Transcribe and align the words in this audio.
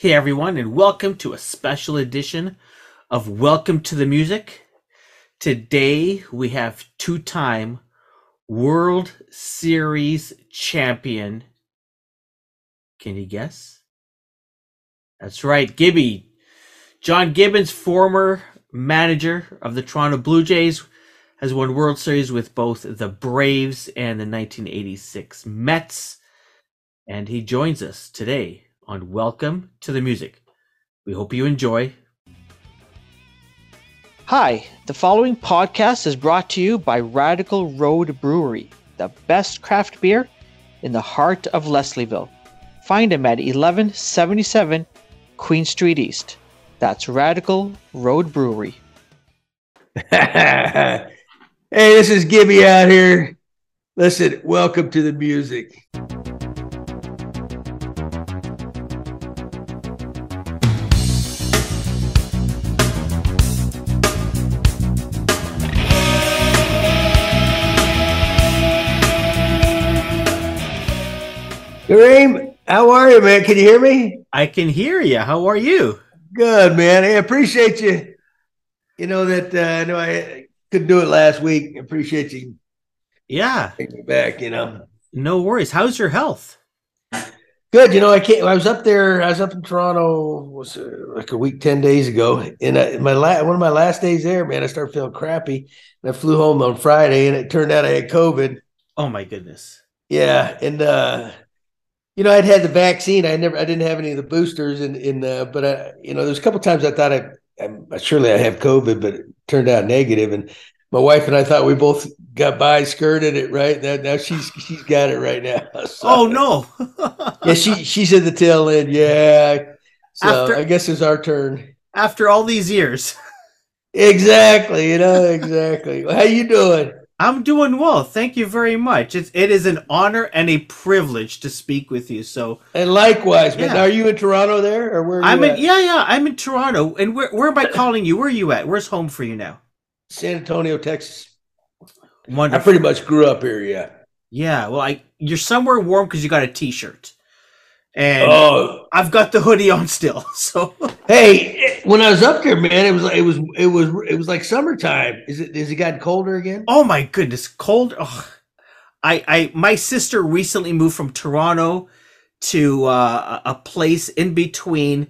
Hey 0.00 0.14
everyone, 0.14 0.56
and 0.56 0.72
welcome 0.72 1.14
to 1.16 1.34
a 1.34 1.38
special 1.38 1.98
edition 1.98 2.56
of 3.10 3.28
Welcome 3.28 3.82
to 3.82 3.94
the 3.94 4.06
Music. 4.06 4.62
Today 5.38 6.24
we 6.32 6.48
have 6.48 6.86
two 6.96 7.18
time 7.18 7.80
World 8.48 9.12
Series 9.30 10.32
champion. 10.50 11.44
Can 12.98 13.16
you 13.16 13.26
guess? 13.26 13.82
That's 15.20 15.44
right, 15.44 15.76
Gibby. 15.76 16.30
John 17.02 17.34
Gibbons, 17.34 17.70
former 17.70 18.42
manager 18.72 19.58
of 19.60 19.74
the 19.74 19.82
Toronto 19.82 20.16
Blue 20.16 20.42
Jays, 20.42 20.82
has 21.40 21.52
won 21.52 21.74
World 21.74 21.98
Series 21.98 22.32
with 22.32 22.54
both 22.54 22.86
the 22.88 23.10
Braves 23.10 23.88
and 23.88 24.18
the 24.18 24.24
1986 24.24 25.44
Mets. 25.44 26.16
And 27.06 27.28
he 27.28 27.42
joins 27.42 27.82
us 27.82 28.08
today 28.08 28.68
on 28.90 29.12
Welcome 29.12 29.70
to 29.82 29.92
the 29.92 30.00
Music. 30.00 30.42
We 31.06 31.12
hope 31.12 31.32
you 31.32 31.46
enjoy. 31.46 31.92
Hi, 34.26 34.66
the 34.86 34.94
following 34.94 35.36
podcast 35.36 36.08
is 36.08 36.16
brought 36.16 36.50
to 36.50 36.60
you 36.60 36.76
by 36.76 36.98
Radical 36.98 37.70
Road 37.74 38.20
Brewery, 38.20 38.68
the 38.96 39.06
best 39.28 39.62
craft 39.62 40.00
beer 40.00 40.28
in 40.82 40.90
the 40.90 41.00
heart 41.00 41.46
of 41.48 41.66
Leslieville. 41.66 42.28
Find 42.84 43.12
them 43.12 43.26
at 43.26 43.38
1177 43.38 44.84
Queen 45.36 45.64
Street 45.64 46.00
East. 46.00 46.36
That's 46.80 47.08
Radical 47.08 47.72
Road 47.94 48.32
Brewery. 48.32 48.74
hey, 50.10 51.06
this 51.70 52.10
is 52.10 52.24
Gibby 52.24 52.66
out 52.66 52.88
here. 52.88 53.38
Listen, 53.96 54.40
welcome 54.42 54.90
to 54.90 55.02
the 55.02 55.12
music. 55.12 55.86
You, 73.10 73.20
man? 73.20 73.44
Can 73.44 73.56
you 73.56 73.62
hear 73.62 73.80
me? 73.80 74.24
I 74.32 74.46
can 74.46 74.68
hear 74.68 75.00
you. 75.00 75.18
How 75.20 75.46
are 75.46 75.56
you? 75.56 76.00
Good, 76.32 76.76
man. 76.76 77.04
I 77.04 77.08
appreciate 77.08 77.80
you. 77.80 78.14
You 78.98 79.06
know 79.06 79.24
that 79.26 79.54
uh, 79.54 79.82
I 79.82 79.84
know 79.84 79.98
I 79.98 80.46
couldn't 80.70 80.88
do 80.88 81.00
it 81.00 81.08
last 81.08 81.40
week. 81.42 81.76
I 81.76 81.80
appreciate 81.80 82.32
you 82.32 82.56
Yeah, 83.28 83.72
taking 83.78 83.96
me 83.96 84.02
back. 84.02 84.40
You 84.40 84.50
know, 84.50 84.86
no 85.12 85.42
worries. 85.42 85.70
How's 85.70 85.98
your 85.98 86.08
health? 86.08 86.58
good. 87.72 87.92
You 87.94 88.00
know, 88.00 88.10
I 88.10 88.20
came. 88.20 88.44
I 88.46 88.54
was 88.54 88.66
up 88.66 88.84
there. 88.84 89.22
I 89.22 89.28
was 89.28 89.40
up 89.40 89.52
in 89.52 89.62
Toronto. 89.62 90.42
Was 90.44 90.76
uh, 90.76 90.90
like 91.14 91.32
a 91.32 91.36
week, 91.38 91.60
ten 91.60 91.80
days 91.80 92.08
ago. 92.08 92.38
And 92.60 92.78
I, 92.78 92.98
my 92.98 93.12
la- 93.12 93.42
one 93.44 93.54
of 93.54 93.60
my 93.60 93.70
last 93.70 94.00
days 94.00 94.24
there, 94.24 94.44
man, 94.44 94.62
I 94.62 94.66
started 94.66 94.92
feeling 94.92 95.12
crappy. 95.12 95.68
And 96.02 96.10
I 96.10 96.18
flew 96.18 96.36
home 96.36 96.62
on 96.62 96.76
Friday, 96.76 97.26
and 97.28 97.36
it 97.36 97.50
turned 97.50 97.72
out 97.72 97.84
I 97.84 97.90
had 97.90 98.10
COVID. 98.10 98.60
Oh 98.96 99.08
my 99.08 99.24
goodness. 99.24 99.82
Yeah, 100.08 100.58
and 100.60 100.82
uh, 100.82 101.30
you 102.16 102.24
know, 102.24 102.30
I'd 102.32 102.44
had 102.44 102.62
the 102.62 102.68
vaccine. 102.68 103.24
I 103.24 103.36
never, 103.36 103.56
I 103.56 103.64
didn't 103.64 103.86
have 103.86 103.98
any 103.98 104.10
of 104.10 104.16
the 104.16 104.22
boosters, 104.22 104.80
and 104.80 104.96
in, 104.96 105.24
uh, 105.24 105.46
but 105.46 105.64
I, 105.64 105.92
you 106.02 106.14
know, 106.14 106.24
there's 106.24 106.38
a 106.38 106.42
couple 106.42 106.60
times 106.60 106.84
I 106.84 106.90
thought 106.90 107.12
I, 107.12 107.30
I, 107.92 107.98
surely 107.98 108.32
I 108.32 108.36
have 108.38 108.58
COVID, 108.58 109.00
but 109.00 109.14
it 109.14 109.26
turned 109.48 109.68
out 109.68 109.84
negative. 109.86 110.32
And 110.32 110.50
my 110.92 110.98
wife 110.98 111.26
and 111.26 111.36
I 111.36 111.44
thought 111.44 111.64
we 111.64 111.74
both 111.74 112.06
got 112.34 112.58
by, 112.58 112.84
skirted 112.84 113.36
it 113.36 113.50
right. 113.52 113.80
Now, 113.82 113.96
now 113.96 114.16
she's 114.16 114.50
she's 114.58 114.82
got 114.82 115.10
it 115.10 115.18
right 115.18 115.42
now. 115.42 115.66
So, 115.86 116.08
Oh 116.08 116.26
no. 116.26 116.66
yeah, 117.44 117.54
she 117.54 117.84
she's 117.84 118.12
in 118.12 118.24
the 118.24 118.32
tail 118.32 118.68
end. 118.68 118.90
Yeah, 118.92 119.72
so 120.14 120.44
After- 120.44 120.56
I 120.56 120.64
guess 120.64 120.88
it's 120.88 121.02
our 121.02 121.20
turn. 121.20 121.74
After 121.94 122.28
all 122.28 122.44
these 122.44 122.70
years. 122.70 123.14
Exactly. 123.92 124.92
You 124.92 124.98
know 124.98 125.24
exactly. 125.24 126.04
How 126.04 126.22
you 126.22 126.46
doing? 126.46 126.92
I'm 127.20 127.44
doing 127.44 127.78
well. 127.78 128.02
Thank 128.02 128.36
you 128.36 128.46
very 128.46 128.76
much. 128.76 129.14
It's 129.14 129.30
it 129.34 129.50
is 129.52 129.64
an 129.66 129.84
honor 129.88 130.24
and 130.24 130.50
a 130.50 130.58
privilege 130.58 131.38
to 131.40 131.50
speak 131.50 131.88
with 131.90 132.10
you. 132.10 132.22
So 132.24 132.62
And 132.74 132.92
likewise, 132.92 133.56
man. 133.56 133.76
Are 133.76 133.88
you 133.88 134.08
in 134.08 134.16
Toronto 134.16 134.60
there, 134.60 134.92
or 134.94 135.02
where? 135.04 135.22
Are 135.22 135.26
you 135.26 135.28
I'm 135.28 135.44
in 135.44 135.50
at? 135.52 135.58
yeah, 135.58 135.78
yeah, 135.80 136.04
I'm 136.06 136.26
in 136.26 136.36
Toronto. 136.36 136.94
And 136.96 137.14
where 137.14 137.30
where 137.30 137.48
am 137.48 137.58
I 137.58 137.66
calling 137.66 138.04
you? 138.04 138.16
Where 138.16 138.26
are 138.28 138.30
you 138.30 138.52
at? 138.52 138.66
Where's 138.66 138.88
home 138.88 139.08
for 139.08 139.24
you 139.24 139.36
now? 139.36 139.60
San 140.10 140.36
Antonio, 140.36 140.76
Texas. 140.78 141.36
Wonderful. 142.28 142.60
I 142.60 142.62
pretty 142.62 142.78
much 142.78 143.04
grew 143.06 143.26
up 143.26 143.42
here. 143.42 143.60
Yeah. 143.60 143.90
Yeah, 144.30 144.68
well 144.68 144.80
I 144.80 145.02
you're 145.18 145.38
somewhere 145.38 145.80
warm 145.80 146.06
because 146.06 146.22
you 146.24 146.30
got 146.30 146.42
a 146.42 146.48
t 146.48 146.70
shirt. 146.70 147.12
And 147.94 148.30
Oh, 148.30 148.86
I've 148.92 149.10
got 149.10 149.32
the 149.32 149.40
hoodie 149.40 149.70
on 149.70 149.88
still. 149.88 150.24
So 150.34 150.74
hey! 151.08 151.80
When 151.84 152.00
I 152.00 152.10
was 152.10 152.22
up 152.22 152.42
there, 152.42 152.56
man, 152.56 152.86
it 152.86 152.92
was 152.92 153.04
it 153.12 153.22
was 153.22 153.38
it 153.56 153.66
was 153.66 153.88
it 154.08 154.16
was 154.16 154.28
like 154.28 154.44
summertime. 154.44 155.22
Is 155.26 155.40
it? 155.40 155.56
Is 155.56 155.70
it 155.70 155.76
gotten 155.76 156.00
colder 156.00 156.36
again? 156.36 156.64
Oh 156.68 156.84
my 156.84 157.02
goodness, 157.02 157.48
cold. 157.48 157.94
Ugh. 157.98 158.24
I, 159.02 159.24
I, 159.26 159.50
my 159.54 159.76
sister 159.76 160.22
recently 160.22 160.74
moved 160.74 160.94
from 160.94 161.10
Toronto 161.12 161.88
to 162.42 162.84
uh, 162.84 163.40
a 163.44 163.50
a 163.50 163.54
place 163.54 164.08
in 164.10 164.34
between 164.34 165.08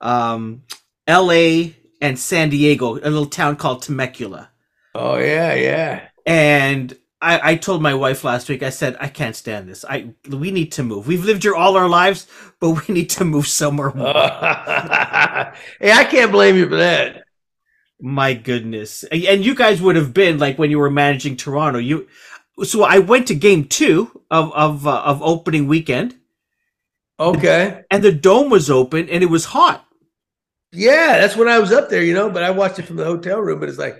um, 0.00 0.62
L.A. 1.06 1.76
and 2.00 2.18
San 2.18 2.50
Diego, 2.50 2.94
a 2.96 3.08
little 3.10 3.26
town 3.26 3.56
called 3.56 3.82
Temecula. 3.82 4.50
Oh 4.94 5.16
yeah, 5.18 5.54
yeah. 5.54 6.08
And 6.26 6.96
I, 7.20 7.52
I 7.52 7.56
told 7.56 7.82
my 7.82 7.94
wife 7.94 8.22
last 8.24 8.48
week. 8.48 8.62
I 8.62 8.70
said 8.70 8.96
I 9.00 9.08
can't 9.08 9.34
stand 9.34 9.68
this. 9.68 9.84
I 9.88 10.14
we 10.28 10.50
need 10.52 10.72
to 10.72 10.82
move. 10.84 11.06
We've 11.06 11.24
lived 11.24 11.42
here 11.42 11.54
all 11.54 11.76
our 11.76 11.88
lives, 11.88 12.26
but 12.60 12.70
we 12.88 12.94
need 12.94 13.10
to 13.10 13.24
move 13.24 13.46
somewhere 13.48 13.92
more. 13.94 14.18
hey, 15.80 15.92
I 15.92 16.04
can't 16.10 16.32
blame 16.32 16.56
you 16.56 16.68
for 16.68 16.76
that. 16.76 17.24
My 18.00 18.34
goodness. 18.34 19.04
And 19.04 19.44
you 19.44 19.54
guys 19.54 19.82
would 19.82 19.96
have 19.96 20.14
been 20.14 20.38
like 20.38 20.58
when 20.58 20.70
you 20.70 20.78
were 20.78 20.90
managing 20.90 21.36
Toronto. 21.36 21.78
You 21.78 22.06
so 22.64 22.82
I 22.84 22.98
went 22.98 23.26
to 23.28 23.34
game 23.34 23.64
2 23.64 24.22
of 24.30 24.52
of 24.52 24.86
uh, 24.86 25.02
of 25.04 25.22
opening 25.22 25.66
weekend 25.66 26.16
Okay. 27.18 27.84
and 27.90 28.02
the 28.02 28.12
dome 28.12 28.48
was 28.50 28.70
open 28.70 29.08
and 29.10 29.22
it 29.22 29.26
was 29.30 29.44
hot. 29.46 29.86
Yeah, 30.72 31.18
that's 31.18 31.36
when 31.36 31.48
I 31.48 31.58
was 31.58 31.72
up 31.72 31.88
there, 31.88 32.02
you 32.02 32.14
know. 32.14 32.30
But 32.30 32.42
I 32.42 32.50
watched 32.50 32.78
it 32.78 32.86
from 32.86 32.96
the 32.96 33.04
hotel 33.04 33.40
room. 33.40 33.60
But 33.60 33.68
it's 33.68 33.78
like, 33.78 33.96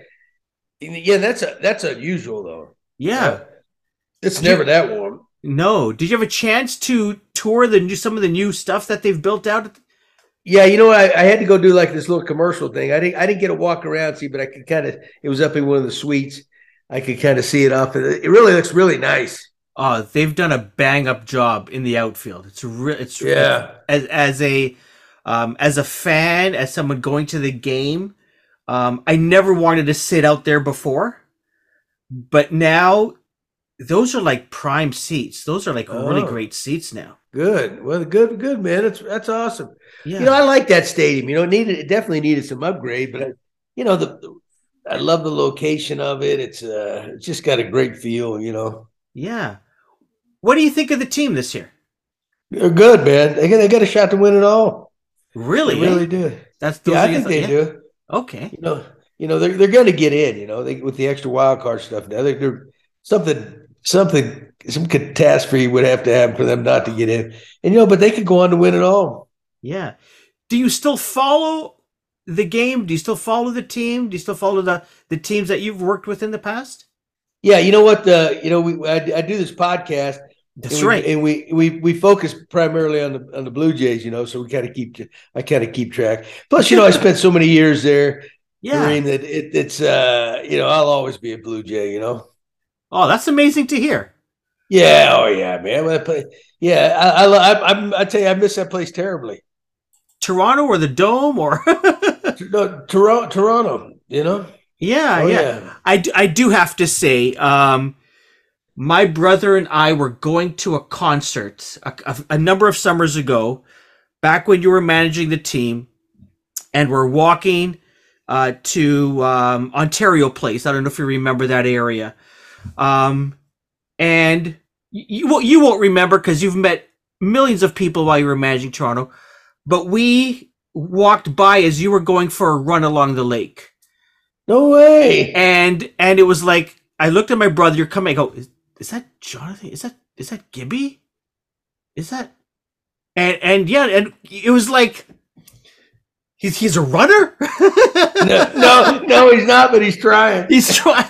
yeah, 0.80 1.18
that's 1.18 1.42
a 1.42 1.58
that's 1.62 1.84
unusual 1.84 2.44
though. 2.44 2.76
Yeah. 2.98 3.40
it's 4.22 4.42
never 4.42 4.64
that 4.64 4.90
warm. 4.90 5.26
No. 5.42 5.92
Did 5.92 6.10
you 6.10 6.16
have 6.16 6.26
a 6.26 6.30
chance 6.30 6.78
to 6.80 7.20
tour 7.34 7.66
the 7.66 7.80
new 7.80 7.96
some 7.96 8.16
of 8.16 8.22
the 8.22 8.28
new 8.28 8.52
stuff 8.52 8.86
that 8.88 9.02
they've 9.02 9.20
built 9.20 9.46
out? 9.46 9.78
Yeah, 10.44 10.64
you 10.64 10.78
know, 10.78 10.90
I, 10.90 11.04
I 11.04 11.24
had 11.24 11.40
to 11.40 11.44
go 11.44 11.58
do 11.58 11.74
like 11.74 11.92
this 11.92 12.08
little 12.08 12.24
commercial 12.24 12.68
thing. 12.68 12.92
I 12.92 13.00
didn't 13.00 13.16
I 13.16 13.26
didn't 13.26 13.40
get 13.40 13.50
a 13.50 13.54
walk 13.54 13.84
around 13.84 14.16
see, 14.16 14.28
but 14.28 14.40
I 14.40 14.46
could 14.46 14.66
kind 14.66 14.86
of. 14.86 14.98
It 15.22 15.28
was 15.28 15.40
up 15.40 15.56
in 15.56 15.66
one 15.66 15.78
of 15.78 15.84
the 15.84 15.90
suites. 15.92 16.40
I 16.90 17.00
could 17.00 17.20
kind 17.20 17.38
of 17.38 17.44
see 17.44 17.64
it 17.64 17.72
off. 17.72 17.96
It 17.96 18.24
it 18.24 18.30
really 18.30 18.52
looks 18.54 18.72
really 18.72 18.96
nice. 18.98 19.50
Oh, 19.76 20.02
they've 20.02 20.34
done 20.34 20.50
a 20.52 20.58
bang 20.58 21.06
up 21.06 21.24
job 21.26 21.68
in 21.70 21.82
the 21.84 21.98
outfield. 21.98 22.46
It's 22.46 22.64
re- 22.64 22.94
it's 22.94 23.20
Yeah. 23.20 23.72
as 23.88 24.06
as 24.06 24.42
a 24.42 24.76
um, 25.26 25.56
as 25.60 25.76
a 25.76 25.84
fan, 25.84 26.54
as 26.54 26.72
someone 26.72 27.00
going 27.02 27.26
to 27.26 27.38
the 27.38 27.52
game, 27.52 28.14
um, 28.66 29.02
I 29.06 29.16
never 29.16 29.52
wanted 29.52 29.86
to 29.86 29.94
sit 29.94 30.24
out 30.24 30.44
there 30.46 30.60
before, 30.60 31.20
but 32.10 32.52
now 32.52 33.14
those 33.78 34.14
are 34.14 34.20
like 34.22 34.50
prime 34.50 34.92
seats. 34.92 35.44
Those 35.44 35.68
are 35.68 35.74
like 35.74 35.88
really 35.88 36.22
Oh. 36.22 36.26
great 36.26 36.52
seats 36.54 36.92
now. 36.92 37.18
Good. 37.32 37.82
Well, 37.84 38.04
good, 38.04 38.38
good, 38.40 38.60
man. 38.60 38.82
That's 38.84 39.00
that's 39.00 39.28
awesome. 39.28 39.70
Yeah, 40.04 40.20
You 40.20 40.24
know, 40.26 40.32
I 40.32 40.42
like 40.42 40.68
that 40.68 40.86
stadium. 40.86 41.28
You 41.28 41.36
know, 41.36 41.42
it 41.44 41.50
needed 41.50 41.78
it 41.78 41.88
definitely 41.88 42.20
needed 42.20 42.44
some 42.44 42.62
upgrade, 42.62 43.12
but 43.12 43.22
I, 43.22 43.26
you 43.76 43.84
know, 43.84 43.96
the 43.96 44.38
I 44.90 44.96
love 44.96 45.22
the 45.24 45.30
location 45.30 46.00
of 46.00 46.22
it. 46.22 46.40
It's 46.40 46.62
uh, 46.62 47.10
it's 47.14 47.26
just 47.26 47.44
got 47.44 47.58
a 47.58 47.64
great 47.64 47.96
feel. 47.98 48.40
You 48.40 48.52
know, 48.52 48.88
yeah. 49.14 49.56
What 50.40 50.54
do 50.54 50.62
you 50.62 50.70
think 50.70 50.90
of 50.90 50.98
the 51.00 51.06
team 51.06 51.34
this 51.34 51.54
year? 51.54 51.70
they're 52.50 52.70
good, 52.70 53.04
man. 53.04 53.36
They 53.36 53.48
got 53.48 53.58
they 53.58 53.68
got 53.68 53.82
a 53.82 53.86
shot 53.86 54.10
to 54.10 54.16
win 54.16 54.34
it 54.36 54.42
all. 54.42 54.90
Really, 55.34 55.74
They 55.74 55.80
really 55.82 56.04
eh? 56.04 56.06
do. 56.06 56.38
That's 56.58 56.80
Yeah, 56.86 57.02
I 57.02 57.12
think 57.12 57.26
they 57.28 57.40
yeah? 57.42 57.46
do. 57.46 57.82
Okay, 58.10 58.48
You 58.52 58.62
know, 58.62 58.84
you 59.18 59.28
know, 59.28 59.38
they're 59.38 59.56
they're 59.56 59.68
going 59.68 59.86
to 59.86 59.92
get 59.92 60.12
in. 60.12 60.36
You 60.36 60.46
know, 60.46 60.62
they 60.64 60.76
with 60.76 60.96
the 60.96 61.08
extra 61.08 61.30
wild 61.30 61.60
card 61.60 61.80
stuff 61.80 62.08
now. 62.08 62.22
They're, 62.22 62.38
they're 62.38 62.66
something 63.02 63.66
something 63.82 64.46
some 64.68 64.86
catastrophe 64.86 65.66
would 65.66 65.84
have 65.84 66.02
to 66.04 66.14
happen 66.14 66.36
for 66.36 66.44
them 66.44 66.62
not 66.62 66.84
to 66.86 66.92
get 66.92 67.08
in. 67.08 67.34
And 67.62 67.74
you 67.74 67.80
know, 67.80 67.86
but 67.86 68.00
they 68.00 68.10
could 68.10 68.26
go 68.26 68.40
on 68.40 68.50
to 68.50 68.56
win 68.56 68.74
it 68.74 68.82
all. 68.82 69.28
yeah. 69.62 69.94
Do 70.48 70.56
you 70.56 70.70
still 70.70 70.96
follow 70.96 71.76
the 72.26 72.44
game? 72.44 72.86
Do 72.86 72.94
you 72.94 72.98
still 72.98 73.16
follow 73.16 73.50
the 73.50 73.62
team? 73.62 74.08
Do 74.08 74.14
you 74.14 74.18
still 74.18 74.34
follow 74.34 74.62
the 74.62 74.84
the 75.08 75.16
teams 75.18 75.48
that 75.48 75.60
you've 75.60 75.82
worked 75.82 76.06
with 76.06 76.22
in 76.22 76.30
the 76.30 76.38
past? 76.38 76.86
Yeah, 77.42 77.58
you 77.58 77.70
know 77.72 77.84
what? 77.84 78.04
The 78.04 78.40
you 78.42 78.50
know 78.50 78.60
we 78.60 78.88
I, 78.88 78.96
I 79.18 79.20
do 79.22 79.36
this 79.36 79.52
podcast. 79.52 80.18
That's 80.56 80.74
and 80.74 80.82
we, 80.82 80.88
right. 80.88 81.04
And 81.04 81.22
we 81.22 81.48
we 81.52 81.70
we 81.80 81.94
focus 81.94 82.34
primarily 82.50 83.00
on 83.00 83.12
the 83.12 83.36
on 83.36 83.44
the 83.44 83.50
Blue 83.50 83.72
Jays, 83.72 84.04
you 84.04 84.10
know. 84.10 84.24
So 84.24 84.42
we 84.42 84.48
kind 84.48 84.66
of 84.66 84.74
keep 84.74 84.96
I 85.34 85.42
kind 85.42 85.62
of 85.64 85.72
keep 85.72 85.92
track. 85.92 86.24
Plus, 86.50 86.70
you 86.70 86.76
know, 86.76 86.84
I 86.84 86.90
spent 86.90 87.16
so 87.18 87.30
many 87.30 87.46
years 87.46 87.82
there, 87.82 88.24
yeah. 88.60 88.84
Kareem, 88.84 89.04
that 89.04 89.22
it, 89.24 89.54
it's 89.54 89.80
uh 89.80 90.42
you 90.48 90.58
know 90.58 90.68
I'll 90.68 90.88
always 90.88 91.16
be 91.18 91.32
a 91.32 91.38
Blue 91.38 91.62
Jay, 91.62 91.92
you 91.92 92.00
know. 92.00 92.28
Oh, 92.92 93.08
that's 93.08 93.28
amazing 93.28 93.68
to 93.68 93.80
hear. 93.80 94.14
Yeah, 94.68 95.14
oh 95.18 95.26
yeah, 95.26 95.58
man. 95.60 95.84
When 95.86 96.00
I 96.00 96.04
play, 96.04 96.24
yeah, 96.60 96.96
I 97.00 97.24
I, 97.24 97.72
I 97.72 98.00
I 98.00 98.04
tell 98.04 98.20
you, 98.20 98.26
I 98.28 98.34
miss 98.34 98.56
that 98.56 98.70
place 98.70 98.90
terribly. 98.92 99.42
Toronto 100.20 100.64
or 100.64 100.78
the 100.78 100.88
Dome 100.88 101.38
or 101.38 101.62
no, 101.66 102.84
Toronto, 102.88 103.28
Toronto. 103.28 103.92
You 104.08 104.24
know. 104.24 104.46
Yeah, 104.78 105.22
Oh, 105.22 105.26
yeah. 105.26 105.40
yeah. 105.40 105.74
I, 105.84 105.96
do, 105.96 106.12
I 106.14 106.26
do 106.28 106.50
have 106.50 106.76
to 106.76 106.86
say, 106.86 107.34
um, 107.34 107.96
my 108.76 109.06
brother 109.06 109.56
and 109.56 109.68
I 109.68 109.92
were 109.92 110.10
going 110.10 110.54
to 110.56 110.76
a 110.76 110.84
concert 110.84 111.78
a, 111.82 111.92
a, 112.06 112.16
a 112.30 112.38
number 112.38 112.68
of 112.68 112.76
summers 112.76 113.16
ago, 113.16 113.64
back 114.20 114.46
when 114.48 114.62
you 114.62 114.70
were 114.70 114.80
managing 114.80 115.30
the 115.30 115.36
team, 115.38 115.88
and 116.72 116.90
we're 116.90 117.08
walking 117.08 117.78
uh, 118.28 118.52
to 118.64 119.24
um, 119.24 119.72
Ontario 119.74 120.30
Place. 120.30 120.66
I 120.66 120.72
don't 120.72 120.84
know 120.84 120.90
if 120.90 120.98
you 120.98 121.06
remember 121.06 121.46
that 121.48 121.66
area. 121.66 122.14
Um, 122.78 123.38
and 123.98 124.56
you, 124.90 125.04
you, 125.08 125.28
won't- 125.28 125.44
you 125.46 125.60
won't 125.60 125.80
remember 125.80 126.18
because 126.18 126.42
you've 126.42 126.56
met 126.56 126.88
millions 127.20 127.62
of 127.62 127.74
people 127.74 128.04
while 128.06 128.18
you 128.18 128.26
were 128.26 128.36
managing 128.36 128.72
Toronto, 128.72 129.10
but 129.66 129.86
we 129.88 130.52
walked 130.74 131.34
by 131.36 131.60
as 131.62 131.82
you 131.82 131.90
were 131.90 132.00
going 132.00 132.28
for 132.30 132.50
a 132.50 132.56
run 132.58 132.84
along 132.84 133.14
the 133.16 133.24
lake 133.24 133.72
No 134.48 134.70
way. 134.70 135.32
and 135.34 135.90
and 135.98 136.18
it 136.20 136.24
was 136.24 136.44
like 136.44 136.82
I 136.98 137.08
looked 137.10 137.30
at 137.30 137.38
my 137.38 137.48
brother. 137.48 137.76
You're 137.76 137.86
coming. 137.86 138.12
I 138.12 138.16
go, 138.16 138.30
is, 138.30 138.50
is 138.80 138.90
that 138.90 139.20
Jonathan? 139.20 139.70
Is 139.70 139.82
that 139.82 139.96
is 140.16 140.30
that 140.30 140.52
Gibby? 140.52 141.02
Is 141.96 142.10
that? 142.10 142.36
And 143.16 143.38
and 143.42 143.70
yeah, 143.70 143.86
and 143.88 144.12
it 144.30 144.50
was 144.50 144.70
like 144.70 145.06
he's 146.38 146.56
he's 146.56 146.76
a 146.76 146.80
runner. 146.80 147.36
No, 148.26 148.52
no, 148.56 149.02
no, 149.06 149.30
he's 149.32 149.46
not, 149.46 149.70
but 149.70 149.82
he's 149.82 149.96
trying. 149.96 150.46
he's 150.48 150.74
trying. 150.74 151.06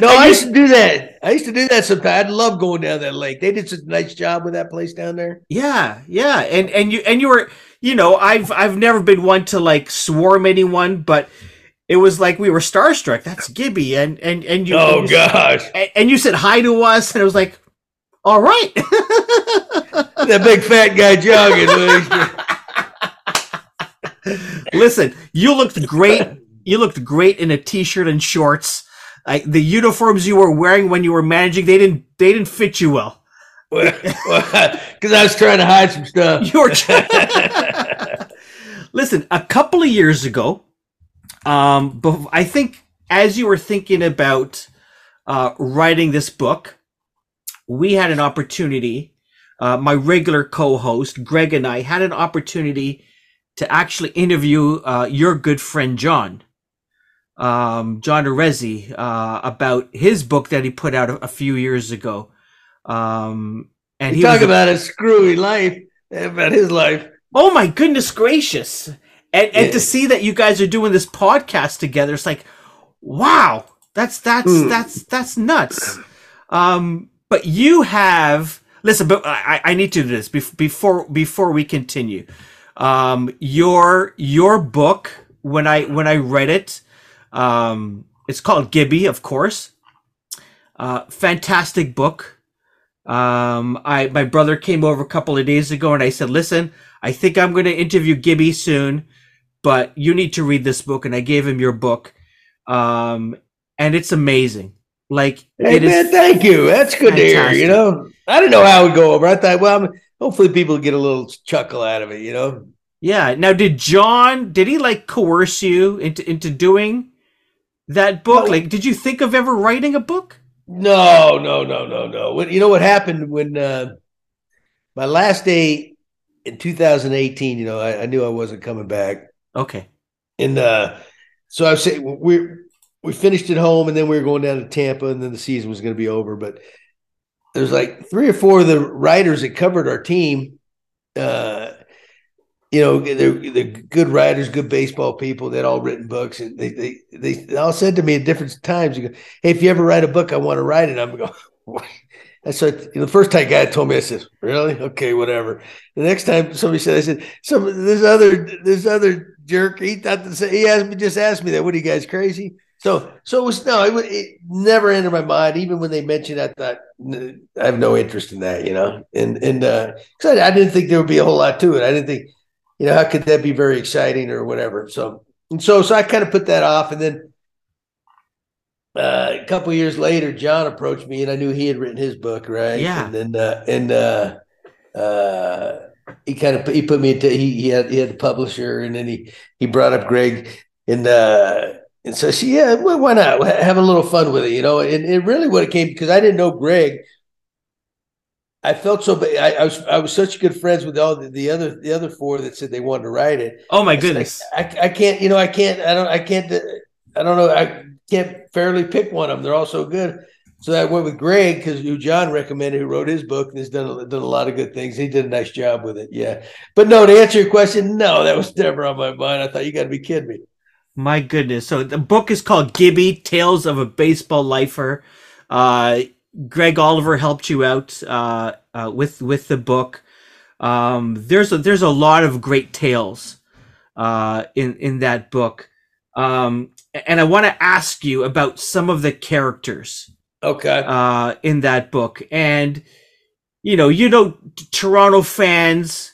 No, 0.00 0.08
And 0.08 0.18
I 0.18 0.26
used 0.28 0.44
to 0.44 0.52
do 0.52 0.68
that. 0.68 1.18
I 1.22 1.30
used 1.32 1.44
to 1.46 1.52
do 1.52 1.68
that 1.68 1.84
sometimes. 1.84 2.26
I 2.26 2.28
love 2.30 2.58
going 2.58 2.80
down 2.82 3.00
that 3.00 3.14
lake. 3.14 3.40
They 3.40 3.52
did 3.52 3.68
such 3.68 3.80
a 3.80 3.86
nice 3.86 4.14
job 4.14 4.44
with 4.44 4.54
that 4.54 4.70
place 4.70 4.92
down 4.94 5.16
there. 5.16 5.42
Yeah, 5.48 6.00
yeah, 6.08 6.40
and 6.40 6.68
and 6.70 6.92
you 6.92 7.00
and 7.06 7.20
you 7.20 7.28
were, 7.28 7.50
you 7.80 7.94
know, 7.94 8.16
I've 8.16 8.50
I've 8.50 8.76
never 8.76 9.00
been 9.00 9.22
one 9.22 9.44
to 9.46 9.60
like 9.60 9.90
swarm 9.90 10.46
anyone, 10.46 11.02
but 11.02 11.28
it 11.88 11.96
was 11.96 12.18
like 12.20 12.38
we 12.38 12.48
were 12.50 12.60
starstruck. 12.60 13.22
That's 13.24 13.48
Gibby, 13.48 13.96
and 13.96 14.18
and 14.20 14.44
and 14.44 14.68
you. 14.68 14.76
Oh 14.76 15.00
and 15.00 15.10
you- 15.10 15.16
gosh, 15.16 15.64
And, 15.74 15.90
and 15.94 16.10
you 16.10 16.16
said 16.18 16.34
hi 16.34 16.60
to 16.62 16.82
us, 16.82 17.14
and 17.14 17.20
it 17.20 17.24
was 17.24 17.34
like, 17.34 17.58
all 18.24 18.40
right. 18.40 18.72
that 18.74 20.40
big 20.44 20.62
fat 20.62 20.88
guy 20.96 21.16
jogging. 21.16 22.46
Listen, 24.72 25.14
you 25.32 25.54
looked 25.54 25.84
great. 25.86 26.22
You 26.64 26.78
looked 26.78 27.04
great 27.04 27.38
in 27.38 27.50
a 27.50 27.56
t-shirt 27.56 28.06
and 28.06 28.22
shorts. 28.22 28.86
I, 29.26 29.40
the 29.40 29.62
uniforms 29.62 30.26
you 30.26 30.36
were 30.36 30.50
wearing 30.50 30.88
when 30.88 31.04
you 31.04 31.12
were 31.12 31.22
managing, 31.22 31.66
they 31.66 31.78
didn't 31.78 32.04
they 32.18 32.32
didn't 32.32 32.48
fit 32.48 32.80
you 32.80 32.90
well. 32.92 33.22
Because 33.70 35.12
I 35.12 35.22
was 35.22 35.36
trying 35.36 35.58
to 35.58 35.64
hide 35.64 35.92
some 35.92 36.04
stuff. 36.04 36.52
You 36.52 36.60
were 36.60 36.72
Listen, 38.92 39.26
a 39.30 39.40
couple 39.40 39.82
of 39.82 39.88
years 39.88 40.24
ago, 40.24 40.64
um, 41.46 42.28
I 42.32 42.44
think 42.44 42.84
as 43.08 43.38
you 43.38 43.46
were 43.46 43.56
thinking 43.56 44.02
about 44.02 44.66
uh, 45.26 45.54
writing 45.58 46.10
this 46.10 46.28
book, 46.28 46.78
we 47.68 47.94
had 47.94 48.10
an 48.10 48.20
opportunity. 48.20 49.14
Uh, 49.60 49.76
my 49.76 49.94
regular 49.94 50.42
co-host 50.44 51.22
Greg 51.22 51.54
and 51.54 51.66
I 51.66 51.82
had 51.82 52.02
an 52.02 52.12
opportunity 52.12 53.04
to 53.56 53.70
actually 53.72 54.10
interview 54.10 54.80
uh, 54.84 55.06
your 55.10 55.34
good 55.36 55.60
friend 55.60 55.98
John, 55.98 56.42
um, 57.36 58.00
John 58.00 58.24
Arezzi, 58.24 58.92
uh, 58.96 59.40
about 59.42 59.88
his 59.92 60.22
book 60.24 60.48
that 60.50 60.64
he 60.64 60.70
put 60.70 60.94
out 60.94 61.10
a, 61.10 61.24
a 61.24 61.28
few 61.28 61.54
years 61.56 61.90
ago. 61.90 62.30
Um, 62.84 63.70
and 63.98 64.16
You 64.16 64.22
he 64.22 64.22
talk 64.22 64.40
about 64.42 64.68
a 64.68 64.78
screwy 64.78 65.36
life, 65.36 65.78
about 66.10 66.52
his 66.52 66.70
life. 66.70 67.06
Oh 67.34 67.52
my 67.52 67.66
goodness 67.66 68.10
gracious. 68.10 68.88
And 69.32 69.54
and 69.54 69.66
Yeah. 69.66 69.72
to 69.72 69.80
see 69.80 70.06
that 70.06 70.22
you 70.22 70.32
guys 70.32 70.60
are 70.60 70.66
doing 70.66 70.92
this 70.92 71.06
podcast 71.06 71.78
together, 71.78 72.14
it's 72.14 72.26
like, 72.26 72.44
wow, 73.00 73.64
that's 73.94 74.18
that's 74.20 74.50
Hmm. 74.50 74.68
that's 74.68 75.04
that's 75.04 75.36
nuts. 75.36 75.98
Um, 76.48 77.10
but 77.28 77.44
you 77.44 77.82
have 77.82 78.60
listen, 78.82 79.06
but 79.06 79.22
I, 79.24 79.60
I 79.64 79.74
need 79.74 79.92
to 79.92 80.02
do 80.02 80.08
this 80.08 80.28
bef- 80.28 80.56
before 80.56 81.08
before 81.08 81.52
we 81.52 81.64
continue. 81.64 82.26
Um, 82.80 83.36
your 83.38 84.14
your 84.16 84.58
book 84.58 85.12
when 85.42 85.66
I 85.66 85.84
when 85.84 86.08
I 86.08 86.16
read 86.16 86.48
it, 86.48 86.80
um, 87.32 88.06
it's 88.26 88.40
called 88.40 88.70
Gibby, 88.70 89.04
of 89.04 89.22
course. 89.22 89.72
Uh, 90.76 91.04
fantastic 91.10 91.94
book. 91.94 92.40
Um, 93.04 93.78
I 93.84 94.08
my 94.08 94.24
brother 94.24 94.56
came 94.56 94.82
over 94.82 95.02
a 95.02 95.06
couple 95.08 95.36
of 95.36 95.44
days 95.44 95.70
ago, 95.70 95.92
and 95.92 96.02
I 96.02 96.08
said, 96.08 96.30
"Listen, 96.30 96.72
I 97.02 97.12
think 97.12 97.36
I'm 97.36 97.52
going 97.52 97.66
to 97.66 97.76
interview 97.76 98.14
Gibby 98.14 98.52
soon, 98.52 99.06
but 99.62 99.92
you 99.96 100.14
need 100.14 100.32
to 100.34 100.42
read 100.42 100.64
this 100.64 100.80
book." 100.80 101.04
And 101.04 101.14
I 101.14 101.20
gave 101.20 101.46
him 101.46 101.60
your 101.60 101.72
book, 101.72 102.14
um, 102.66 103.36
and 103.78 103.94
it's 103.94 104.12
amazing. 104.12 104.74
Like 105.10 105.40
Hey 105.58 105.76
it 105.76 105.82
is 105.84 105.90
man, 105.90 106.10
thank 106.10 106.44
you. 106.44 106.66
That's 106.66 106.94
good 106.94 107.16
to 107.16 107.22
hear. 107.22 107.50
You 107.50 107.68
know, 107.68 108.08
I 108.26 108.40
didn't 108.40 108.52
know 108.52 108.64
how 108.64 108.84
it 108.84 108.88
would 108.88 108.94
go 108.94 109.12
over. 109.12 109.26
I 109.26 109.36
thought, 109.36 109.60
well, 109.60 109.84
I'm, 109.84 110.00
hopefully 110.20 110.48
people 110.50 110.78
get 110.78 110.94
a 110.94 110.98
little 110.98 111.26
chuckle 111.44 111.82
out 111.82 112.02
of 112.02 112.10
it. 112.10 112.20
You 112.22 112.32
know, 112.32 112.68
Yeah. 113.00 113.34
Now, 113.34 113.52
did 113.52 113.78
John? 113.78 114.52
Did 114.52 114.68
he 114.68 114.78
like 114.78 115.06
coerce 115.06 115.62
you 115.62 115.98
into 115.98 116.28
into 116.28 116.50
doing 116.50 117.12
that 117.88 118.24
book? 118.24 118.48
Like, 118.48 118.68
did 118.68 118.84
you 118.84 118.94
think 118.94 119.20
of 119.20 119.34
ever 119.34 119.54
writing 119.54 119.94
a 119.94 120.00
book? 120.00 120.40
no, 120.66 121.38
no, 121.38 121.64
no, 121.64 121.86
no, 121.86 122.06
no. 122.06 122.40
You 122.42 122.60
know 122.60 122.68
what 122.68 122.82
happened 122.82 123.28
when 123.30 123.56
uh, 123.58 123.94
my 124.94 125.04
last 125.06 125.44
day 125.44 125.94
in 126.44 126.58
2018? 126.58 127.58
You 127.58 127.64
know, 127.64 127.80
I, 127.80 128.02
I 128.02 128.06
knew 128.06 128.24
I 128.24 128.28
wasn't 128.28 128.62
coming 128.62 128.86
back. 128.86 129.28
Okay. 129.56 129.88
And 130.38 130.56
uh, 130.58 130.98
so 131.48 131.66
I 131.66 131.72
was 131.72 131.82
saying 131.82 132.20
we 132.20 132.46
we 133.02 133.12
finished 133.12 133.50
at 133.50 133.56
home, 133.56 133.88
and 133.88 133.96
then 133.96 134.08
we 134.08 134.16
were 134.16 134.24
going 134.24 134.42
down 134.42 134.58
to 134.58 134.68
Tampa, 134.68 135.06
and 135.06 135.22
then 135.22 135.32
the 135.32 135.38
season 135.38 135.70
was 135.70 135.80
going 135.80 135.94
to 135.94 135.98
be 135.98 136.08
over. 136.08 136.36
But 136.36 136.60
there's 137.54 137.72
like 137.72 138.08
three 138.08 138.28
or 138.28 138.32
four 138.32 138.60
of 138.60 138.66
the 138.66 138.80
writers 138.80 139.42
that 139.42 139.56
covered 139.56 139.88
our 139.88 140.02
team. 140.02 140.58
Uh, 141.16 141.72
you 142.70 142.80
know, 142.80 143.00
they're, 143.00 143.50
they're 143.50 143.64
good 143.64 144.08
writers, 144.08 144.48
good 144.48 144.68
baseball 144.68 145.14
people. 145.14 145.50
They'd 145.50 145.64
all 145.64 145.80
written 145.80 146.06
books, 146.06 146.38
and 146.38 146.56
they 146.56 146.70
they 146.70 146.98
they, 147.12 147.56
all 147.56 147.72
said 147.72 147.96
to 147.96 148.02
me 148.02 148.14
at 148.14 148.24
different 148.24 148.62
times, 148.62 148.96
"You 148.96 149.08
go, 149.08 149.14
hey, 149.42 149.50
if 149.50 149.62
you 149.62 149.70
ever 149.70 149.84
write 149.84 150.04
a 150.04 150.08
book, 150.08 150.32
I 150.32 150.36
want 150.36 150.58
to 150.58 150.62
write 150.62 150.88
it." 150.88 150.98
I'm 150.98 151.16
going. 151.16 151.32
And 152.42 152.54
so 152.54 152.70
the 152.70 153.06
first 153.06 153.30
time 153.30 153.50
guy 153.50 153.66
told 153.66 153.88
me, 153.88 153.96
I 153.96 154.00
said, 154.00 154.24
"Really? 154.40 154.78
Okay, 154.80 155.12
whatever." 155.14 155.62
The 155.94 156.02
next 156.02 156.24
time 156.24 156.54
somebody 156.54 156.78
said, 156.78 156.96
"I 156.96 157.00
said, 157.00 157.24
some 157.42 157.64
this 157.64 158.02
other 158.02 158.48
this 158.64 158.86
other 158.86 159.36
jerk, 159.44 159.78
he 159.80 159.96
thought 159.96 160.24
the 160.24 160.34
same, 160.34 160.50
he 160.50 160.66
asked 160.66 160.86
me 160.86 160.96
just 160.96 161.18
asked 161.18 161.44
me 161.44 161.50
that. 161.50 161.64
What 161.64 161.74
are 161.74 161.76
you 161.76 161.82
guys 161.82 162.06
crazy?" 162.06 162.56
So 162.80 163.12
so 163.24 163.42
it 163.42 163.44
was 163.44 163.64
no, 163.66 163.84
it, 163.84 164.06
it 164.06 164.38
never 164.48 164.90
entered 164.90 165.10
my 165.10 165.20
mind. 165.22 165.58
Even 165.58 165.80
when 165.80 165.90
they 165.90 166.04
mentioned, 166.04 166.40
I 166.40 166.48
thought 166.48 166.78
I 167.60 167.64
have 167.66 167.78
no 167.78 167.94
interest 167.94 168.32
in 168.32 168.40
that, 168.40 168.66
you 168.66 168.72
know. 168.72 169.06
And 169.14 169.42
and 169.42 169.60
because 169.60 170.38
I, 170.38 170.46
I 170.46 170.50
didn't 170.50 170.72
think 170.72 170.88
there 170.88 170.98
would 170.98 171.06
be 171.06 171.18
a 171.18 171.24
whole 171.24 171.36
lot 171.36 171.60
to 171.60 171.74
it. 171.74 171.82
I 171.82 171.90
didn't 171.90 172.06
think, 172.06 172.30
you 172.78 172.86
know, 172.86 172.94
how 172.94 173.04
could 173.04 173.24
that 173.24 173.42
be 173.42 173.52
very 173.52 173.78
exciting 173.78 174.30
or 174.30 174.44
whatever. 174.44 174.88
So 174.88 175.24
and 175.50 175.62
so 175.62 175.82
so 175.82 175.94
I 175.94 176.02
kind 176.02 176.24
of 176.24 176.30
put 176.30 176.46
that 176.46 176.62
off, 176.62 176.90
and 176.92 177.00
then. 177.00 177.26
Uh, 178.96 179.38
a 179.42 179.44
couple 179.44 179.72
years 179.72 179.96
later, 179.96 180.32
John 180.32 180.66
approached 180.66 181.06
me, 181.06 181.22
and 181.22 181.30
I 181.30 181.36
knew 181.36 181.50
he 181.52 181.68
had 181.68 181.78
written 181.78 181.96
his 181.96 182.16
book, 182.16 182.48
right? 182.48 182.80
Yeah. 182.80 183.04
And 183.04 183.14
then, 183.14 183.36
uh, 183.36 183.64
and 183.68 183.92
uh, 183.92 184.38
uh, 184.98 185.78
he 186.26 186.34
kind 186.34 186.56
of 186.56 186.66
he 186.66 186.82
put 186.82 187.00
me 187.00 187.12
into 187.12 187.30
he 187.30 187.52
he 187.52 187.68
had 187.68 187.88
he 187.88 187.98
had 187.98 188.10
a 188.10 188.14
publisher, 188.14 188.80
and 188.80 188.96
then 188.96 189.06
he 189.06 189.32
he 189.60 189.66
brought 189.66 189.92
up 189.92 190.08
Greg, 190.08 190.48
and 190.88 191.06
uh, 191.06 191.74
and 192.04 192.16
so 192.16 192.30
she 192.30 192.56
yeah, 192.56 192.74
why 192.74 192.94
why 192.94 193.14
not 193.14 193.44
have 193.46 193.76
a 193.76 193.82
little 193.82 194.02
fun 194.02 194.32
with 194.32 194.44
it, 194.44 194.52
you 194.52 194.62
know? 194.62 194.80
And, 194.80 195.04
it 195.04 195.24
really, 195.24 195.48
what 195.48 195.64
it 195.64 195.70
came 195.70 195.88
because 195.88 196.10
I 196.10 196.20
didn't 196.20 196.36
know 196.36 196.50
Greg. 196.50 197.00
I 198.62 198.74
felt 198.74 199.04
so. 199.04 199.16
ba- 199.16 199.38
I, 199.40 199.62
I 199.62 199.64
was 199.64 199.82
I 199.84 199.98
was 199.98 200.12
such 200.12 200.38
good 200.38 200.60
friends 200.60 200.84
with 200.84 200.98
all 200.98 201.16
the, 201.16 201.30
the 201.30 201.50
other 201.50 201.80
the 201.80 201.92
other 201.92 202.10
four 202.10 202.38
that 202.38 202.56
said 202.56 202.70
they 202.70 202.80
wanted 202.80 203.04
to 203.04 203.10
write 203.10 203.40
it. 203.40 203.64
Oh 203.70 203.82
my 203.84 203.92
I 203.92 203.96
goodness. 203.96 204.42
I, 204.52 204.60
I 204.82 204.88
can't, 204.90 205.20
you 205.20 205.28
know, 205.30 205.36
I 205.36 205.46
can't, 205.46 205.80
I 205.80 205.94
don't, 205.94 206.08
I 206.08 206.18
can't, 206.18 206.52
uh, 206.52 206.60
I 207.16 207.22
don't 207.22 207.36
know, 207.38 207.48
I 207.50 207.84
can't 208.10 208.36
fairly 208.52 208.84
pick 208.84 209.12
one 209.12 209.30
of 209.30 209.38
them. 209.38 209.42
They're 209.42 209.54
all 209.54 209.66
so 209.66 209.86
good. 209.86 210.18
So 210.60 210.74
I 210.74 210.84
went 210.84 211.06
with 211.06 211.16
Greg 211.16 211.56
because 211.56 211.80
who 211.80 211.96
John 211.96 212.30
recommended, 212.32 212.82
who 212.82 212.86
wrote 212.86 213.08
his 213.08 213.22
book 213.24 213.48
and 213.48 213.56
has 213.58 213.70
done 213.70 213.98
a- 213.98 214.04
done 214.04 214.20
a 214.20 214.26
lot 214.26 214.46
of 214.46 214.56
good 214.56 214.74
things. 214.74 214.94
He 214.94 215.08
did 215.08 215.24
a 215.24 215.28
nice 215.28 215.50
job 215.52 215.82
with 215.82 215.96
it. 215.96 216.10
Yeah, 216.12 216.44
but 216.74 216.86
no, 216.86 217.06
to 217.06 217.18
answer 217.18 217.40
your 217.40 217.50
question, 217.50 217.96
no, 217.96 218.24
that 218.24 218.36
was 218.36 218.54
never 218.56 218.84
on 218.84 218.98
my 218.98 219.14
mind. 219.14 219.42
I 219.42 219.48
thought 219.48 219.64
you 219.64 219.72
got 219.72 219.84
to 219.84 219.88
be 219.88 220.00
kidding 220.00 220.28
me. 220.28 220.40
My 220.96 221.20
goodness. 221.20 221.66
So 221.66 221.84
the 221.84 221.98
book 221.98 222.30
is 222.30 222.42
called 222.42 222.74
Gibby 222.74 223.16
Tales 223.16 223.66
of 223.66 223.78
a 223.78 223.86
Baseball 223.86 224.44
Lifer. 224.44 225.02
Uh, 225.48 226.02
Greg 226.48 226.78
Oliver 226.78 227.16
helped 227.16 227.48
you 227.50 227.64
out 227.64 228.02
uh, 228.04 228.52
uh, 228.74 228.90
with 228.94 229.22
with 229.22 229.48
the 229.48 229.56
book. 229.56 230.02
Um, 230.60 231.16
there's 231.18 231.52
a, 231.52 231.58
there's 231.58 231.82
a 231.82 231.88
lot 231.90 232.24
of 232.24 232.40
great 232.40 232.72
tales 232.72 233.38
uh, 233.96 234.44
in 234.54 234.76
in 234.76 235.00
that 235.00 235.30
book, 235.30 235.70
um, 236.16 236.72
and 237.06 237.20
I 237.20 237.24
want 237.24 237.46
to 237.46 237.62
ask 237.62 238.04
you 238.04 238.24
about 238.24 238.60
some 238.60 238.90
of 238.90 239.02
the 239.02 239.12
characters 239.12 240.10
Okay. 240.42 240.84
uh, 240.86 241.36
in 241.42 241.60
that 241.60 241.90
book. 241.92 242.22
And 242.32 242.82
you 243.62 243.76
know, 243.76 243.88
you 243.88 244.08
know, 244.08 244.38
Toronto 244.72 245.22
fans, 245.22 246.12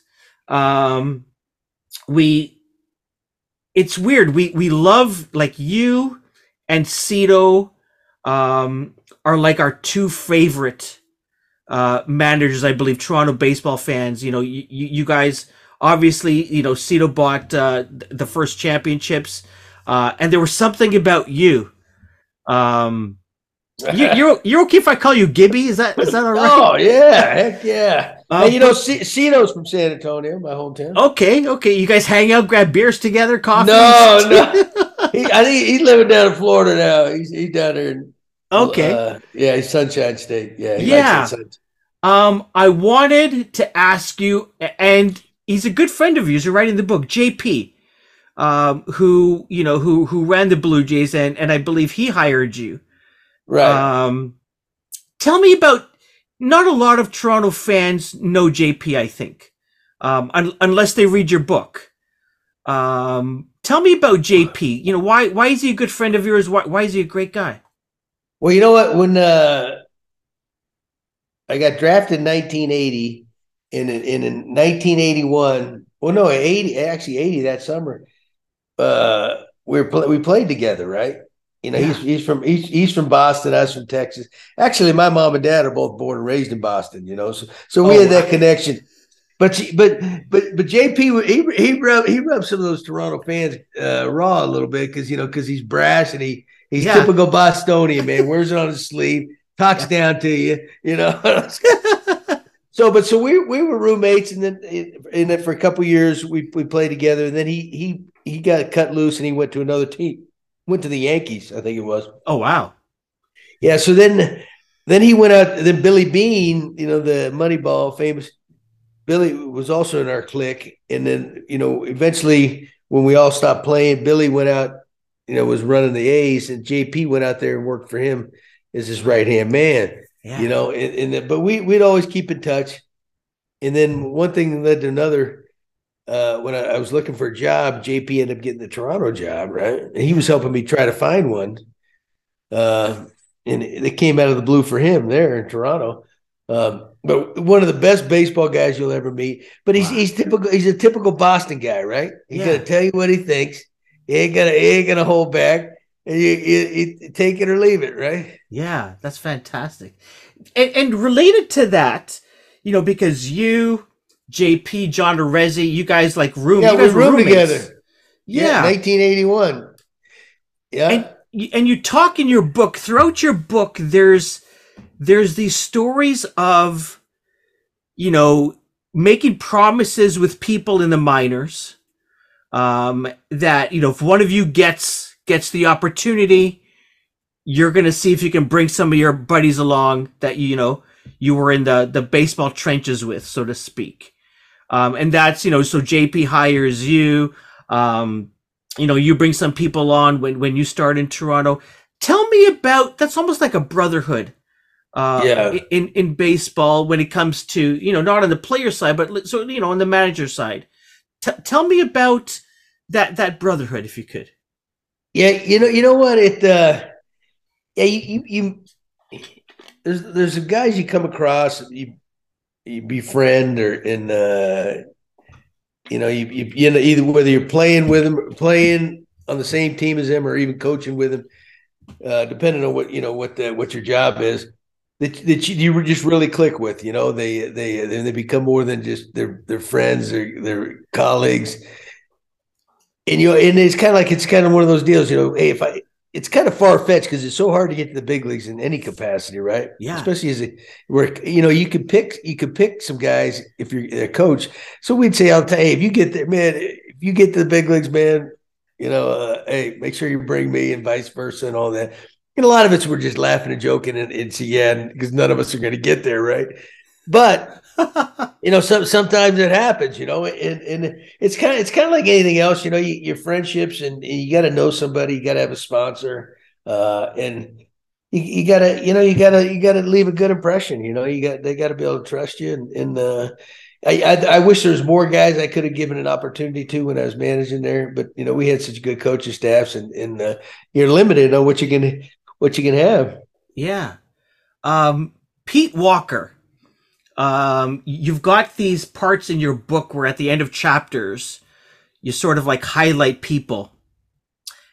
um, 0.49 1.27
we 2.09 2.56
it's 3.77 3.99
weird. 3.99 4.35
We 4.35 4.51
we 4.51 4.71
love 4.71 5.29
like 5.35 5.59
you 5.59 6.23
and 6.69 6.89
Cito 6.89 7.73
um, 8.25 8.95
are 9.25 9.37
like 9.37 9.61
our 9.61 9.71
two 9.71 10.09
favorite 10.09 10.99
uh, 11.69 12.03
managers, 12.07 12.65
I 12.65 12.73
believe. 12.73 12.99
Toronto 12.99 13.35
baseball 13.35 13.77
fans. 13.77 14.25
You 14.25 14.33
know, 14.33 14.41
you, 14.41 14.65
you 14.71 15.05
guys 15.05 15.53
obviously, 15.81 16.47
you 16.47 16.63
know, 16.63 16.75
Cito 16.75 17.07
bought 17.07 17.53
uh, 17.53 17.85
the 17.91 18.27
first 18.27 18.59
championships, 18.59 19.43
uh, 19.87 20.15
and 20.19 20.33
there 20.33 20.41
was 20.41 20.55
something 20.55 20.97
about 20.97 21.29
you. 21.29 21.71
Um, 22.49 23.19
you, 23.79 24.13
you're 24.15 24.41
you're 24.43 24.63
okay 24.63 24.79
if 24.79 24.89
I 24.89 24.95
call 24.95 25.13
you 25.13 25.27
Gibby? 25.27 25.67
Is 25.67 25.77
that 25.77 25.99
is 25.99 26.13
that 26.13 26.25
all 26.25 26.33
right? 26.33 26.51
Oh 26.51 26.77
yeah, 26.77 27.35
heck 27.35 27.65
yeah. 27.65 28.19
Uh, 28.31 28.47
hey, 28.47 28.55
you 28.55 28.59
know, 28.61 28.73
C- 28.73 29.05
Cito's 29.05 29.53
from 29.53 29.67
San 29.67 29.93
Antonio, 29.93 30.39
my 30.39 30.51
hometown. 30.51 30.97
Okay, 30.97 31.47
okay. 31.47 31.75
You 31.75 31.87
guys 31.87 32.07
hang 32.07 32.33
out, 32.33 32.49
grab 32.49 32.73
beers 32.73 32.99
together, 32.99 33.39
coffee. 33.39 33.69
No, 33.69 34.21
no. 34.31 35.11
he, 35.13 35.27
I 35.27 35.45
think 35.45 35.67
he's 35.67 35.83
living 35.83 36.09
down 36.09 36.29
in 36.29 36.35
Florida 36.35 36.75
now. 36.75 37.15
He's 37.15 37.31
he's 37.31 37.53
down 37.53 37.75
there. 37.75 37.91
In, 37.91 38.15
okay. 38.51 38.93
Uh, 38.93 39.21
yeah, 39.35 39.57
he's 39.57 39.69
Sunshine 39.69 40.17
State. 40.17 40.55
Yeah. 40.59 40.77
yeah. 40.77 41.29
Um, 42.03 42.47
I 42.55 42.71
wanted 42.71 43.53
to 43.55 43.77
ask 43.77 44.21
you, 44.21 44.53
and 44.79 45.23
he's 45.47 45.67
a 45.67 45.71
good 45.71 45.91
friend 45.91 46.17
of 46.17 46.31
yours. 46.31 46.47
You're 46.47 46.55
writing 46.55 46.77
the 46.77 46.83
book, 46.83 47.07
JP, 47.07 47.75
um, 48.39 48.83
who 48.85 49.47
you 49.51 49.65
know 49.65 49.79
who 49.79 50.07
who 50.07 50.25
ran 50.25 50.49
the 50.49 50.57
Blue 50.57 50.83
Jays, 50.83 51.15
and 51.15 51.37
and 51.37 51.53
I 51.53 51.59
believe 51.59 51.93
he 51.93 52.09
hired 52.09 52.57
you. 52.57 52.81
Right. 53.47 54.05
Um, 54.07 54.37
tell 55.19 55.41
me 55.41 55.53
about. 55.53 55.91
Not 56.39 56.67
a 56.67 56.73
lot 56.73 56.99
of 56.99 57.11
Toronto 57.11 57.51
fans 57.51 58.15
know 58.15 58.51
JP. 58.51 58.97
I 58.99 59.07
think, 59.07 59.55
um, 60.03 60.31
un- 60.35 60.57
unless 60.61 60.93
they 60.93 61.07
read 61.07 61.31
your 61.31 61.41
book. 61.41 61.93
Um, 62.67 63.49
tell 63.63 63.81
me 63.81 63.95
about 63.95 64.21
JP. 64.21 64.85
You 64.85 64.93
know 64.93 64.99
why? 64.99 65.29
Why 65.29 65.47
is 65.47 65.63
he 65.63 65.71
a 65.71 65.75
good 65.75 65.91
friend 65.91 66.15
of 66.15 66.27
yours? 66.27 66.49
Why? 66.49 66.65
Why 66.65 66.83
is 66.83 66.93
he 66.93 67.01
a 67.01 67.05
great 67.05 67.33
guy? 67.33 67.63
Well, 68.39 68.53
you 68.53 68.61
know 68.61 68.73
what? 68.73 68.97
When 68.97 69.17
uh, 69.17 69.77
I 71.49 71.59
got 71.59 71.79
drafted 71.79 72.19
in 72.19 72.25
1980, 72.25 73.27
and 73.73 73.91
in, 73.91 74.03
in, 74.03 74.23
in 74.23 74.35
1981, 74.55 75.87
well, 76.01 76.13
no, 76.13 76.29
80, 76.29 76.79
actually 76.79 77.19
80 77.19 77.41
that 77.43 77.63
summer, 77.63 78.05
uh, 78.79 79.37
we 79.65 79.81
were 79.81 80.07
we 80.07 80.19
played 80.19 80.49
together, 80.49 80.87
right? 80.87 81.19
You 81.67 81.73
know, 81.73 81.79
yeah. 81.79 81.87
he's 81.87 81.97
he's 81.97 82.25
from 82.25 82.45
he's, 82.45 82.69
he's 82.69 82.95
from 82.95 83.09
Boston, 83.09 83.53
I 83.53 83.63
was 83.63 83.75
from 83.75 83.89
Texas. 83.89 84.29
Actually, 84.57 84.93
my 84.93 85.09
mom 85.09 85.35
and 85.35 85.43
dad 85.43 85.67
are 85.67 85.73
both 85.73 85.99
born 85.99 86.19
and 86.19 86.25
raised 86.25 86.53
in 86.53 86.61
Boston. 86.61 87.09
You 87.09 87.17
know, 87.17 87.33
so 87.33 87.49
so 87.67 87.83
we 87.83 87.97
oh, 87.97 88.03
had 88.03 88.11
that 88.11 88.31
connection. 88.31 88.87
But 89.41 89.61
but 89.75 89.99
but 90.31 90.45
but 90.55 90.67
JP 90.67 90.97
he 91.27 91.43
he 91.57 91.81
rubbed 91.81 92.09
he 92.09 92.21
rubbed 92.21 92.45
some 92.45 92.61
of 92.61 92.67
those 92.67 92.85
Toronto 92.85 93.21
fans 93.25 93.57
uh, 93.83 94.09
raw 94.09 94.45
a 94.45 94.47
little 94.47 94.69
bit 94.69 94.87
because 94.87 95.11
you 95.11 95.17
know 95.17 95.27
because 95.27 95.49
he's 95.49 95.61
brash 95.61 96.13
and 96.13 96.23
he 96.23 96.47
he's 96.71 96.85
yeah. 96.85 96.95
typical 96.95 97.27
Bostonian 97.27 98.07
man 98.07 98.29
wears 98.29 98.53
it 98.53 98.59
on 98.59 98.69
his 98.69 98.87
sleeve 98.87 99.29
talks 99.59 99.91
yeah. 99.91 100.13
down 100.13 100.21
to 100.21 100.29
you 100.29 100.69
you 100.85 100.97
know 100.97 101.21
so 102.71 102.93
but 102.93 103.05
so 103.05 103.19
we 103.19 103.41
we 103.41 103.61
were 103.61 103.77
roommates 103.77 104.31
and 104.31 104.41
then 104.41 104.61
and 105.13 105.29
then 105.29 105.43
for 105.43 105.51
a 105.51 105.59
couple 105.59 105.83
years 105.83 106.25
we 106.25 106.49
we 106.55 106.63
played 106.63 106.91
together 106.91 107.27
and 107.27 107.37
then 107.37 107.49
he 107.49 107.63
he 108.25 108.31
he 108.31 108.39
got 108.39 108.71
cut 108.71 108.95
loose 108.95 109.17
and 109.17 109.27
he 109.27 109.33
went 109.33 109.51
to 109.51 109.61
another 109.61 109.87
team 109.87 110.27
went 110.67 110.83
to 110.83 110.89
the 110.89 110.99
Yankees, 110.99 111.53
I 111.53 111.61
think 111.61 111.79
it 111.79 111.83
was. 111.83 112.09
Oh 112.27 112.39
wow. 112.39 112.75
Yeah. 113.61 113.77
So 113.77 113.95
then 113.95 114.43
then 114.87 115.03
he 115.03 115.15
went 115.15 115.33
out. 115.33 115.59
Then 115.59 115.83
Billy 115.83 116.05
Beane, 116.05 116.77
you 116.79 116.87
know, 116.87 117.01
the 117.01 117.31
Moneyball 117.33 117.97
famous 117.97 118.31
Billy 119.07 119.33
was 119.33 119.71
also 119.71 120.01
in 120.01 120.09
our 120.09 120.23
clique. 120.23 120.79
And 120.91 121.07
then, 121.07 121.45
you 121.49 121.59
know, 121.59 121.85
eventually 121.85 122.71
when 122.89 123.05
we 123.05 123.15
all 123.15 123.31
stopped 123.31 123.65
playing, 123.65 124.05
Billy 124.05 124.29
went 124.29 124.49
out, 124.49 124.81
you 125.27 125.37
know, 125.37 125.45
was 125.45 125.63
running 125.63 125.93
the 125.93 126.09
A's 126.09 126.51
and 126.51 126.67
JP 126.67 127.09
went 127.09 127.25
out 127.25 127.41
there 127.41 127.57
and 127.57 127.67
worked 127.67 127.91
for 127.91 127.99
him 127.99 128.33
as 128.75 128.87
his 128.87 129.03
right 129.03 129.27
hand 129.27 129.51
man. 129.51 130.03
Yeah. 130.23 130.41
You 130.41 130.49
know, 130.49 130.73
and, 130.73 131.15
and 131.15 131.29
but 131.29 131.41
we 131.41 131.61
we'd 131.61 131.83
always 131.83 132.07
keep 132.07 132.31
in 132.31 132.41
touch. 132.41 132.81
And 133.63 133.75
then 133.75 134.05
one 134.05 134.33
thing 134.33 134.63
led 134.63 134.83
to 134.83 134.89
another 134.89 135.46
uh, 136.09 136.39
when 136.41 136.55
I, 136.55 136.61
I, 136.61 136.79
was 136.79 136.93
looking 136.93 137.15
for 137.15 137.27
a 137.27 137.35
job, 137.35 137.83
JP 137.83 138.21
ended 138.21 138.37
up 138.37 138.43
getting 138.43 138.61
the 138.61 138.69
Toronto 138.69 139.11
job, 139.11 139.51
right? 139.51 139.83
And 139.83 139.97
he 139.97 140.15
was 140.15 140.27
helping 140.27 140.53
me 140.53 140.63
try 140.63 140.87
to 140.87 140.93
find 140.93 141.31
one. 141.31 141.59
Uh, 142.51 143.07
and 143.45 143.63
it 143.63 143.97
came 143.97 144.19
out 144.19 144.29
of 144.29 144.37
the 144.37 144.43
blue 144.43 144.63
for 144.63 144.79
him 144.79 145.09
there 145.09 145.37
in 145.39 145.49
Toronto. 145.49 146.05
Um, 146.49 146.91
but 147.03 147.39
one 147.39 147.63
of 147.63 147.69
the 147.69 147.81
best 147.81 148.09
baseball 148.09 148.49
guys 148.49 148.79
you'll 148.79 148.93
ever 148.93 149.11
meet. 149.11 149.45
But 149.65 149.75
he's 149.75 149.91
wow. 149.91 149.97
he's 149.97 150.13
typical. 150.13 150.51
He's 150.51 150.67
a 150.67 150.77
typical 150.77 151.13
Boston 151.13 151.59
guy, 151.59 151.83
right? 151.83 152.13
He's 152.29 152.41
yeah. 152.41 152.47
gonna 152.47 152.65
tell 152.65 152.83
you 152.83 152.91
what 152.93 153.11
he 153.11 153.17
thinks. 153.17 153.63
He 154.07 154.15
ain't 154.15 154.35
gonna 154.35 154.51
he 154.51 154.57
ain't 154.57 154.89
gonna 154.89 155.05
hold 155.05 155.33
back. 155.33 155.71
And 156.05 156.21
you, 156.21 156.31
you, 156.31 156.59
you 157.01 157.11
take 157.11 157.41
it 157.41 157.49
or 157.49 157.59
leave 157.59 157.83
it, 157.83 157.97
right? 157.97 158.39
Yeah, 158.49 158.95
that's 159.01 159.19
fantastic. 159.19 159.97
And, 160.55 160.71
and 160.71 160.95
related 160.95 161.51
to 161.51 161.67
that, 161.69 162.21
you 162.63 162.71
know, 162.71 162.83
because 162.83 163.29
you 163.29 163.89
JP, 164.31 164.91
John 164.91 165.19
Arezzi, 165.19 165.71
you 165.71 165.85
guys 165.85 166.17
like 166.17 166.37
room. 166.37 166.63
Yeah, 166.63 166.75
we 166.75 166.89
room 166.89 167.17
together. 167.17 167.83
Yeah. 168.27 168.63
yeah, 168.63 168.63
1981. 168.65 169.75
Yeah, 170.73 170.91
and, 170.91 171.51
and 171.53 171.69
you 171.69 171.81
talk 171.81 172.19
in 172.19 172.29
your 172.29 172.43
book 172.43 172.77
throughout 172.77 173.23
your 173.23 173.35
book. 173.35 173.77
There's 173.79 174.43
there's 174.99 175.37
these 175.37 175.55
stories 175.55 176.25
of, 176.37 177.01
you 177.95 178.11
know, 178.11 178.57
making 178.93 179.39
promises 179.39 180.19
with 180.19 180.41
people 180.41 180.83
in 180.83 180.91
the 180.91 180.97
minors. 180.97 181.77
Um, 182.53 183.07
that 183.31 183.73
you 183.73 183.81
know, 183.81 183.91
if 183.91 184.03
one 184.03 184.23
of 184.23 184.31
you 184.31 184.45
gets 184.45 185.15
gets 185.27 185.51
the 185.51 185.67
opportunity, 185.67 186.63
you're 187.45 187.71
gonna 187.71 187.93
see 187.93 188.13
if 188.13 188.23
you 188.23 188.31
can 188.31 188.47
bring 188.47 188.69
some 188.69 188.93
of 188.93 188.99
your 188.99 189.13
buddies 189.13 189.59
along 189.59 190.11
that 190.21 190.37
you 190.37 190.57
know 190.57 190.83
you 191.19 191.35
were 191.35 191.53
in 191.53 191.65
the 191.65 191.89
the 191.91 192.03
baseball 192.03 192.51
trenches 192.51 193.05
with, 193.05 193.25
so 193.25 193.45
to 193.45 193.55
speak. 193.55 194.15
Um, 194.71 194.95
and 194.95 195.13
that's, 195.13 195.45
you 195.45 195.51
know, 195.51 195.63
so 195.63 195.81
JP 195.81 196.27
hires 196.27 196.87
you. 196.87 197.35
Um, 197.69 198.33
you 198.79 198.87
know, 198.87 198.97
you 198.97 199.15
bring 199.15 199.33
some 199.33 199.53
people 199.53 199.91
on 199.91 200.21
when, 200.21 200.39
when 200.39 200.57
you 200.57 200.65
start 200.65 200.99
in 200.99 201.09
Toronto. 201.09 201.61
Tell 202.01 202.29
me 202.29 202.47
about 202.47 202.99
that's 202.99 203.17
almost 203.17 203.41
like 203.41 203.55
a 203.55 203.61
brotherhood. 203.61 204.35
Uh, 204.93 205.21
yeah. 205.25 205.59
in, 205.71 205.89
in 205.89 206.15
baseball 206.15 206.89
when 206.89 207.01
it 207.01 207.11
comes 207.11 207.45
to, 207.45 207.77
you 207.77 207.93
know, 207.93 208.01
not 208.01 208.23
on 208.23 208.31
the 208.31 208.37
player 208.37 208.71
side, 208.71 208.97
but 208.97 209.29
so, 209.29 209.43
you 209.43 209.61
know, 209.61 209.71
on 209.71 209.77
the 209.77 209.85
manager 209.85 210.27
side. 210.27 210.67
T- 211.21 211.33
tell 211.45 211.69
me 211.69 211.81
about 211.81 212.41
that, 212.89 213.17
that 213.17 213.39
brotherhood, 213.39 213.85
if 213.85 213.99
you 213.99 214.05
could. 214.05 214.31
Yeah. 215.13 215.31
You 215.31 215.61
know, 215.61 215.67
you 215.67 215.83
know 215.83 215.93
what? 215.95 216.17
It, 216.17 216.43
uh, 216.43 216.87
yeah, 217.75 217.85
you, 217.85 218.23
you, 218.25 218.65
you 219.11 219.21
there's, 219.85 220.03
there's 220.03 220.39
guys 220.41 220.79
you 220.79 220.87
come 220.87 221.05
across, 221.05 221.71
you, 221.71 221.95
you 222.67 222.83
befriend 222.83 223.59
or 223.59 223.75
in 223.75 224.11
uh 224.11 224.83
you 225.89 225.99
know 225.99 226.09
you, 226.09 226.27
you 226.27 226.53
you 226.55 226.71
know 226.71 226.79
either 226.79 227.05
whether 227.05 227.31
you're 227.31 227.49
playing 227.49 227.89
with 227.89 228.05
them 228.05 228.33
playing 228.33 229.07
on 229.29 229.39
the 229.39 229.45
same 229.45 229.77
team 229.77 229.99
as 229.99 230.09
them 230.09 230.27
or 230.27 230.37
even 230.37 230.59
coaching 230.59 230.97
with 230.97 231.13
them 231.13 231.25
uh 232.05 232.25
depending 232.25 232.65
on 232.65 232.75
what 232.75 232.91
you 232.91 233.01
know 233.01 233.13
what 233.13 233.37
the, 233.37 233.51
what 233.51 233.73
your 233.73 233.83
job 233.83 234.21
is 234.21 234.49
that, 234.99 235.15
that 235.27 235.49
you, 235.49 235.73
you 235.73 235.83
just 235.85 236.05
really 236.05 236.29
click 236.29 236.59
with 236.59 236.83
you 236.83 236.93
know 236.93 237.13
they 237.13 237.49
they 237.51 237.87
they 237.87 238.13
become 238.13 238.43
more 238.43 238.65
than 238.65 238.83
just 238.83 239.15
their 239.15 239.43
their 239.47 239.61
friends 239.61 240.13
or 240.13 240.41
their 240.41 240.81
colleagues. 240.93 241.65
And 243.07 243.21
you 243.21 243.29
know 243.29 243.37
and 243.37 243.59
it's 243.59 243.77
kind 243.77 243.89
of 243.89 243.95
like 243.95 244.11
it's 244.11 244.27
kind 244.27 244.47
of 244.47 244.53
one 244.53 244.63
of 244.63 244.69
those 244.69 244.83
deals 244.83 245.11
you 245.11 245.17
know 245.17 245.35
hey 245.35 245.51
if 245.51 245.63
i 245.63 245.81
it's 246.17 246.29
kind 246.29 246.49
of 246.49 246.55
far 246.57 246.79
fetched 246.79 247.05
because 247.05 247.23
it's 247.23 247.37
so 247.37 247.51
hard 247.51 247.69
to 247.69 247.77
get 247.77 247.89
to 247.89 247.95
the 247.95 248.01
big 248.01 248.25
leagues 248.25 248.49
in 248.49 248.59
any 248.59 248.79
capacity, 248.79 249.39
right? 249.39 249.69
Yeah. 249.79 249.99
Especially 249.99 250.31
as 250.31 250.41
a 250.41 250.57
where 250.89 251.23
you 251.23 251.43
know 251.43 251.51
you 251.51 251.69
could 251.69 251.89
pick 251.89 252.19
you 252.25 252.37
could 252.37 252.55
pick 252.55 252.81
some 252.81 252.97
guys 252.97 253.43
if 253.59 253.71
you're 253.71 253.85
a 254.03 254.09
coach. 254.09 254.49
So 254.81 254.95
we'd 254.95 255.15
say, 255.15 255.31
"I'll 255.31 255.45
tell 255.45 255.61
you, 255.61 255.73
if 255.73 255.83
you 255.83 255.91
get 255.91 256.15
there, 256.15 256.27
man, 256.27 256.55
if 256.57 256.97
you 257.01 257.13
get 257.13 257.35
to 257.35 257.45
the 257.45 257.51
big 257.51 257.69
leagues, 257.69 257.91
man, 257.91 258.33
you 258.79 258.89
know, 258.89 259.11
uh, 259.11 259.45
hey, 259.47 259.77
make 259.79 259.95
sure 259.95 260.09
you 260.09 260.21
bring 260.21 260.51
me 260.51 260.73
and 260.73 260.83
vice 260.83 261.11
versa 261.11 261.49
and 261.49 261.55
all 261.55 261.73
that." 261.73 261.93
And 262.37 262.45
a 262.45 262.49
lot 262.49 262.65
of 262.65 262.73
us 262.73 262.87
were 262.87 262.99
just 262.99 263.19
laughing 263.19 263.53
and 263.53 263.61
joking 263.61 263.99
and, 263.99 264.11
and 264.11 264.41
yeah, 264.41 264.85
because 264.85 265.13
none 265.13 265.31
of 265.31 265.39
us 265.39 265.55
are 265.55 265.59
going 265.59 265.75
to 265.75 265.81
get 265.81 266.03
there, 266.03 266.23
right? 266.23 266.49
But 267.07 267.63
you 268.43 268.51
know, 268.51 268.61
some 268.61 268.85
sometimes 268.85 269.39
it 269.39 269.51
happens, 269.51 269.99
you 269.99 270.07
know, 270.07 270.25
and, 270.25 270.63
and 270.63 271.03
it's 271.21 271.37
kind 271.37 271.55
of 271.55 271.61
it's 271.61 271.71
kind 271.71 271.87
of 271.87 271.93
like 271.93 272.07
anything 272.07 272.39
else, 272.39 272.65
you 272.65 272.71
know, 272.71 272.77
you, 272.77 272.95
your 272.95 273.17
friendships 273.17 273.81
and, 273.81 274.03
you 274.05 274.31
got 274.31 274.43
to 274.43 274.51
know 274.51 274.71
somebody, 274.71 275.15
you 275.15 275.25
got 275.25 275.35
to 275.35 275.41
have 275.41 275.51
a 275.51 275.57
sponsor, 275.57 276.37
uh, 276.65 277.11
and 277.17 277.61
you, 278.11 278.23
you 278.23 278.47
gotta, 278.47 278.85
you 278.85 278.95
know, 278.95 279.01
you 279.01 279.17
gotta 279.17 279.53
you 279.53 279.61
gotta 279.61 279.83
leave 279.83 280.09
a 280.09 280.13
good 280.13 280.31
impression, 280.31 280.85
you 280.85 280.95
know, 280.95 281.05
you 281.05 281.21
got 281.21 281.43
they 281.43 281.55
got 281.55 281.69
to 281.69 281.75
be 281.75 281.85
able 281.85 282.03
to 282.03 282.09
trust 282.09 282.41
you, 282.41 282.55
and, 282.55 282.71
and 282.73 282.99
uh, 282.99 283.31
I, 283.87 284.03
I, 284.03 284.15
I 284.15 284.39
wish 284.41 284.63
there 284.63 284.73
was 284.73 284.83
more 284.83 285.07
guys 285.07 285.39
I 285.39 285.47
could 285.49 285.65
have 285.65 285.75
given 285.75 285.99
an 285.99 286.07
opportunity 286.07 286.65
to 286.67 286.87
when 286.87 286.99
I 286.99 287.05
was 287.05 287.17
managing 287.17 287.63
there, 287.63 287.91
but 287.91 288.09
you 288.17 288.25
know, 288.25 288.33
we 288.33 288.49
had 288.49 288.63
such 288.63 288.83
good 288.83 289.01
coaching 289.01 289.33
staffs, 289.33 289.75
and 289.75 289.93
and 289.93 290.21
uh, 290.21 290.37
you're 290.73 290.91
limited 290.91 291.35
on 291.35 291.45
what 291.45 291.61
you 291.61 291.69
can 291.69 292.05
what 292.39 292.57
you 292.57 292.65
can 292.65 292.75
have. 292.75 293.19
Yeah, 293.55 293.97
um, 294.65 295.13
Pete 295.45 295.75
Walker 295.75 296.36
um, 297.17 297.83
you've 297.85 298.23
got 298.23 298.57
these 298.57 298.85
parts 298.85 299.31
in 299.31 299.41
your 299.41 299.55
book 299.55 299.95
where 299.95 300.07
at 300.07 300.17
the 300.17 300.31
end 300.31 300.41
of 300.43 300.53
chapters, 300.53 301.41
you 302.03 302.13
sort 302.13 302.39
of 302.39 302.47
like 302.47 302.65
highlight 302.65 303.23
people. 303.23 303.73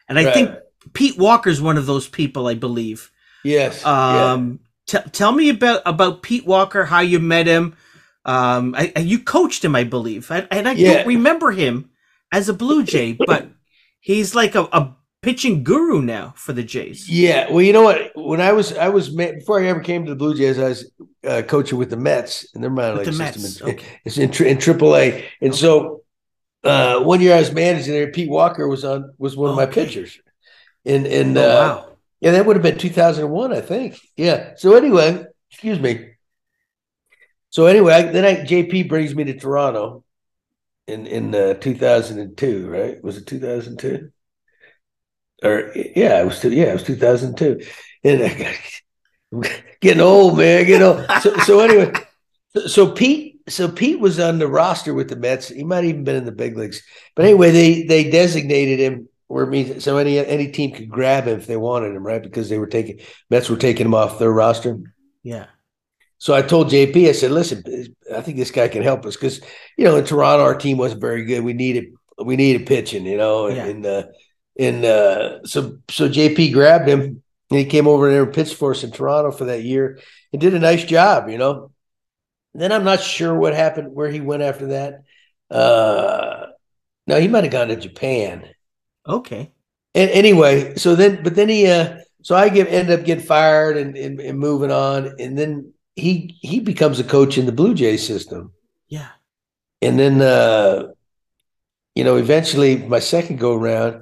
And 0.10 0.20
I 0.20 0.26
Right. 0.26 0.34
think 0.34 0.56
Pete 0.94 1.18
Walker's 1.18 1.62
one 1.62 1.78
of 1.78 1.86
those 1.86 2.08
people, 2.08 2.48
I 2.48 2.54
believe. 2.56 3.12
Yes. 3.44 3.82
yeah. 3.84 4.32
Um, 4.34 4.60
t- 4.88 4.98
tell 5.12 5.32
me 5.32 5.50
about 5.50 5.82
about 5.86 6.22
Pete 6.22 6.46
Walker, 6.46 6.84
how 6.86 7.00
you 7.00 7.20
met 7.20 7.48
him. 7.48 7.76
Um, 8.26 8.76
I, 8.78 8.92
I- 8.96 9.00
you 9.00 9.20
coached 9.20 9.64
him, 9.66 9.76
I 9.76 9.84
believe, 9.86 10.30
I, 10.32 10.48
and 10.52 10.68
I 10.68 10.74
Yeah. 10.74 10.94
don't 10.96 11.08
remember 11.08 11.52
him 11.52 11.90
as 12.32 12.50
a 12.50 12.54
Blue 12.54 12.84
Jay, 12.84 13.14
but 13.14 13.48
he's 14.00 14.34
like 14.36 14.56
a, 14.56 14.64
a 14.72 14.96
pitching 15.24 15.64
guru 15.64 16.02
now 16.02 16.34
for 16.38 16.54
the 16.54 16.62
Jays. 16.64 17.10
Yeah, 17.10 17.50
well, 17.50 17.62
you 17.62 17.74
know 17.74 17.82
what? 17.82 18.12
When 18.16 18.40
I 18.42 18.52
was, 18.52 18.78
I 18.78 18.90
was 18.90 19.10
before 19.10 19.60
I 19.60 19.68
ever 19.68 19.80
came 19.80 20.06
to 20.06 20.12
the 20.12 20.16
Blue 20.16 20.36
Jays, 20.36 20.60
I 20.60 20.70
was 20.70 20.92
uh, 21.26 21.42
coaching 21.48 21.80
with 21.80 21.90
the 21.90 21.98
Mets 21.98 22.54
in 22.54 22.62
their 22.62 22.70
minor 22.70 22.98
league 22.98 23.14
system. 23.14 23.42
Mets, 23.42 23.62
in, 23.62 23.70
okay. 23.70 23.86
It's 24.06 24.18
in, 24.18 24.30
in 24.46 24.58
AAA, 24.58 25.24
and 25.42 25.56
so 25.56 26.04
uh, 26.64 27.02
one 27.02 27.22
year 27.22 27.36
I 27.36 27.40
was 27.40 27.52
managing 27.52 27.94
there. 27.94 28.12
Pete 28.12 28.30
Walker 28.30 28.68
was 28.68 28.86
on 28.86 29.14
was 29.18 29.36
one 29.36 29.50
of 29.50 29.56
my 29.56 29.66
pitchers, 29.66 30.20
and 30.86 31.08
and 31.08 31.38
Oh, 31.38 31.42
uh, 31.42 31.46
wow. 31.46 31.96
yeah, 32.22 32.32
that 32.32 32.46
would 32.46 32.56
have 32.56 32.64
been 32.64 32.78
2001, 32.78 33.54
I 33.54 33.62
think. 33.62 34.00
Yeah. 34.16 34.54
So 34.58 34.76
anyway, 34.76 35.26
excuse 35.50 35.80
me. 35.80 36.12
So 37.50 37.68
anyway, 37.68 37.94
I, 37.94 38.02
then 38.04 38.26
I, 38.26 38.36
JP 38.44 38.90
brings 38.90 39.16
me 39.16 39.24
to 39.26 39.34
Toronto 39.38 40.04
in 40.88 41.06
in 41.08 41.34
uh, 41.36 41.54
2002, 41.56 42.70
right? 42.70 43.04
Was 43.04 43.18
it 43.18 43.28
2002? 43.28 44.12
Or 45.44 45.72
yeah, 45.76 46.22
it 46.22 46.26
was 46.26 46.40
two, 46.40 46.52
yeah, 46.52 46.66
it 46.66 46.74
was 46.74 46.84
2002. 46.84 47.62
And 48.04 48.24
I 48.24 48.34
got, 49.42 49.52
getting 49.82 50.02
old, 50.02 50.38
man, 50.38 50.66
getting 50.66 50.88
old. 50.88 51.06
So, 51.22 51.36
so 51.38 51.60
anyway, 51.60 51.92
so, 52.68 52.92
Pete, 52.92 53.42
so 53.50 53.70
Pete 53.70 54.00
was 54.00 54.20
on 54.20 54.40
the 54.40 54.48
roster 54.48 54.94
with 54.94 55.10
the 55.10 55.16
Mets. 55.16 55.50
He 55.50 55.64
might 55.64 55.78
have 55.78 55.86
even 55.86 56.04
been 56.04 56.16
in 56.16 56.26
the 56.26 56.32
big 56.32 56.58
leagues. 56.58 56.84
But 57.16 57.26
anyway, 57.26 57.52
they 57.52 57.84
they 57.84 58.10
designated 58.10 58.80
him 58.80 59.10
where 59.28 59.46
means 59.46 59.84
so 59.84 59.98
any 59.98 60.20
any 60.20 60.52
team 60.52 60.72
could 60.72 60.90
grab 60.90 61.26
him 61.26 61.40
if 61.40 61.48
they 61.48 61.58
wanted 61.58 61.96
him, 61.96 62.06
right? 62.06 62.22
Because 62.22 62.50
they 62.50 62.60
were 62.60 62.68
taking 62.68 63.00
Mets 63.30 63.50
were 63.50 63.58
taking 63.58 63.86
him 63.86 63.96
off 63.96 64.20
their 64.20 64.32
roster. 64.32 64.80
Yeah. 65.24 65.48
So 66.20 66.34
I 66.34 66.42
told 66.42 66.70
JP, 66.70 67.10
I 67.10 67.12
said, 67.12 67.32
listen, 67.32 67.64
I 68.16 68.22
think 68.22 68.38
this 68.38 68.52
guy 68.52 68.70
can 68.70 68.82
help 68.82 69.06
us 69.06 69.16
because 69.18 69.42
you 69.78 69.84
know 69.84 69.98
in 69.98 70.06
Toronto 70.06 70.44
our 70.44 70.56
team 70.56 70.78
wasn't 70.78 71.02
very 71.02 71.26
good. 71.26 71.44
We 71.44 71.54
needed 71.54 71.94
we 72.24 72.36
needed 72.36 72.68
pitching, 72.68 73.06
you 73.06 73.18
know, 73.18 73.48
Yeah. 73.48 73.66
and 73.66 73.86
uh, 73.86 74.04
and 74.58 74.86
uh, 74.86 75.44
so 75.46 75.78
so 75.90 76.08
JP 76.10 76.54
grabbed 76.54 76.88
him 76.88 77.02
and 77.50 77.60
he 77.60 77.66
came 77.66 77.88
over 77.88 78.10
there 78.10 78.24
and 78.24 78.34
pitched 78.34 78.56
for 78.56 78.72
us 78.72 78.84
in 78.84 78.92
Toronto 78.92 79.32
for 79.32 79.46
that 79.46 79.64
year 79.64 80.00
and 80.32 80.42
did 80.42 80.54
a 80.54 80.60
nice 80.60 80.84
job, 80.84 81.30
you 81.30 81.38
know. 81.38 81.72
Then 82.54 82.72
I'm 82.72 82.84
not 82.84 83.02
sure 83.02 83.34
what 83.34 83.54
happened 83.56 83.94
where 83.94 84.10
he 84.10 84.22
went 84.22 84.44
after 84.44 84.68
that. 84.68 85.04
Uh, 85.50 86.48
no, 87.08 87.20
he 87.20 87.28
might 87.28 87.44
have 87.44 87.52
gone 87.54 87.68
to 87.70 87.76
Japan. 87.76 88.48
Okay. 89.08 89.52
And 89.96 90.10
anyway, 90.12 90.76
so 90.76 90.96
then, 90.96 91.24
but 91.24 91.36
then 91.36 91.50
he, 91.50 91.68
uh, 91.68 91.98
so 92.22 92.36
I 92.36 92.50
get 92.50 92.68
end 92.68 92.90
up 92.90 93.04
getting 93.06 93.24
fired 93.24 93.78
and, 93.78 93.96
and, 93.98 94.20
and 94.20 94.40
moving 94.40 94.72
on, 94.72 95.16
and 95.20 95.38
then 95.38 95.74
he 95.96 96.38
he 96.42 96.60
becomes 96.60 97.00
a 97.00 97.04
coach 97.04 97.38
in 97.38 97.46
the 97.46 97.52
Blue 97.52 97.74
Jay 97.76 97.98
system, 97.98 98.54
Yeah. 98.88 99.10
and 99.82 100.00
then 100.00 100.22
uh, 100.22 100.88
you 101.96 102.04
know 102.04 102.16
eventually 102.16 102.78
my 102.78 103.00
second 103.00 103.40
go 103.40 103.54
around 103.54 104.02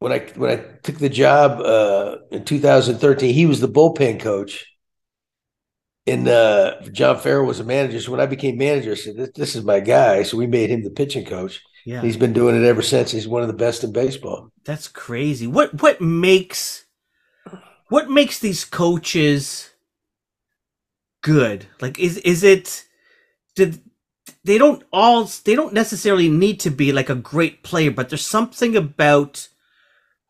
when 0.00 0.12
I 0.12 0.18
when 0.34 0.50
I 0.50 0.56
took 0.82 0.98
the 0.98 1.08
job 1.08 1.60
uh, 1.60 2.16
in 2.32 2.44
2013, 2.44 3.32
he 3.32 3.46
was 3.46 3.60
the 3.60 3.68
bullpen 3.68 4.18
coach, 4.18 4.66
and 6.06 6.26
uh, 6.26 6.80
John 6.90 7.18
Farrell 7.18 7.46
was 7.46 7.60
a 7.60 7.64
manager. 7.64 8.00
So 8.00 8.10
when 8.10 8.20
I 8.20 8.26
became 8.26 8.56
manager, 8.56 8.92
I 8.92 8.94
said 8.94 9.16
this, 9.16 9.30
this 9.36 9.56
is 9.56 9.62
my 9.62 9.78
guy. 9.78 10.22
So 10.22 10.38
we 10.38 10.46
made 10.46 10.70
him 10.70 10.82
the 10.82 10.90
pitching 10.90 11.26
coach. 11.26 11.60
Yeah. 11.84 12.00
He's 12.00 12.16
been 12.16 12.32
doing 12.32 12.56
it 12.56 12.66
ever 12.66 12.82
since. 12.82 13.10
He's 13.10 13.28
one 13.28 13.42
of 13.42 13.48
the 13.48 13.54
best 13.54 13.84
in 13.84 13.92
baseball. 13.92 14.50
That's 14.64 14.88
crazy. 14.88 15.46
What 15.46 15.82
what 15.82 16.00
makes 16.00 16.86
what 17.88 18.10
makes 18.10 18.38
these 18.38 18.64
coaches 18.64 19.70
good? 21.22 21.66
Like 21.78 21.98
is 21.98 22.16
is 22.18 22.42
it 22.42 22.86
did 23.54 23.82
they 24.44 24.56
don't 24.56 24.82
all 24.94 25.24
they 25.44 25.54
don't 25.54 25.74
necessarily 25.74 26.30
need 26.30 26.58
to 26.60 26.70
be 26.70 26.90
like 26.90 27.10
a 27.10 27.14
great 27.14 27.62
player, 27.62 27.90
but 27.90 28.08
there's 28.08 28.26
something 28.26 28.74
about 28.76 29.48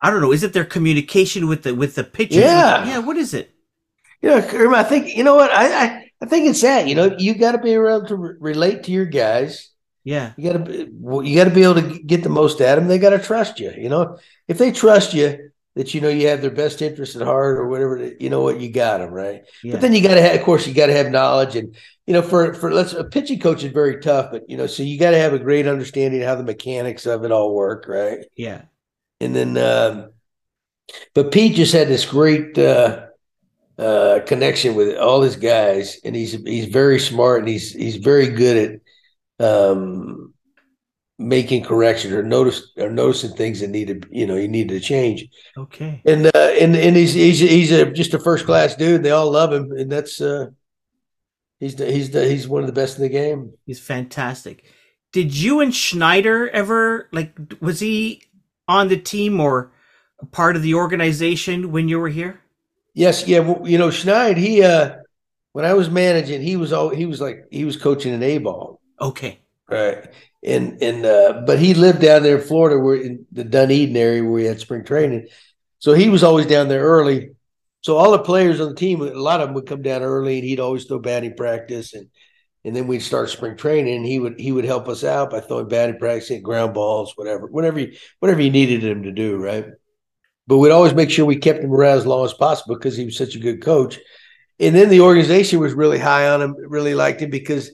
I 0.01 0.09
don't 0.09 0.21
know, 0.21 0.31
is 0.31 0.43
it 0.43 0.53
their 0.53 0.65
communication 0.65 1.47
with 1.47 1.63
the 1.63 1.75
with 1.75 1.95
the 1.95 2.03
pitchers? 2.03 2.37
Yeah. 2.37 2.85
Yeah, 2.85 2.99
what 2.99 3.17
is 3.17 3.33
it? 3.33 3.53
Yeah, 4.21 4.41
Kerm, 4.41 4.73
I 4.75 4.83
think 4.83 5.15
you 5.15 5.23
know 5.23 5.35
what 5.35 5.51
I 5.51 5.85
I, 5.85 6.11
I 6.21 6.25
think 6.25 6.47
it's 6.47 6.61
that 6.61 6.87
you 6.87 6.95
know 6.95 7.15
you 7.17 7.35
got 7.35 7.53
to 7.53 7.57
be 7.57 7.73
able 7.73 8.05
to 8.05 8.15
re- 8.15 8.35
relate 8.39 8.83
to 8.83 8.91
your 8.91 9.05
guys. 9.05 9.69
Yeah. 10.03 10.33
You 10.37 10.51
got 10.51 10.65
to 10.65 10.89
well, 10.93 11.23
you 11.23 11.35
got 11.35 11.45
to 11.45 11.55
be 11.55 11.63
able 11.63 11.75
to 11.75 11.99
get 11.99 12.23
the 12.23 12.29
most 12.29 12.61
out 12.61 12.77
of 12.77 12.83
them. 12.83 12.87
They 12.87 12.99
got 12.99 13.11
to 13.11 13.19
trust 13.19 13.59
you. 13.59 13.71
You 13.77 13.89
know, 13.89 14.17
if 14.47 14.57
they 14.57 14.71
trust 14.71 15.13
you 15.13 15.51
that 15.75 15.93
you 15.93 16.01
know 16.01 16.09
you 16.09 16.27
have 16.27 16.41
their 16.41 16.51
best 16.51 16.81
interest 16.81 17.15
at 17.15 17.21
heart 17.21 17.57
or 17.57 17.67
whatever, 17.67 18.11
you 18.19 18.29
know 18.29 18.41
what 18.41 18.59
you 18.59 18.71
got 18.71 18.99
them 18.99 19.11
right. 19.11 19.43
Yeah. 19.63 19.73
But 19.73 19.81
then 19.81 19.93
you 19.93 20.01
got 20.01 20.15
to 20.15 20.21
have, 20.21 20.35
of 20.35 20.43
course, 20.43 20.67
you 20.67 20.73
got 20.73 20.87
to 20.87 20.93
have 20.93 21.11
knowledge 21.11 21.55
and 21.55 21.75
you 22.07 22.13
know 22.13 22.21
for 22.21 22.53
for 22.53 22.73
let's 22.73 22.93
a 22.93 23.03
pitching 23.03 23.39
coach 23.39 23.63
is 23.63 23.71
very 23.71 23.99
tough, 24.01 24.31
but 24.31 24.49
you 24.49 24.57
know 24.57 24.67
so 24.67 24.83
you 24.83 24.99
got 24.99 25.11
to 25.11 25.19
have 25.19 25.33
a 25.33 25.39
great 25.39 25.67
understanding 25.67 26.21
of 26.21 26.27
how 26.27 26.35
the 26.35 26.43
mechanics 26.43 27.05
of 27.05 27.23
it 27.23 27.31
all 27.31 27.53
work, 27.53 27.87
right? 27.87 28.25
yeah. 28.35 28.63
And 29.21 29.35
then 29.35 29.57
um, 29.57 30.11
but 31.13 31.31
Pete 31.31 31.55
just 31.55 31.73
had 31.73 31.87
this 31.87 32.05
great 32.05 32.57
uh, 32.57 33.07
uh, 33.77 34.19
connection 34.25 34.75
with 34.75 34.97
all 34.97 35.21
his 35.21 35.35
guys, 35.35 35.99
and 36.03 36.15
he's 36.15 36.33
he's 36.43 36.65
very 36.65 36.99
smart 36.99 37.39
and 37.39 37.47
he's 37.47 37.71
he's 37.71 37.97
very 37.97 38.27
good 38.27 38.81
at 39.39 39.45
um, 39.45 40.33
making 41.17 41.63
corrections 41.63 42.13
or 42.13 42.23
notice 42.23 42.71
or 42.77 42.89
noticing 42.89 43.31
things 43.31 43.59
that 43.59 43.69
needed 43.69 44.07
you 44.11 44.25
know 44.25 44.35
you 44.35 44.47
needed 44.47 44.79
to 44.79 44.85
change. 44.85 45.27
Okay. 45.57 46.01
And 46.05 46.27
uh, 46.27 46.51
and 46.59 46.75
and 46.75 46.95
he's 46.95 47.13
he's 47.13 47.39
he's 47.39 47.71
a, 47.71 47.91
just 47.91 48.13
a 48.13 48.19
first 48.19 48.45
class 48.45 48.75
dude. 48.75 49.03
They 49.03 49.11
all 49.11 49.31
love 49.31 49.53
him, 49.53 49.71
and 49.71 49.91
that's 49.91 50.19
uh, 50.19 50.47
he's 51.59 51.75
the, 51.75 51.91
he's 51.91 52.11
the, 52.11 52.27
he's 52.27 52.47
one 52.47 52.63
of 52.63 52.67
the 52.67 52.73
best 52.73 52.97
in 52.97 53.03
the 53.03 53.09
game. 53.09 53.53
He's 53.65 53.79
fantastic. 53.79 54.65
Did 55.13 55.35
you 55.35 55.59
and 55.59 55.75
Schneider 55.75 56.49
ever 56.49 57.09
like 57.11 57.37
was 57.59 57.79
he 57.79 58.23
on 58.71 58.87
the 58.87 58.97
team 58.97 59.39
or 59.39 59.71
a 60.19 60.25
part 60.25 60.55
of 60.55 60.61
the 60.63 60.73
organization 60.75 61.71
when 61.71 61.87
you 61.89 61.99
were 61.99 62.09
here? 62.09 62.41
Yes, 62.93 63.27
yeah. 63.27 63.39
well, 63.39 63.67
You 63.67 63.77
know, 63.77 63.89
Schneid, 63.89 64.37
he 64.37 64.63
uh 64.63 64.97
when 65.53 65.65
I 65.65 65.73
was 65.73 65.89
managing, 65.89 66.41
he 66.41 66.55
was 66.57 66.71
all 66.73 66.89
he 66.89 67.05
was 67.05 67.19
like 67.21 67.45
he 67.51 67.65
was 67.65 67.77
coaching 67.77 68.13
an 68.13 68.23
A 68.23 68.37
ball. 68.37 68.81
Okay. 68.99 69.39
Right. 69.69 70.07
And 70.43 70.81
and 70.81 71.05
uh 71.05 71.43
but 71.45 71.59
he 71.59 71.73
lived 71.73 72.01
down 72.01 72.23
there 72.23 72.37
in 72.37 72.47
Florida 72.47 72.79
where 72.79 72.95
in 72.95 73.25
the 73.31 73.43
Dunedin 73.43 73.95
area 73.97 74.23
where 74.23 74.31
we 74.31 74.45
had 74.45 74.59
spring 74.59 74.83
training. 74.83 75.27
So 75.79 75.93
he 75.93 76.09
was 76.09 76.23
always 76.23 76.45
down 76.45 76.67
there 76.67 76.83
early. 76.83 77.31
So 77.81 77.97
all 77.97 78.11
the 78.11 78.19
players 78.19 78.61
on 78.61 78.69
the 78.69 78.75
team, 78.75 79.01
a 79.01 79.05
lot 79.13 79.41
of 79.41 79.47
them 79.47 79.55
would 79.55 79.65
come 79.67 79.81
down 79.81 80.03
early 80.03 80.35
and 80.37 80.43
he'd 80.47 80.59
always 80.59 80.85
throw 80.85 80.99
batting 80.99 81.35
practice 81.35 81.93
and 81.93 82.07
and 82.63 82.75
then 82.75 82.87
we'd 82.87 83.01
start 83.01 83.29
spring 83.29 83.57
training 83.57 83.95
and 83.95 84.05
he 84.05 84.19
would 84.19 84.39
he 84.39 84.51
would 84.51 84.65
help 84.65 84.87
us 84.87 85.03
out 85.03 85.31
by 85.31 85.39
throwing 85.39 85.67
batting 85.67 85.97
practice, 85.97 86.29
hitting 86.29 86.43
ground 86.43 86.73
balls, 86.73 87.13
whatever, 87.15 87.47
whatever 87.47 87.79
you, 87.79 87.95
whatever 88.19 88.41
you 88.41 88.51
needed 88.51 88.83
him 88.83 89.03
to 89.03 89.11
do, 89.11 89.37
right? 89.37 89.65
But 90.47 90.57
we'd 90.57 90.71
always 90.71 90.93
make 90.93 91.09
sure 91.09 91.25
we 91.25 91.37
kept 91.37 91.63
him 91.63 91.71
around 91.73 91.97
as 91.97 92.05
long 92.05 92.25
as 92.25 92.33
possible 92.33 92.75
because 92.75 92.97
he 92.97 93.05
was 93.05 93.17
such 93.17 93.35
a 93.35 93.39
good 93.39 93.61
coach. 93.61 93.99
And 94.59 94.75
then 94.75 94.89
the 94.89 95.01
organization 95.01 95.59
was 95.59 95.73
really 95.73 95.97
high 95.97 96.27
on 96.27 96.41
him, 96.41 96.55
really 96.57 96.93
liked 96.93 97.21
him 97.21 97.29
because 97.29 97.71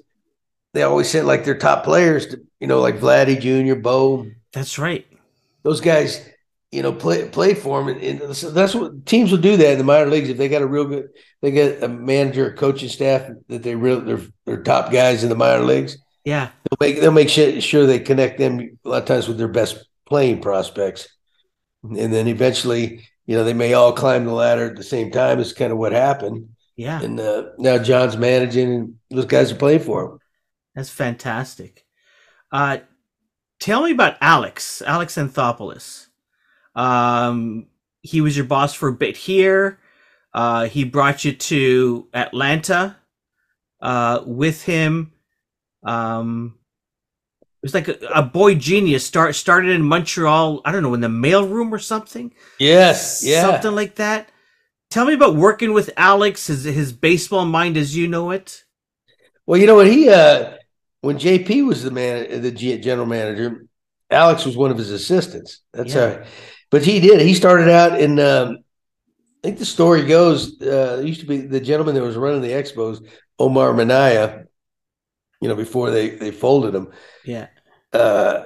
they 0.74 0.84
always 0.84 1.10
sent 1.10 1.28
like 1.28 1.44
their 1.44 1.58
top 1.58 1.84
players 1.84 2.28
to, 2.28 2.42
you 2.60 2.68
know, 2.68 2.80
like 2.80 3.00
Vladdy 3.00 3.40
Jr., 3.40 3.80
Bo, 3.80 4.28
That's 4.54 4.78
right. 4.78 5.06
those 5.64 5.82
guys, 5.82 6.30
you 6.78 6.84
know, 6.84 6.94
play 6.94 7.28
played 7.28 7.58
for 7.58 7.82
him. 7.82 7.88
And, 7.88 8.22
and 8.22 8.36
so 8.36 8.52
that's 8.52 8.76
what 8.76 9.08
teams 9.08 9.32
will 9.32 9.40
do 9.40 9.58
that 9.58 9.72
in 9.72 9.78
the 9.80 9.84
minor 9.84 10.12
leagues. 10.12 10.30
If 10.30 10.38
they 10.38 10.48
got 10.48 10.62
a 10.62 10.68
real 10.68 10.86
good, 10.86 11.10
they 11.42 11.50
get 11.50 11.82
a 11.82 11.88
manager, 11.88 12.52
a 12.52 12.56
coaching 12.56 12.88
staff 12.88 13.28
that 13.48 13.64
they 13.64 13.74
real 13.74 14.00
they're, 14.02 14.22
they're 14.46 14.62
top 14.62 14.92
guys 14.92 15.24
in 15.24 15.30
the 15.30 15.36
minor 15.36 15.64
leagues. 15.64 15.98
Yeah. 16.24 16.52
They'll 16.70 16.88
make 16.88 17.02
they'll 17.02 17.12
make 17.12 17.30
sure, 17.30 17.60
sure 17.62 17.88
they 17.88 18.00
connect 18.00 18.38
them 18.38 18.78
a 18.86 18.90
lot 18.90 19.02
of 19.02 19.08
times 19.08 19.28
with 19.28 19.40
their 19.40 19.48
best 19.48 19.88
playing 20.06 20.40
prospects, 20.40 21.08
and 21.82 22.14
then 22.14 22.28
eventually, 22.28 23.10
you 23.26 23.36
know, 23.36 23.44
they 23.44 23.56
may 23.56 23.74
all 23.74 23.92
climb 23.92 24.26
the 24.26 24.32
ladder 24.32 24.70
at 24.70 24.76
the 24.76 24.84
same 24.84 25.10
time. 25.10 25.40
Is 25.40 25.54
kind 25.54 25.72
of 25.72 25.80
what 25.80 25.94
happened. 25.94 26.50
Yeah. 26.76 27.02
And 27.02 27.20
uh, 27.20 27.46
now 27.58 27.80
John's 27.80 28.18
managing, 28.18 28.72
and 28.72 28.96
those 29.10 29.26
guys 29.26 29.52
are 29.52 29.56
playing 29.56 29.80
for 29.80 30.04
him. 30.06 30.20
That's 30.76 30.92
fantastic. 30.92 31.84
Uh, 32.52 32.78
tell 33.60 33.82
me 33.82 33.92
about 33.94 34.18
Alex, 34.22 34.84
Alex 34.86 35.16
Anthopoulos. 35.16 36.04
Um, 36.78 37.66
he 38.04 38.22
was 38.22 38.38
your 38.38 38.46
boss 38.46 38.74
for 38.74 38.88
a 38.88 38.94
bit 38.94 39.18
here. 39.18 39.80
Uh, 40.34 40.68
he 40.68 40.84
brought 40.84 41.26
you 41.26 41.34
to 41.34 42.08
Atlanta 42.14 42.96
uh, 43.82 44.22
with 44.26 44.64
him. 44.64 45.12
Um, 45.84 46.56
it 47.42 47.66
was 47.66 47.74
like 47.74 47.88
a, 47.88 47.98
a 48.14 48.22
boy 48.22 48.56
genius. 48.56 49.06
Start 49.06 49.36
started 49.36 49.72
in 49.72 49.82
Montreal. 49.82 50.62
I 50.64 50.72
don't 50.72 50.84
know 50.84 50.94
in 50.94 51.02
the 51.02 51.08
mailroom 51.08 51.72
or 51.72 51.80
something. 51.80 52.34
Yes, 52.60 53.24
yeah. 53.26 53.42
something 53.42 53.74
like 53.74 53.96
that. 53.96 54.30
Tell 54.92 55.06
me 55.06 55.14
about 55.14 55.36
working 55.36 55.74
with 55.74 55.90
Alex. 55.98 56.48
His 56.48 56.64
his 56.64 56.94
baseball 56.94 57.46
mind 57.46 57.76
as 57.76 57.98
you 57.98 58.08
know 58.08 58.30
it. 58.30 58.64
Well, 59.48 59.60
you 59.60 59.66
know 59.66 59.76
what 59.76 59.88
he 59.88 60.10
uh 60.10 60.54
when 61.02 61.18
JP 61.18 61.66
was 61.66 61.84
the 61.84 61.92
man, 61.92 62.42
the 62.42 62.52
general 62.52 63.08
manager, 63.08 63.66
Alex 64.12 64.46
was 64.46 64.56
one 64.56 64.72
of 64.72 64.78
his 64.78 64.92
assistants. 64.92 65.62
That's 65.74 65.94
Yeah. 65.94 66.26
But 66.70 66.84
he 66.84 67.00
did. 67.00 67.22
He 67.22 67.34
started 67.34 67.70
out 67.70 68.00
in. 68.00 68.20
Um, 68.20 68.58
I 69.44 69.48
think 69.50 69.60
the 69.60 69.66
story 69.66 70.06
goes. 70.06 70.60
Uh, 70.62 71.02
used 71.06 71.22
to 71.22 71.26
be 71.28 71.38
the 71.38 71.60
gentleman 71.62 71.96
that 71.96 72.02
was 72.02 72.18
running 72.18 72.42
the 72.42 72.52
expos, 72.52 73.08
Omar 73.40 73.74
Minaya. 73.74 74.46
You 75.42 75.48
know, 75.48 75.56
before 75.56 75.92
they 75.92 76.10
they 76.10 76.32
folded 76.32 76.74
him. 76.76 76.92
Yeah. 77.24 77.48
uh, 77.94 78.46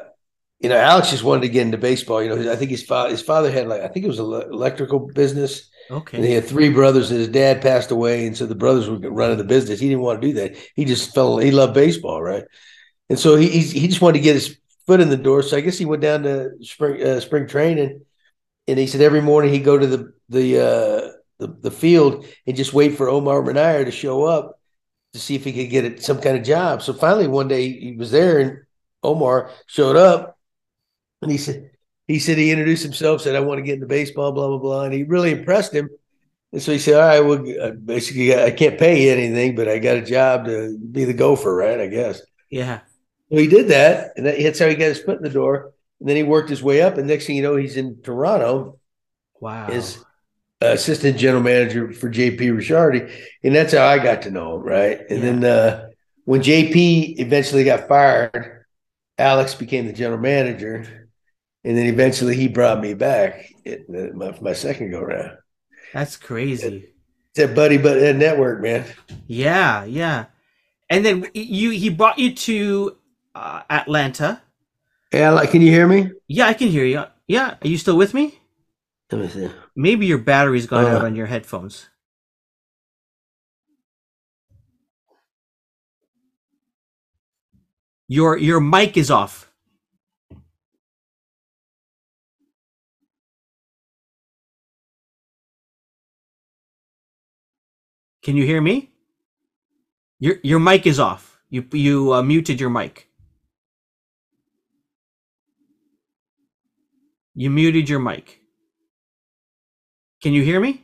you 0.59 0.69
know, 0.69 0.77
Alex 0.77 1.09
just 1.09 1.23
wanted 1.23 1.41
to 1.41 1.49
get 1.49 1.63
into 1.63 1.77
baseball. 1.79 2.21
You 2.21 2.29
know, 2.35 2.51
I 2.51 2.55
think 2.55 2.69
his 2.69 2.83
father, 2.83 3.09
his 3.09 3.21
father 3.23 3.49
had 3.49 3.67
like, 3.67 3.81
I 3.81 3.87
think 3.87 4.05
it 4.05 4.09
was 4.09 4.19
an 4.19 4.25
electrical 4.53 4.99
business, 4.99 5.71
Okay. 5.89 6.17
and 6.17 6.25
he 6.25 6.33
had 6.33 6.45
three 6.45 6.69
brothers, 6.69 7.09
and 7.09 7.19
his 7.19 7.29
dad 7.29 7.63
passed 7.63 7.89
away, 7.89 8.27
and 8.27 8.37
so 8.37 8.45
the 8.45 8.53
brothers 8.53 8.87
were 8.87 8.99
running 8.99 9.37
the 9.39 9.43
business. 9.43 9.79
He 9.79 9.87
didn't 9.89 10.03
want 10.03 10.21
to 10.21 10.27
do 10.27 10.33
that. 10.35 10.55
He 10.75 10.85
just 10.85 11.15
fell. 11.15 11.39
He 11.39 11.49
loved 11.49 11.73
baseball, 11.73 12.21
right? 12.21 12.43
And 13.09 13.17
so 13.17 13.35
he 13.37 13.47
he 13.47 13.87
just 13.87 14.01
wanted 14.01 14.19
to 14.19 14.23
get 14.23 14.35
his 14.35 14.59
foot 14.85 14.99
in 15.01 15.09
the 15.09 15.17
door. 15.17 15.41
So 15.41 15.57
I 15.57 15.61
guess 15.61 15.79
he 15.79 15.85
went 15.85 16.03
down 16.03 16.23
to 16.23 16.51
spring 16.61 17.01
uh, 17.01 17.19
spring 17.21 17.47
training, 17.47 18.01
and 18.71 18.79
he 18.79 18.87
said 18.87 19.01
every 19.01 19.21
morning 19.21 19.53
he'd 19.53 19.65
go 19.65 19.77
to 19.77 19.85
the 19.85 20.13
the 20.29 20.59
uh, 20.59 21.11
the, 21.39 21.47
the 21.61 21.71
field 21.71 22.25
and 22.47 22.55
just 22.55 22.73
wait 22.73 22.95
for 22.95 23.09
Omar 23.09 23.41
Minaya 23.41 23.85
to 23.85 23.91
show 23.91 24.23
up 24.23 24.59
to 25.13 25.19
see 25.19 25.35
if 25.35 25.43
he 25.43 25.51
could 25.51 25.69
get 25.69 25.83
it, 25.83 26.01
some 26.01 26.21
kind 26.21 26.37
of 26.37 26.43
job. 26.43 26.81
So 26.81 26.93
finally, 26.93 27.27
one 27.27 27.47
day 27.49 27.67
he 27.77 27.95
was 27.97 28.11
there, 28.11 28.39
and 28.39 28.59
Omar 29.03 29.51
showed 29.65 29.97
up, 29.97 30.37
and 31.21 31.29
he 31.29 31.37
said 31.37 31.71
he 32.07 32.19
said 32.19 32.37
he 32.37 32.51
introduced 32.51 32.83
himself, 32.83 33.21
said 33.21 33.35
I 33.35 33.41
want 33.41 33.59
to 33.59 33.63
get 33.63 33.75
into 33.75 33.87
baseball, 33.87 34.31
blah 34.31 34.47
blah 34.47 34.57
blah, 34.57 34.83
and 34.83 34.93
he 34.93 35.03
really 35.03 35.31
impressed 35.31 35.73
him. 35.73 35.89
And 36.53 36.61
so 36.61 36.71
he 36.71 36.79
said, 36.79 36.95
"All 36.95 37.01
right, 37.01 37.19
well, 37.19 37.73
basically, 37.73 38.35
I 38.35 38.51
can't 38.51 38.79
pay 38.79 39.05
you 39.05 39.11
anything, 39.11 39.55
but 39.55 39.67
I 39.67 39.79
got 39.79 39.97
a 39.97 40.01
job 40.01 40.45
to 40.45 40.77
be 40.77 41.05
the 41.05 41.13
gopher, 41.13 41.53
right? 41.53 41.79
I 41.79 41.87
guess." 41.87 42.21
Yeah. 42.49 42.81
So 43.31 43.37
he 43.37 43.47
did 43.47 43.69
that, 43.69 44.13
and 44.17 44.25
that, 44.25 44.37
that's 44.41 44.59
how 44.59 44.67
he 44.67 44.75
got 44.75 44.85
his 44.85 44.99
foot 44.99 45.17
in 45.17 45.23
the 45.23 45.29
door. 45.29 45.73
And 46.01 46.09
then 46.09 46.17
he 46.17 46.23
worked 46.23 46.49
his 46.49 46.63
way 46.63 46.81
up, 46.81 46.97
and 46.97 47.07
next 47.07 47.27
thing 47.27 47.37
you 47.37 47.43
know, 47.43 47.55
he's 47.57 47.77
in 47.77 48.01
Toronto 48.03 48.79
Wow. 49.39 49.67
as 49.69 50.03
assistant 50.61 51.17
general 51.17 51.43
manager 51.43 51.93
for 51.93 52.09
JP 52.09 52.39
Ricciardi, 52.51 53.11
and 53.43 53.55
that's 53.55 53.73
how 53.73 53.85
I 53.85 53.99
got 53.99 54.23
to 54.23 54.31
know 54.31 54.57
him, 54.57 54.63
right? 54.63 54.99
And 55.09 55.19
Yeah. 55.19 55.25
then 55.31 55.45
uh, 55.45 55.89
when 56.25 56.41
JP 56.41 57.19
eventually 57.19 57.63
got 57.63 57.87
fired, 57.87 58.65
Alex 59.17 59.55
became 59.55 59.87
the 59.87 59.93
general 59.93 60.19
manager, 60.19 61.09
and 61.63 61.77
then 61.77 61.85
eventually 61.87 62.35
he 62.35 62.47
brought 62.47 62.81
me 62.81 62.93
back 62.95 63.51
at 63.65 63.87
the, 63.87 64.11
my, 64.15 64.37
my 64.41 64.53
second 64.53 64.91
go 64.91 65.01
round. 65.01 65.37
That's 65.93 66.17
crazy. 66.17 66.87
It's 67.35 67.47
that 67.47 67.55
buddy, 67.55 67.77
but 67.77 67.99
that 67.99 68.15
network, 68.15 68.61
man. 68.61 68.85
Yeah, 69.27 69.83
yeah. 69.85 70.25
And 70.89 71.05
then 71.05 71.27
you 71.33 71.71
he 71.71 71.89
brought 71.89 72.19
you 72.19 72.33
to 72.35 72.97
uh, 73.35 73.61
Atlanta. 73.69 74.41
Yeah, 75.13 75.31
like, 75.31 75.51
can 75.51 75.61
you 75.61 75.71
hear 75.71 75.87
me? 75.87 76.11
Yeah, 76.27 76.47
I 76.47 76.53
can 76.53 76.69
hear 76.69 76.85
you. 76.85 77.03
Yeah, 77.27 77.55
are 77.61 77.67
you 77.67 77.77
still 77.77 77.97
with 77.97 78.13
me? 78.13 78.39
Let 79.11 79.21
me 79.21 79.27
see. 79.27 79.49
Maybe 79.75 80.05
your 80.05 80.17
battery's 80.19 80.67
gone 80.67 80.85
out 80.85 81.01
Uh. 81.01 81.05
on 81.05 81.15
your 81.15 81.27
headphones. 81.27 81.87
Your 88.07 88.37
your 88.37 88.59
mic 88.59 88.97
is 88.97 89.09
off. 89.09 89.51
Can 98.23 98.35
you 98.37 98.45
hear 98.45 98.61
me? 98.61 98.91
Your 100.19 100.35
your 100.43 100.59
mic 100.59 100.85
is 100.85 100.99
off. 100.99 101.39
You 101.49 101.65
you 101.73 102.13
uh, 102.13 102.21
muted 102.21 102.59
your 102.59 102.69
mic. 102.69 103.10
You 107.35 107.49
muted 107.49 107.89
your 107.89 107.99
mic. 107.99 108.39
Can 110.21 110.33
you 110.33 110.43
hear 110.43 110.59
me? 110.59 110.83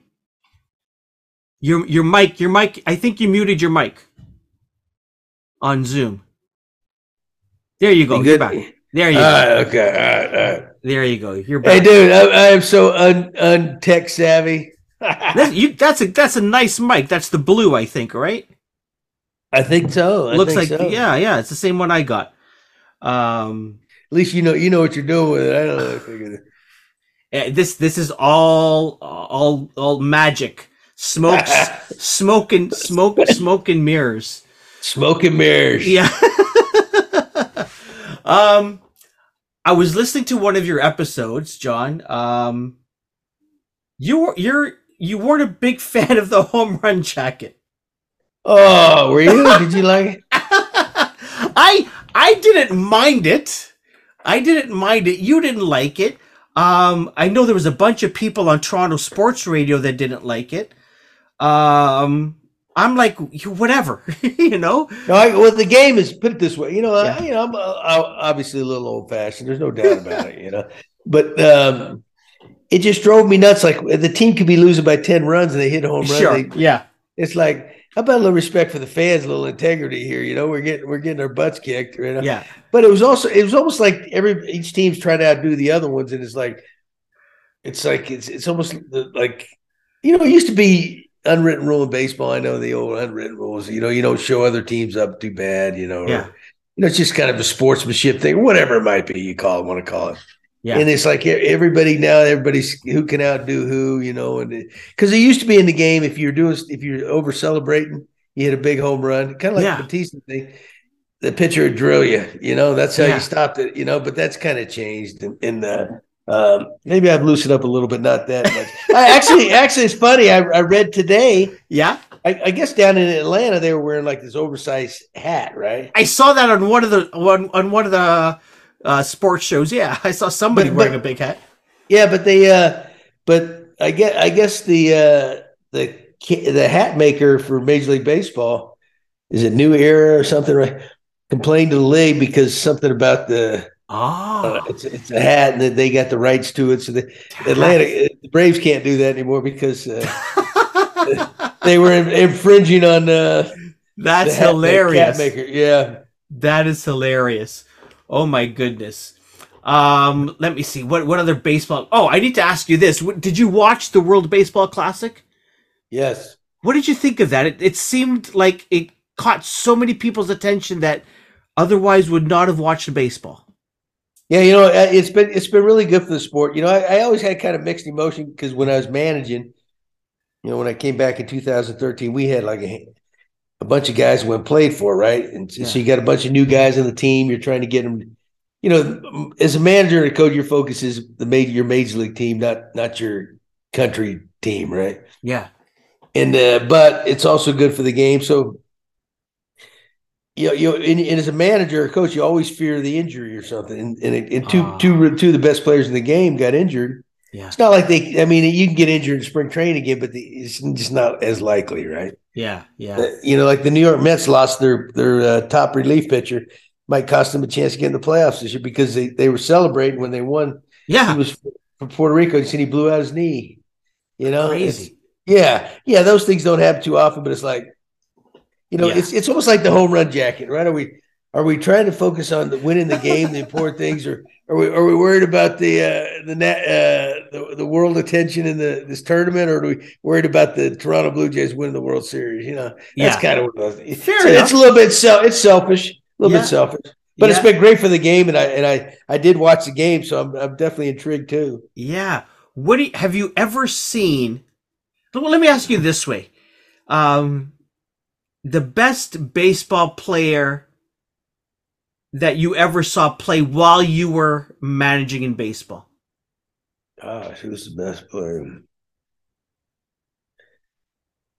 Your 1.59 1.85
your 1.87 2.03
mic, 2.03 2.39
your 2.39 2.49
mic. 2.49 2.81
I 2.85 2.95
think 2.95 3.19
you 3.19 3.27
muted 3.27 3.61
your 3.61 3.71
mic 3.71 4.05
on 5.61 5.83
Zoom. 5.85 6.23
There 7.79 7.91
you 7.91 8.07
go. 8.07 8.21
You 8.21 8.31
You're 8.31 8.39
back. 8.39 8.73
There 8.93 9.11
you 9.11 9.17
All 9.19 9.23
go. 9.23 9.63
okay, 9.67 9.87
all 9.89 9.93
right, 9.93 10.27
all 10.35 10.63
right. 10.63 10.67
There 10.83 11.03
you 11.03 11.19
go. 11.19 11.33
You're 11.33 11.59
back. 11.59 11.73
Hey, 11.73 11.79
dude, 11.81 12.11
I, 12.11 12.21
I 12.25 12.47
am 12.47 12.61
so 12.61 12.95
un, 12.95 13.35
un 13.37 13.79
tech 13.81 14.09
savvy. 14.09 14.71
That's, 14.99 15.53
you, 15.53 15.73
that's 15.73 16.01
a 16.01 16.07
that's 16.07 16.37
a 16.37 16.41
nice 16.41 16.79
mic. 16.79 17.07
That's 17.07 17.29
the 17.29 17.37
blue, 17.37 17.75
I 17.75 17.85
think, 17.85 18.15
right? 18.15 18.49
I 19.53 19.61
think 19.61 19.91
so. 19.91 20.29
I 20.29 20.35
Looks 20.35 20.55
think 20.55 20.71
like 20.71 20.79
so. 20.79 20.87
yeah, 20.87 21.15
yeah. 21.15 21.37
It's 21.37 21.49
the 21.49 21.55
same 21.55 21.77
one 21.77 21.91
I 21.91 22.01
got. 22.01 22.33
Um, 22.99 23.79
least 24.11 24.33
you 24.33 24.41
know 24.41 24.53
you 24.53 24.69
know 24.69 24.81
what 24.81 24.95
you're 24.95 25.05
doing 25.05 25.31
with 25.31 25.43
it. 25.43 25.55
I 25.55 25.65
don't 25.65 25.77
know. 25.77 25.95
if 25.95 26.03
I 26.03 26.17
could- 26.17 26.43
this 27.55 27.75
this 27.75 27.97
is 27.97 28.11
all 28.11 28.97
all 29.01 29.69
all 29.75 29.99
magic. 29.99 30.69
Smokes, 30.95 31.51
smoke 31.97 32.53
and 32.53 32.73
smoke, 32.73 33.19
smoke 33.27 33.69
and 33.69 33.85
mirrors. 33.85 34.43
Smoke 34.81 35.23
and 35.23 35.37
mirrors. 35.37 35.87
Yeah. 35.87 36.09
um, 38.25 38.81
I 39.65 39.73
was 39.73 39.95
listening 39.95 40.25
to 40.25 40.37
one 40.37 40.55
of 40.55 40.65
your 40.65 40.79
episodes, 40.79 41.57
John. 41.57 42.01
Um, 42.09 42.77
you 43.99 44.19
were 44.19 44.33
you're 44.37 44.73
you 44.97 45.17
weren't 45.17 45.43
a 45.43 45.47
big 45.47 45.79
fan 45.79 46.17
of 46.17 46.29
the 46.29 46.43
home 46.43 46.79
run 46.81 47.03
jacket. 47.03 47.59
Oh, 48.45 49.11
were 49.11 49.21
you? 49.21 49.43
Did 49.59 49.73
you 49.73 49.83
like 49.83 50.07
it? 50.07 50.23
I 50.31 51.89
I 52.15 52.33
didn't 52.35 52.77
mind 52.77 53.27
it. 53.27 53.66
I 54.27 54.41
didn't 54.41 54.75
mind 54.75 55.07
it. 55.07 55.19
You 55.19 55.41
didn't 55.41 55.65
like 55.65 55.99
it. 55.99 56.17
Um, 56.55 57.11
I 57.15 57.29
know 57.29 57.45
there 57.45 57.53
was 57.53 57.65
a 57.65 57.71
bunch 57.71 58.03
of 58.03 58.13
people 58.13 58.49
on 58.49 58.59
Toronto 58.59 58.97
Sports 58.97 59.47
Radio 59.47 59.77
that 59.77 59.93
didn't 59.97 60.25
like 60.25 60.53
it. 60.53 60.73
Um, 61.39 62.35
I'm 62.75 62.95
like, 62.95 63.17
whatever, 63.45 64.03
you 64.21 64.57
know. 64.57 64.89
No, 65.07 65.13
I, 65.13 65.35
well, 65.35 65.55
the 65.55 65.65
game 65.65 65.97
is 65.97 66.13
put 66.13 66.33
it 66.33 66.39
this 66.39 66.57
way. 66.57 66.75
You 66.75 66.81
know, 66.81 67.01
Yeah. 67.01 67.17
I, 67.19 67.23
you 67.23 67.31
know, 67.31 67.43
I'm 67.43 67.55
uh, 67.55 67.59
obviously 67.59 68.59
a 68.61 68.65
little 68.65 68.87
old 68.87 69.09
fashioned. 69.09 69.47
There's 69.47 69.59
no 69.59 69.71
doubt 69.71 69.99
about 69.99 70.29
it. 70.29 70.39
You 70.39 70.51
know, 70.51 70.67
but 71.05 71.39
um, 71.39 72.03
it 72.69 72.79
just 72.79 73.03
drove 73.03 73.27
me 73.27 73.37
nuts. 73.37 73.63
Like 73.63 73.79
the 73.81 74.09
team 74.09 74.35
could 74.35 74.47
be 74.47 74.57
losing 74.57 74.83
by 74.83 74.97
ten 74.97 75.25
runs 75.25 75.53
and 75.53 75.61
they 75.61 75.69
hit 75.69 75.85
a 75.85 75.89
home 75.89 76.05
run. 76.05 76.19
Sure, 76.19 76.43
They, 76.43 76.59
yeah, 76.59 76.83
it's 77.15 77.35
like 77.35 77.76
how 77.97 78.01
about 78.01 78.17
a 78.17 78.17
little 78.17 78.31
respect 78.31 78.69
for 78.69 78.77
the 78.77 78.85
fans, 78.85 79.25
a 79.25 79.27
little 79.27 79.47
integrity 79.47 80.03
here. 80.05 80.21
You 80.21 80.35
know, 80.35 80.47
we're 80.47 80.61
getting 80.61 80.87
we're 80.87 80.99
getting 80.99 81.19
our 81.19 81.27
butts 81.27 81.59
kicked. 81.59 81.95
You 81.97 82.13
know? 82.13 82.21
yeah, 82.21 82.43
But 82.71 82.83
it 82.83 82.91
was 82.91 83.01
also 83.01 83.27
it 83.27 83.41
was 83.41 83.55
almost 83.55 83.79
like 83.79 83.95
every 84.11 84.47
each 84.51 84.71
team's 84.73 84.99
trying 84.99 85.17
to 85.17 85.25
outdo 85.25 85.55
the 85.55 85.71
other 85.71 85.89
ones, 85.89 86.13
and 86.13 86.23
it's 86.23 86.35
like 86.35 86.63
it's 87.63 87.83
like 87.83 88.11
it's 88.11 88.27
it's 88.27 88.47
almost 88.47 88.75
like 88.91 89.47
you 90.03 90.15
know 90.15 90.23
it 90.23 90.29
used 90.29 90.45
to 90.45 90.53
be 90.53 91.09
unwritten 91.25 91.65
rule 91.65 91.81
in 91.81 91.89
baseball. 91.89 92.31
I 92.31 92.37
know 92.39 92.59
the 92.59 92.75
old 92.75 92.99
unwritten 92.99 93.35
rules. 93.35 93.67
You 93.67 93.81
know, 93.81 93.89
you 93.89 94.03
don't 94.03 94.19
show 94.19 94.43
other 94.43 94.61
teams 94.61 94.95
up 94.95 95.19
too 95.19 95.33
bad. 95.33 95.75
You 95.75 95.87
know, 95.87 96.03
or, 96.03 96.07
Yeah. 96.07 96.27
you 96.75 96.81
know, 96.81 96.87
it's 96.87 96.97
just 96.97 97.15
kind 97.15 97.31
of 97.31 97.39
a 97.39 97.43
sportsmanship 97.43 98.21
thing, 98.21 98.43
whatever 98.43 98.75
it 98.75 98.83
might 98.83 99.07
be. 99.07 99.19
You 99.21 99.33
call 99.33 99.61
it, 99.61 99.65
want 99.65 99.83
to 99.83 99.91
call 99.91 100.09
it. 100.09 100.19
Yeah, 100.67 100.79
And 100.79 100.89
it's 100.89 101.05
like 101.05 101.25
everybody 101.25 101.97
now, 101.97 102.17
everybody's 102.19 102.81
who 102.83 103.05
can 103.05 103.21
outdo 103.21 103.67
who, 103.67 103.99
you 104.01 104.11
know, 104.13 104.39
and 104.39 104.49
because 104.89 105.13
it 105.13 105.17
used 105.19 105.39
to 105.39 105.45
be 105.45 105.57
in 105.57 105.65
the 105.65 105.73
game, 105.73 106.03
if 106.03 106.17
you're 106.17 106.31
doing, 106.33 106.57
if 106.69 106.83
you're 106.83 107.07
over 107.07 107.31
celebrating, 107.31 108.05
you 108.35 108.45
hit 108.45 108.53
a 108.53 108.61
big 108.61 108.79
home 108.79 109.01
run, 109.01 109.35
kind 109.35 109.53
of 109.53 109.55
like 109.55 109.63
Yeah. 109.63 109.77
the 109.77 109.83
Bautista 109.83 110.19
thing. 110.27 110.53
The 111.21 111.31
pitcher 111.31 111.63
would 111.63 111.75
drill 111.77 112.03
you, 112.03 112.27
you 112.41 112.55
know. 112.55 112.75
That's 112.75 112.97
how 112.97 113.05
Yeah. 113.05 113.15
you 113.15 113.21
stopped 113.21 113.57
it, 113.59 113.75
you 113.77 113.85
know. 113.85 113.99
But 113.99 114.15
that's 114.15 114.35
kind 114.37 114.59
of 114.59 114.69
changed 114.69 115.23
in, 115.23 115.37
in 115.41 115.61
the. 115.61 116.01
Um, 116.27 116.73
maybe 116.83 117.09
I've 117.09 117.23
loosened 117.23 117.53
up 117.53 117.63
a 117.63 117.67
little, 117.67 117.87
but 117.87 118.01
not 118.01 118.27
that 118.27 118.45
much. 118.53 118.67
I 118.95 119.15
actually, 119.15 119.49
actually, 119.63 119.85
it's 119.85 119.93
funny. 119.93 120.29
I, 120.29 120.39
I 120.39 120.59
read 120.61 120.91
today. 120.91 121.49
yeah. 121.69 121.97
I, 122.25 122.41
I 122.47 122.51
guess 122.51 122.73
down 122.73 122.97
in 122.97 123.07
Atlanta, 123.07 123.59
they 123.61 123.73
were 123.73 123.79
wearing 123.81 124.03
like 124.03 124.21
this 124.21 124.35
oversized 124.35 125.01
hat, 125.15 125.55
right? 125.55 125.91
I 125.95 126.03
saw 126.03 126.33
that 126.33 126.49
on 126.49 126.67
one 126.67 126.83
of 126.83 126.89
the 126.91 127.09
one 127.13 127.49
on 127.53 127.71
one 127.71 127.85
of 127.85 127.91
the 127.91 128.37
uh, 128.85 129.03
sports 129.03 129.43
shows. 129.45 129.71
Yeah, 129.71 129.97
I 130.03 130.11
saw 130.11 130.29
somebody 130.29 130.69
But- 130.69 130.75
wearing 130.77 130.93
but- 130.93 130.99
a 130.99 131.03
big 131.03 131.19
hat. 131.19 131.39
Yeah, 131.89 132.09
but 132.09 132.25
they 132.25 132.51
uh 132.51 132.83
but 133.25 133.73
I 133.79 133.91
get 133.91 134.17
I 134.17 134.29
guess 134.29 134.61
the 134.61 134.93
uh 134.93 135.41
the 135.71 135.95
the 136.27 136.67
hat 136.67 136.97
maker 136.97 137.39
for 137.39 137.61
Major 137.61 137.91
League 137.91 138.03
Baseball 138.03 138.77
is 139.29 139.43
it 139.43 139.53
New 139.53 139.73
Era 139.73 140.17
or 140.19 140.23
something 140.25 140.53
right 140.53 140.81
complained 141.29 141.71
to 141.71 141.77
the 141.77 141.81
league 141.83 142.19
because 142.19 142.59
something 142.59 142.91
about 142.91 143.29
the 143.29 143.65
uh, 143.89 144.59
Oh, 144.59 144.65
it's 144.67 144.83
it's 144.83 145.11
a 145.11 145.19
hat 145.21 145.53
and 145.53 145.61
that 145.61 145.75
they 145.77 145.89
got 145.89 146.09
the 146.09 146.17
rights 146.17 146.51
to 146.53 146.71
it 146.73 146.81
so 146.81 146.91
the 146.91 147.09
Atlanta 147.47 147.85
uh, 147.85 148.07
the 148.21 148.29
Braves 148.33 148.59
can't 148.59 148.83
do 148.83 148.97
that 148.97 149.13
anymore 149.15 149.41
because 149.41 149.87
uh, 149.87 150.03
they 151.63 151.77
were 151.77 151.93
infringing 151.93 152.83
on 152.83 153.07
uh 153.07 153.49
That's 153.97 154.31
the 154.35 154.39
hat, 154.41 154.49
hilarious. 154.49 155.17
hat 155.17 155.35
maker 155.35 155.49
yeah 155.49 155.99
That 156.31 156.67
is 156.67 156.83
hilarious. 156.83 157.63
Oh 158.09 158.25
my 158.25 158.45
goodness. 158.45 159.13
Um, 159.63 160.35
let 160.39 160.55
me 160.55 160.63
see. 160.63 160.83
What 160.83 161.05
what 161.07 161.19
other 161.19 161.35
baseball? 161.35 161.87
Oh, 161.91 162.07
I 162.07 162.19
need 162.19 162.35
to 162.35 162.41
ask 162.41 162.69
you 162.69 162.77
this. 162.77 162.99
Did 162.99 163.37
you 163.37 163.47
watch 163.49 163.91
the 163.91 163.99
World 164.01 164.29
Baseball 164.29 164.67
Classic? 164.67 165.23
yes 165.89 166.37
What 166.61 166.73
did 166.73 166.87
you 166.87 166.95
think 166.95 167.19
of 167.19 167.29
that? 167.31 167.45
It, 167.45 167.61
it 167.61 167.75
seemed 167.75 168.33
like 168.35 168.67
it 168.69 168.91
caught 169.17 169.43
so 169.45 169.75
many 169.75 169.93
people's 169.93 170.29
attention 170.29 170.79
that 170.81 171.03
otherwise 171.55 172.09
would 172.09 172.27
not 172.27 172.47
have 172.47 172.59
watched 172.59 172.93
baseball. 172.93 173.45
Yeah, 174.29 174.41
you 174.41 174.51
know, 174.51 174.65
uh, 174.65 174.87
it's 174.91 175.09
been 175.09 175.29
it's 175.31 175.47
been 175.47 175.63
really 175.63 175.85
good 175.85 176.03
for 176.03 176.09
the 176.09 176.19
sport. 176.19 176.55
You 176.55 176.61
know, 176.61 176.67
I, 176.67 176.97
I 176.97 177.01
always 177.01 177.21
had 177.21 177.39
kind 177.39 177.55
of 177.55 177.63
mixed 177.63 177.87
emotion 177.87 178.25
because 178.31 178.53
when 178.53 178.69
I 178.69 178.75
was 178.77 178.89
managing, 178.89 179.53
you 180.43 180.49
know, 180.51 180.57
when 180.57 180.67
I 180.67 180.73
came 180.75 180.97
back 180.97 181.19
in 181.19 181.27
2013, 181.27 182.13
we 182.13 182.27
had 182.27 182.43
like 182.43 182.61
a, 182.61 182.87
a 183.61 183.65
bunch 183.65 183.89
of 183.89 183.95
guys 183.95 184.23
went 184.23 184.45
played 184.45 184.73
for, 184.73 184.95
right? 184.95 185.25
And 185.25 185.51
so, 185.51 185.61
Yeah. 185.61 185.67
so 185.67 185.79
you 185.79 185.85
got 185.85 185.99
a 185.99 186.03
bunch 186.03 186.25
of 186.25 186.31
new 186.31 186.45
guys 186.45 186.77
on 186.77 186.85
the 186.85 186.93
team. 186.93 187.29
You're 187.29 187.39
trying 187.39 187.61
to 187.61 187.67
get 187.67 187.83
them. 187.83 188.15
You 188.61 188.69
know, 188.69 189.31
as 189.39 189.55
a 189.55 189.59
manager 189.59 190.03
and 190.03 190.11
a 190.11 190.15
coach, 190.15 190.33
your 190.33 190.43
focus 190.43 190.83
is 190.83 191.07
the 191.17 191.25
major 191.25 191.51
your 191.51 191.63
major 191.65 191.97
league 191.99 192.15
team, 192.15 192.39
not 192.39 192.75
not 192.75 192.99
your 192.99 193.35
country 193.73 194.21
team, 194.41 194.71
right? 194.73 195.01
Yeah. 195.21 195.47
and 196.15 196.35
uh, 196.35 196.59
but 196.67 197.07
it's 197.07 197.25
also 197.25 197.53
good 197.53 197.73
for 197.73 197.83
the 197.83 197.91
game. 197.91 198.21
So, 198.21 198.59
you 200.35 200.47
know, 200.47 200.53
you 200.53 200.69
know, 200.71 200.75
and, 200.77 200.99
and 200.99 201.19
as 201.19 201.27
a 201.27 201.31
manager 201.31 201.83
or 201.83 201.89
coach, 201.89 202.15
you 202.15 202.23
always 202.23 202.49
fear 202.49 202.81
the 202.81 202.97
injury 202.97 203.35
or 203.37 203.43
something. 203.43 203.79
And, 203.79 203.97
and, 204.03 204.15
it- 204.15 204.33
and 204.33 204.49
two, 204.49 204.61
Ah. 204.63 204.77
two, 204.77 205.15
two 205.15 205.27
of 205.27 205.33
the 205.33 205.39
best 205.39 205.63
players 205.63 205.87
in 205.87 205.93
the 205.93 206.01
game 206.01 206.35
got 206.37 206.53
injured. 206.53 207.03
Yeah. 207.33 207.47
It's 207.47 207.59
not 207.59 207.71
like 207.71 207.87
they. 207.87 208.21
I 208.21 208.25
mean, 208.25 208.43
you 208.55 208.65
can 208.67 208.75
get 208.75 208.89
injured 208.89 209.19
in 209.19 209.23
spring 209.25 209.49
training 209.49 209.83
again, 209.83 209.99
but 209.99 210.11
the, 210.13 210.21
it's 210.21 210.59
just 210.59 210.91
not 210.91 211.23
as 211.23 211.41
likely, 211.41 211.85
right? 211.85 212.13
Yeah. 212.37 212.63
Yeah. 212.77 212.99
Uh, 212.99 213.07
you 213.23 213.35
know, 213.35 213.45
like 213.45 213.63
the 213.63 213.71
New 213.71 213.79
York 213.79 213.99
Mets 214.01 214.27
lost 214.27 214.59
their 214.59 214.89
their 214.93 215.21
uh, 215.21 215.41
top 215.47 215.75
relief 215.75 216.07
pitcher, 216.07 216.45
might 216.87 217.07
cost 217.07 217.33
them 217.33 217.43
a 217.43 217.47
chance 217.47 217.73
to 217.73 217.79
get 217.79 217.87
in 217.87 217.93
the 217.93 217.99
playoffs 217.99 218.41
this 218.41 218.53
year 218.53 218.61
because 218.61 218.93
they, 218.93 219.07
they 219.09 219.29
were 219.29 219.39
celebrating 219.39 219.99
when 219.99 220.11
they 220.11 220.21
won. 220.21 220.61
He 220.85 220.93
Yeah. 220.93 221.15
was 221.15 221.35
from 221.79 221.89
Puerto 221.89 222.13
Rico, 222.13 222.37
and 222.37 222.47
see 222.47 222.57
he 222.57 222.65
blew 222.65 222.91
out 222.91 222.99
his 222.99 223.11
knee. 223.11 223.59
You 224.19 224.29
know, 224.31 224.49
Crazy. 224.49 224.97
yeah, 225.25 225.71
yeah, 225.85 226.03
those 226.03 226.25
things 226.25 226.43
don't 226.43 226.59
happen 226.59 226.81
too 226.81 226.97
often, 226.97 227.23
but 227.23 227.31
it's 227.31 227.43
like, 227.43 227.65
you 228.69 228.77
know, 228.77 228.87
Yeah. 228.87 228.97
it's 228.97 229.13
it's 229.13 229.29
almost 229.29 229.47
like 229.47 229.63
the 229.63 229.71
home 229.71 229.91
run 229.91 230.11
jacket, 230.11 230.49
right? 230.49 230.67
Are 230.67 230.71
we 230.71 230.99
are 231.33 231.43
we 231.43 231.57
trying 231.57 231.85
to 231.87 231.91
focus 231.91 232.31
on 232.31 232.49
the 232.51 232.57
winning 232.59 232.87
the 232.87 232.97
game, 232.97 233.31
the 233.31 233.39
important 233.39 233.77
things, 233.79 234.05
or 234.05 234.23
are 234.49 234.55
we 234.55 234.67
are 234.67 234.85
we 234.85 234.95
worried 234.95 235.23
about 235.23 235.57
the 235.57 235.81
uh, 235.81 236.25
the 236.25 236.35
net 236.35 236.59
uh, 236.63 237.27
the 237.31 237.55
the 237.57 237.65
world 237.65 237.97
attention 237.97 238.45
in 238.45 238.57
the 238.57 238.85
this 238.87 239.01
tournament, 239.01 239.49
or 239.49 239.57
are 239.57 239.67
we 239.67 239.95
worried 240.03 240.25
about 240.25 240.55
the 240.55 240.75
Toronto 240.75 241.11
Blue 241.11 241.29
Jays 241.29 241.53
winning 241.53 241.73
the 241.73 241.81
World 241.81 242.05
Series? 242.05 242.45
You 242.45 242.55
know, 242.55 242.69
that's 242.69 242.81
Yeah. 242.95 243.19
kind 243.21 243.39
of 243.39 243.45
what 243.45 243.55
those. 243.55 243.79
It's, 243.79 244.03
Fair 244.03 244.19
so 244.21 244.27
enough. 244.29 244.43
it's 244.43 244.51
a 244.53 244.57
little 244.57 244.75
bit 244.75 244.91
self. 244.93 245.25
It's 245.25 245.39
selfish, 245.39 245.91
a 245.91 245.95
little 246.19 246.35
Yeah. 246.35 246.41
bit 246.43 246.47
selfish, 246.49 246.91
but 247.17 247.29
it's 247.29 247.39
been 247.39 247.59
great 247.59 247.79
for 247.79 247.89
the 247.89 247.97
game, 247.97 248.29
and 248.29 248.37
I 248.37 248.43
and 248.43 248.65
I 248.65 248.95
I 249.09 249.17
did 249.17 249.35
watch 249.37 249.65
the 249.65 249.71
game, 249.73 250.03
so 250.03 250.21
I'm 250.21 250.35
I'm 250.35 250.55
definitely 250.55 250.89
intrigued 250.89 251.29
too. 251.29 251.63
Yeah. 251.75 252.23
What 252.53 252.77
do 252.77 252.83
you, 252.85 252.91
have 252.95 253.13
you 253.15 253.33
ever 253.37 253.67
seen? 253.67 254.43
Well, 255.13 255.29
let 255.29 255.41
me 255.41 255.47
ask 255.47 255.69
you 255.69 255.77
this 255.77 256.07
way: 256.07 256.29
um, 256.87 257.53
the 258.43 258.61
best 258.61 259.33
baseball 259.33 259.89
player 259.91 260.66
that 262.19 262.37
you 262.37 262.55
ever 262.55 262.83
saw 262.83 263.09
play 263.09 263.41
while 263.41 263.81
you 263.81 264.09
were 264.11 264.55
managing 264.61 265.23
in 265.23 265.33
baseball? 265.35 265.89
Gosh, 267.01 267.39
who's 267.39 267.73
the 267.73 267.83
best 267.83 268.09
player? 268.09 268.61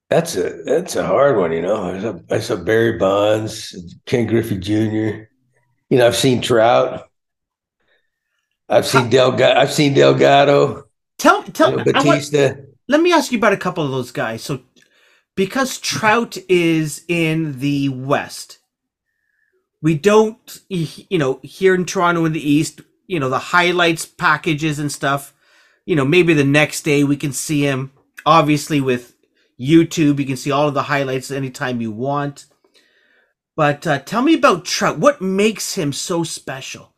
That's 0.09 0.35
a 0.35 0.63
that's 0.63 0.95
a 0.95 1.05
hard 1.05 1.37
one, 1.37 1.51
you 1.51 1.61
know. 1.61 1.83
I 1.83 2.01
saw, 2.01 2.19
I 2.31 2.39
saw 2.39 2.55
Barry 2.55 2.97
Bonds, 2.97 3.75
Ken 4.05 4.25
Griffey 4.25 4.57
Jr. 4.57 5.27
You 5.89 5.97
know, 5.97 6.07
I've 6.07 6.15
seen 6.15 6.41
Trout. 6.41 7.07
I've 8.67 8.85
seen 8.85 9.09
Delgado. 9.09 9.59
I've 9.59 9.71
seen 9.71 9.93
Delgado. 9.93 10.85
Tell 11.17 11.43
tell 11.43 11.71
you 11.71 11.77
know, 11.77 11.83
I 11.93 12.03
want- 12.03 12.05
Bautista. 12.05 12.65
let 12.87 13.01
me 13.01 13.11
ask 13.11 13.31
you 13.31 13.37
about 13.37 13.53
a 13.53 13.57
couple 13.57 13.83
of 13.83 13.91
those 13.91 14.11
guys. 14.11 14.41
So, 14.43 14.61
because 15.35 15.77
Trout 15.79 16.37
is 16.47 17.03
in 17.07 17.59
the 17.59 17.89
West, 17.89 18.58
we 19.81 19.95
don't, 19.95 20.59
you 20.67 21.17
know, 21.17 21.39
here 21.41 21.73
in 21.73 21.85
Toronto 21.85 22.25
in 22.25 22.33
the 22.33 22.49
East, 22.49 22.81
you 23.07 23.19
know, 23.19 23.29
the 23.29 23.39
highlights 23.39 24.05
packages 24.05 24.79
and 24.79 24.91
stuff. 24.91 25.33
You 25.85 25.95
know, 25.95 26.05
maybe 26.05 26.33
the 26.33 26.43
next 26.43 26.81
day 26.81 27.03
we 27.03 27.17
can 27.17 27.31
see 27.31 27.61
him. 27.61 27.91
Obviously, 28.25 28.81
with 28.81 29.15
YouTube, 29.59 30.19
you 30.19 30.25
can 30.25 30.37
see 30.37 30.51
all 30.51 30.67
of 30.67 30.73
the 30.73 30.83
highlights 30.83 31.31
anytime 31.31 31.81
you 31.81 31.91
want. 31.91 32.45
But 33.55 33.87
uh, 33.87 33.99
tell 33.99 34.21
me 34.21 34.35
about 34.35 34.65
Trout. 34.65 34.99
What 34.99 35.21
makes 35.21 35.75
him 35.75 35.91
so 35.91 36.23
special? 36.23 36.93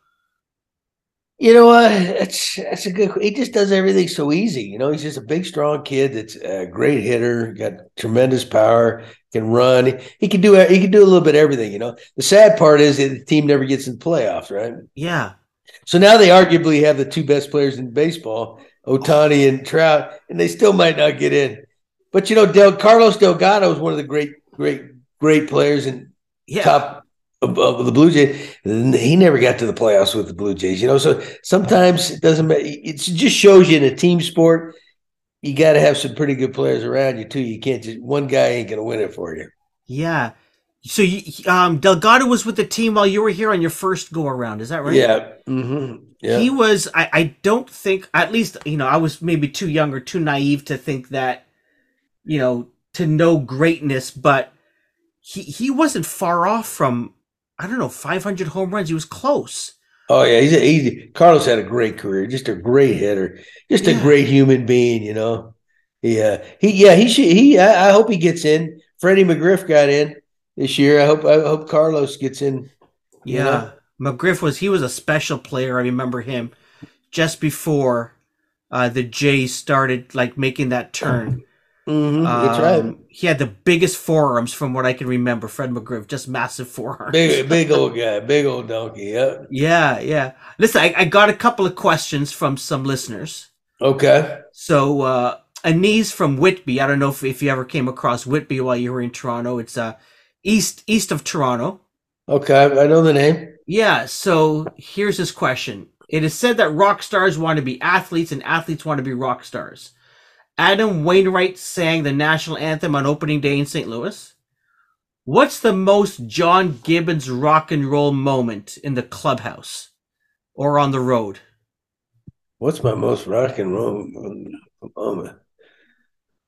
You 1.39 1.55
know 1.55 1.65
what? 1.67 1.91
it's 1.91 2.55
that's 2.55 2.85
a 2.85 2.91
good. 2.91 3.11
He 3.19 3.31
just 3.31 3.51
does 3.51 3.71
everything 3.71 4.07
so 4.07 4.31
easy. 4.31 4.63
You 4.63 4.77
know, 4.77 4.91
he's 4.91 5.01
just 5.01 5.17
a 5.17 5.21
big, 5.21 5.45
strong 5.45 5.83
kid 5.83 6.13
that's 6.13 6.35
a 6.35 6.67
great 6.67 7.01
hitter, 7.01 7.53
got 7.53 7.73
tremendous 7.97 8.45
power, 8.45 9.03
can 9.31 9.47
run. 9.47 9.99
He 10.19 10.27
can 10.27 10.41
do 10.41 10.53
he 10.55 10.79
can 10.79 10.91
do 10.91 11.03
a 11.03 11.05
little 11.05 11.21
bit 11.21 11.35
of 11.35 11.41
everything. 11.41 11.71
You 11.71 11.79
know, 11.79 11.95
the 12.15 12.23
sad 12.23 12.57
part 12.57 12.81
is 12.81 12.97
that 12.97 13.09
the 13.09 13.25
team 13.25 13.47
never 13.47 13.65
gets 13.65 13.87
in 13.87 13.97
the 13.97 14.03
playoffs, 14.03 14.51
right? 14.51 14.73
Yeah, 14.95 15.33
So 15.85 15.97
now 15.99 16.17
they 16.17 16.29
arguably 16.29 16.83
have 16.83 16.97
the 16.97 17.05
two 17.05 17.23
best 17.23 17.51
players 17.51 17.77
in 17.77 17.91
baseball, 17.91 18.61
Ohtani 18.85 19.47
and 19.47 19.65
Trout, 19.65 20.13
and 20.29 20.39
they 20.39 20.47
still 20.47 20.73
might 20.73 20.97
not 20.97 21.19
get 21.19 21.33
in. 21.33 21.63
But 22.11 22.29
you 22.29 22.35
know, 22.35 22.51
Del 22.51 22.75
Carlos 22.75 23.17
Delgado 23.17 23.71
is 23.71 23.79
one 23.79 23.93
of 23.93 23.97
the 23.97 24.03
great, 24.03 24.31
great, 24.53 24.83
great 25.19 25.49
players 25.49 25.85
and 25.85 26.11
yeah, 26.47 26.63
top 26.63 27.05
of, 27.41 27.57
of 27.57 27.85
the 27.85 27.91
Blue 27.91 28.11
Jays. 28.11 28.57
He 28.63 29.15
never 29.15 29.39
got 29.39 29.59
to 29.59 29.65
the 29.65 29.73
playoffs 29.73 30.15
with 30.15 30.27
the 30.27 30.33
Blue 30.33 30.53
Jays, 30.53 30.81
you 30.81 30.87
know. 30.87 30.97
So 30.97 31.21
sometimes 31.43 32.11
it 32.11 32.21
doesn't 32.21 32.47
matter. 32.47 32.61
It 32.63 32.97
just 32.97 33.35
shows 33.35 33.69
you 33.69 33.77
in 33.77 33.83
a 33.83 33.95
team 33.95 34.21
sport, 34.21 34.75
you 35.41 35.55
got 35.55 35.73
to 35.73 35.79
have 35.79 35.97
some 35.97 36.15
pretty 36.15 36.35
good 36.35 36.53
players 36.53 36.83
around 36.83 37.17
you 37.17 37.25
too. 37.25 37.41
You 37.41 37.59
can't 37.59 37.83
just 37.83 37.99
one 38.01 38.27
guy 38.27 38.47
ain't 38.47 38.69
to 38.69 38.83
win 38.83 38.99
it 38.99 39.13
for 39.13 39.35
you. 39.35 39.49
yeah. 39.85 40.31
So, 40.83 41.03
you, 41.03 41.21
um, 41.47 41.79
Delgado 41.79 42.25
was 42.25 42.45
with 42.45 42.55
the 42.55 42.65
team 42.65 42.95
while 42.95 43.05
you 43.05 43.21
were 43.21 43.29
here 43.29 43.51
on 43.51 43.61
your 43.61 43.69
first 43.69 44.11
go 44.11 44.27
around. 44.27 44.61
Is 44.61 44.69
that 44.69 44.83
right? 44.83 44.95
Yeah, 44.95 45.33
hmm 45.45 45.95
yeah. 46.21 46.37
He 46.39 46.49
was. 46.49 46.87
I, 46.93 47.09
I 47.13 47.23
don't 47.43 47.69
think. 47.69 48.09
At 48.13 48.31
least 48.31 48.57
you 48.65 48.77
know. 48.77 48.87
I 48.87 48.97
was 48.97 49.21
maybe 49.21 49.47
too 49.47 49.69
young 49.69 49.93
or 49.93 49.99
too 49.99 50.19
naive 50.19 50.65
to 50.65 50.77
think 50.77 51.09
that. 51.09 51.45
You 52.23 52.39
know, 52.39 52.67
to 52.93 53.07
know 53.07 53.39
greatness, 53.39 54.11
but 54.11 54.53
he 55.19 55.41
he 55.43 55.69
wasn't 55.71 56.05
far 56.05 56.47
off 56.47 56.67
from. 56.67 57.13
I 57.59 57.67
don't 57.67 57.79
know, 57.79 57.89
500 57.89 58.49
home 58.49 58.73
runs. 58.73 58.89
He 58.89 58.95
was 58.95 59.05
close. 59.05 59.73
Oh 60.11 60.23
yeah, 60.23 60.41
he's, 60.41 60.53
a, 60.53 60.59
he's 60.59 61.11
Carlos 61.13 61.45
had 61.45 61.59
a 61.59 61.63
great 61.63 61.97
career, 61.97 62.27
just 62.27 62.49
a 62.49 62.55
great 62.55 62.95
hitter, 62.95 63.39
just 63.69 63.87
a 63.87 63.93
Yeah. 63.93 64.01
great 64.01 64.27
human 64.27 64.65
being. 64.65 65.03
You 65.03 65.13
know, 65.13 65.55
yeah, 66.01 66.43
he 66.59 66.71
yeah 66.71 66.95
he 66.95 67.07
should 67.09 67.25
he. 67.25 67.59
I, 67.59 67.89
I 67.89 67.91
hope 67.91 68.09
he 68.09 68.17
gets 68.17 68.45
in. 68.45 68.81
Freddie 68.99 69.23
McGriff 69.23 69.67
got 69.67 69.89
in 69.89 70.15
this 70.57 70.77
year. 70.79 71.01
I 71.01 71.05
hope 71.05 71.25
I 71.25 71.35
hope 71.41 71.69
Carlos 71.69 72.17
gets 72.17 72.41
in. 72.41 72.69
Yeah, 73.25 73.43
know? 73.43 73.71
McGriff 73.99 74.41
was. 74.41 74.57
He 74.59 74.69
was 74.69 74.81
a 74.81 74.89
special 74.89 75.37
player. 75.37 75.77
I 75.79 75.83
remember 75.83 76.21
him 76.21 76.51
just 77.11 77.41
before 77.41 78.15
uh, 78.71 78.89
the 78.89 79.03
Jays 79.03 79.55
started 79.55 80.15
like 80.15 80.37
making 80.37 80.69
that 80.69 80.93
turn. 80.93 81.43
Mhm, 81.91 82.23
that's 82.45 82.59
right. 82.59 82.79
Um, 82.79 82.99
He 83.09 83.27
had 83.27 83.39
the 83.39 83.47
biggest 83.47 83.97
forearms 83.97 84.53
from 84.53 84.73
what 84.73 84.85
I 84.85 84.93
can 84.93 85.07
remember. 85.07 85.47
Fred 85.47 85.71
McGriff, 85.71 86.07
just 86.07 86.27
massive 86.27 86.67
forearms. 86.77 87.11
Big 87.11 87.49
big 87.49 87.71
old 87.71 87.95
guy, 87.95 88.19
big 88.19 88.45
old 88.45 88.67
donkey. 88.67 89.05
Yeah. 89.05 89.37
Yeah, 89.49 89.99
yeah. 89.99 90.31
Listen, 90.57 90.81
I, 90.81 90.93
I 90.97 91.05
got 91.05 91.29
a 91.29 91.33
couple 91.33 91.65
of 91.65 91.75
questions 91.75 92.31
from 92.31 92.57
some 92.57 92.83
listeners. 92.83 93.49
Okay. 93.81 94.39
So, 94.53 95.01
uh, 95.01 95.37
Aneez 95.65 96.11
from 96.13 96.37
Whitby. 96.37 96.79
I 96.81 96.87
don't 96.87 96.99
know 96.99 97.09
if, 97.09 97.23
if 97.23 97.41
you 97.41 97.49
ever 97.49 97.65
came 97.65 97.87
across 97.87 98.25
Whitby 98.25 98.61
while 98.61 98.77
you 98.77 98.93
were 98.93 99.01
in 99.01 99.11
Toronto. 99.11 99.57
It's 99.59 99.77
uh, 99.77 99.93
east 100.43 100.83
east 100.87 101.11
of 101.11 101.23
Toronto. 101.23 101.81
Okay. 102.29 102.65
I 102.65 102.87
know 102.87 103.01
the 103.01 103.13
name. 103.13 103.55
Yeah. 103.67 104.05
So 104.05 104.67
here's 104.77 105.17
his 105.17 105.31
question. 105.31 105.87
It 106.09 106.23
is 106.23 106.33
said 106.33 106.57
that 106.57 106.69
rock 106.73 107.03
stars 107.03 107.37
want 107.37 107.57
to 107.57 107.63
be 107.63 107.81
athletes 107.81 108.31
and 108.31 108.43
athletes 108.43 108.85
want 108.85 108.97
to 108.99 109.03
be 109.03 109.13
rock 109.13 109.43
stars. 109.43 109.91
Adam 110.61 111.03
Wainwright 111.03 111.57
sang 111.57 112.03
the 112.03 112.11
national 112.11 112.55
anthem 112.59 112.95
on 112.95 113.07
opening 113.07 113.41
day 113.41 113.57
in 113.57 113.65
St. 113.65 113.87
Louis. 113.87 114.35
What's 115.25 115.59
the 115.59 115.73
most 115.73 116.27
John 116.27 116.79
Gibbons 116.83 117.31
rock 117.31 117.71
and 117.71 117.89
roll 117.89 118.11
moment 118.11 118.77
in 118.77 118.93
the 118.93 119.01
clubhouse 119.01 119.89
or 120.53 120.77
on 120.77 120.91
the 120.91 120.99
road? 120.99 121.39
What's 122.59 122.83
my 122.83 122.93
most 122.93 123.25
rock 123.25 123.57
and 123.57 123.73
roll 123.73 124.05
moment? 124.95 125.37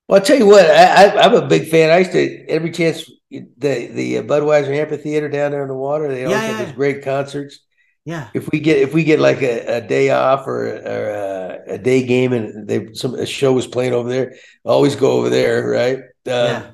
Well, 0.07 0.19
I'll 0.19 0.21
tell 0.21 0.37
you 0.37 0.45
what. 0.45 0.67
I, 0.67 1.05
I, 1.07 1.23
I'm 1.23 1.33
a 1.33 1.47
big 1.47 1.69
fan. 1.69 1.89
I 1.89 1.97
used 1.97 2.11
to 2.11 2.45
every 2.47 2.69
chance 2.69 3.09
the 3.31 3.87
the 3.87 4.19
uh, 4.19 4.21
Budweiser 4.21 4.75
Amphitheater 4.75 5.27
down 5.27 5.49
there 5.49 5.63
in 5.63 5.69
the 5.69 5.73
water. 5.73 6.07
They 6.07 6.25
always 6.25 6.39
Yeah, 6.39 6.47
have 6.49 6.59
yeah. 6.59 6.65
these 6.65 6.75
great 6.75 7.03
concerts. 7.03 7.61
Yeah. 8.05 8.29
if 8.33 8.49
we 8.51 8.59
get 8.59 8.79
if 8.79 8.93
we 8.93 9.03
get 9.05 9.19
like 9.19 9.41
a, 9.41 9.77
a 9.77 9.81
day 9.81 10.09
off 10.09 10.45
or, 10.45 10.65
or 10.67 11.09
a, 11.09 11.73
a 11.75 11.77
day 11.77 12.03
game 12.05 12.33
and 12.33 12.67
they 12.67 12.93
some 12.93 13.15
a 13.15 13.25
show 13.25 13.53
was 13.53 13.65
playing 13.67 13.93
over 13.93 14.09
there, 14.09 14.35
always 14.65 14.95
go 14.95 15.11
over 15.13 15.29
there, 15.29 15.67
right? 15.69 15.97
Uh, 15.99 16.01
Yeah. 16.25 16.71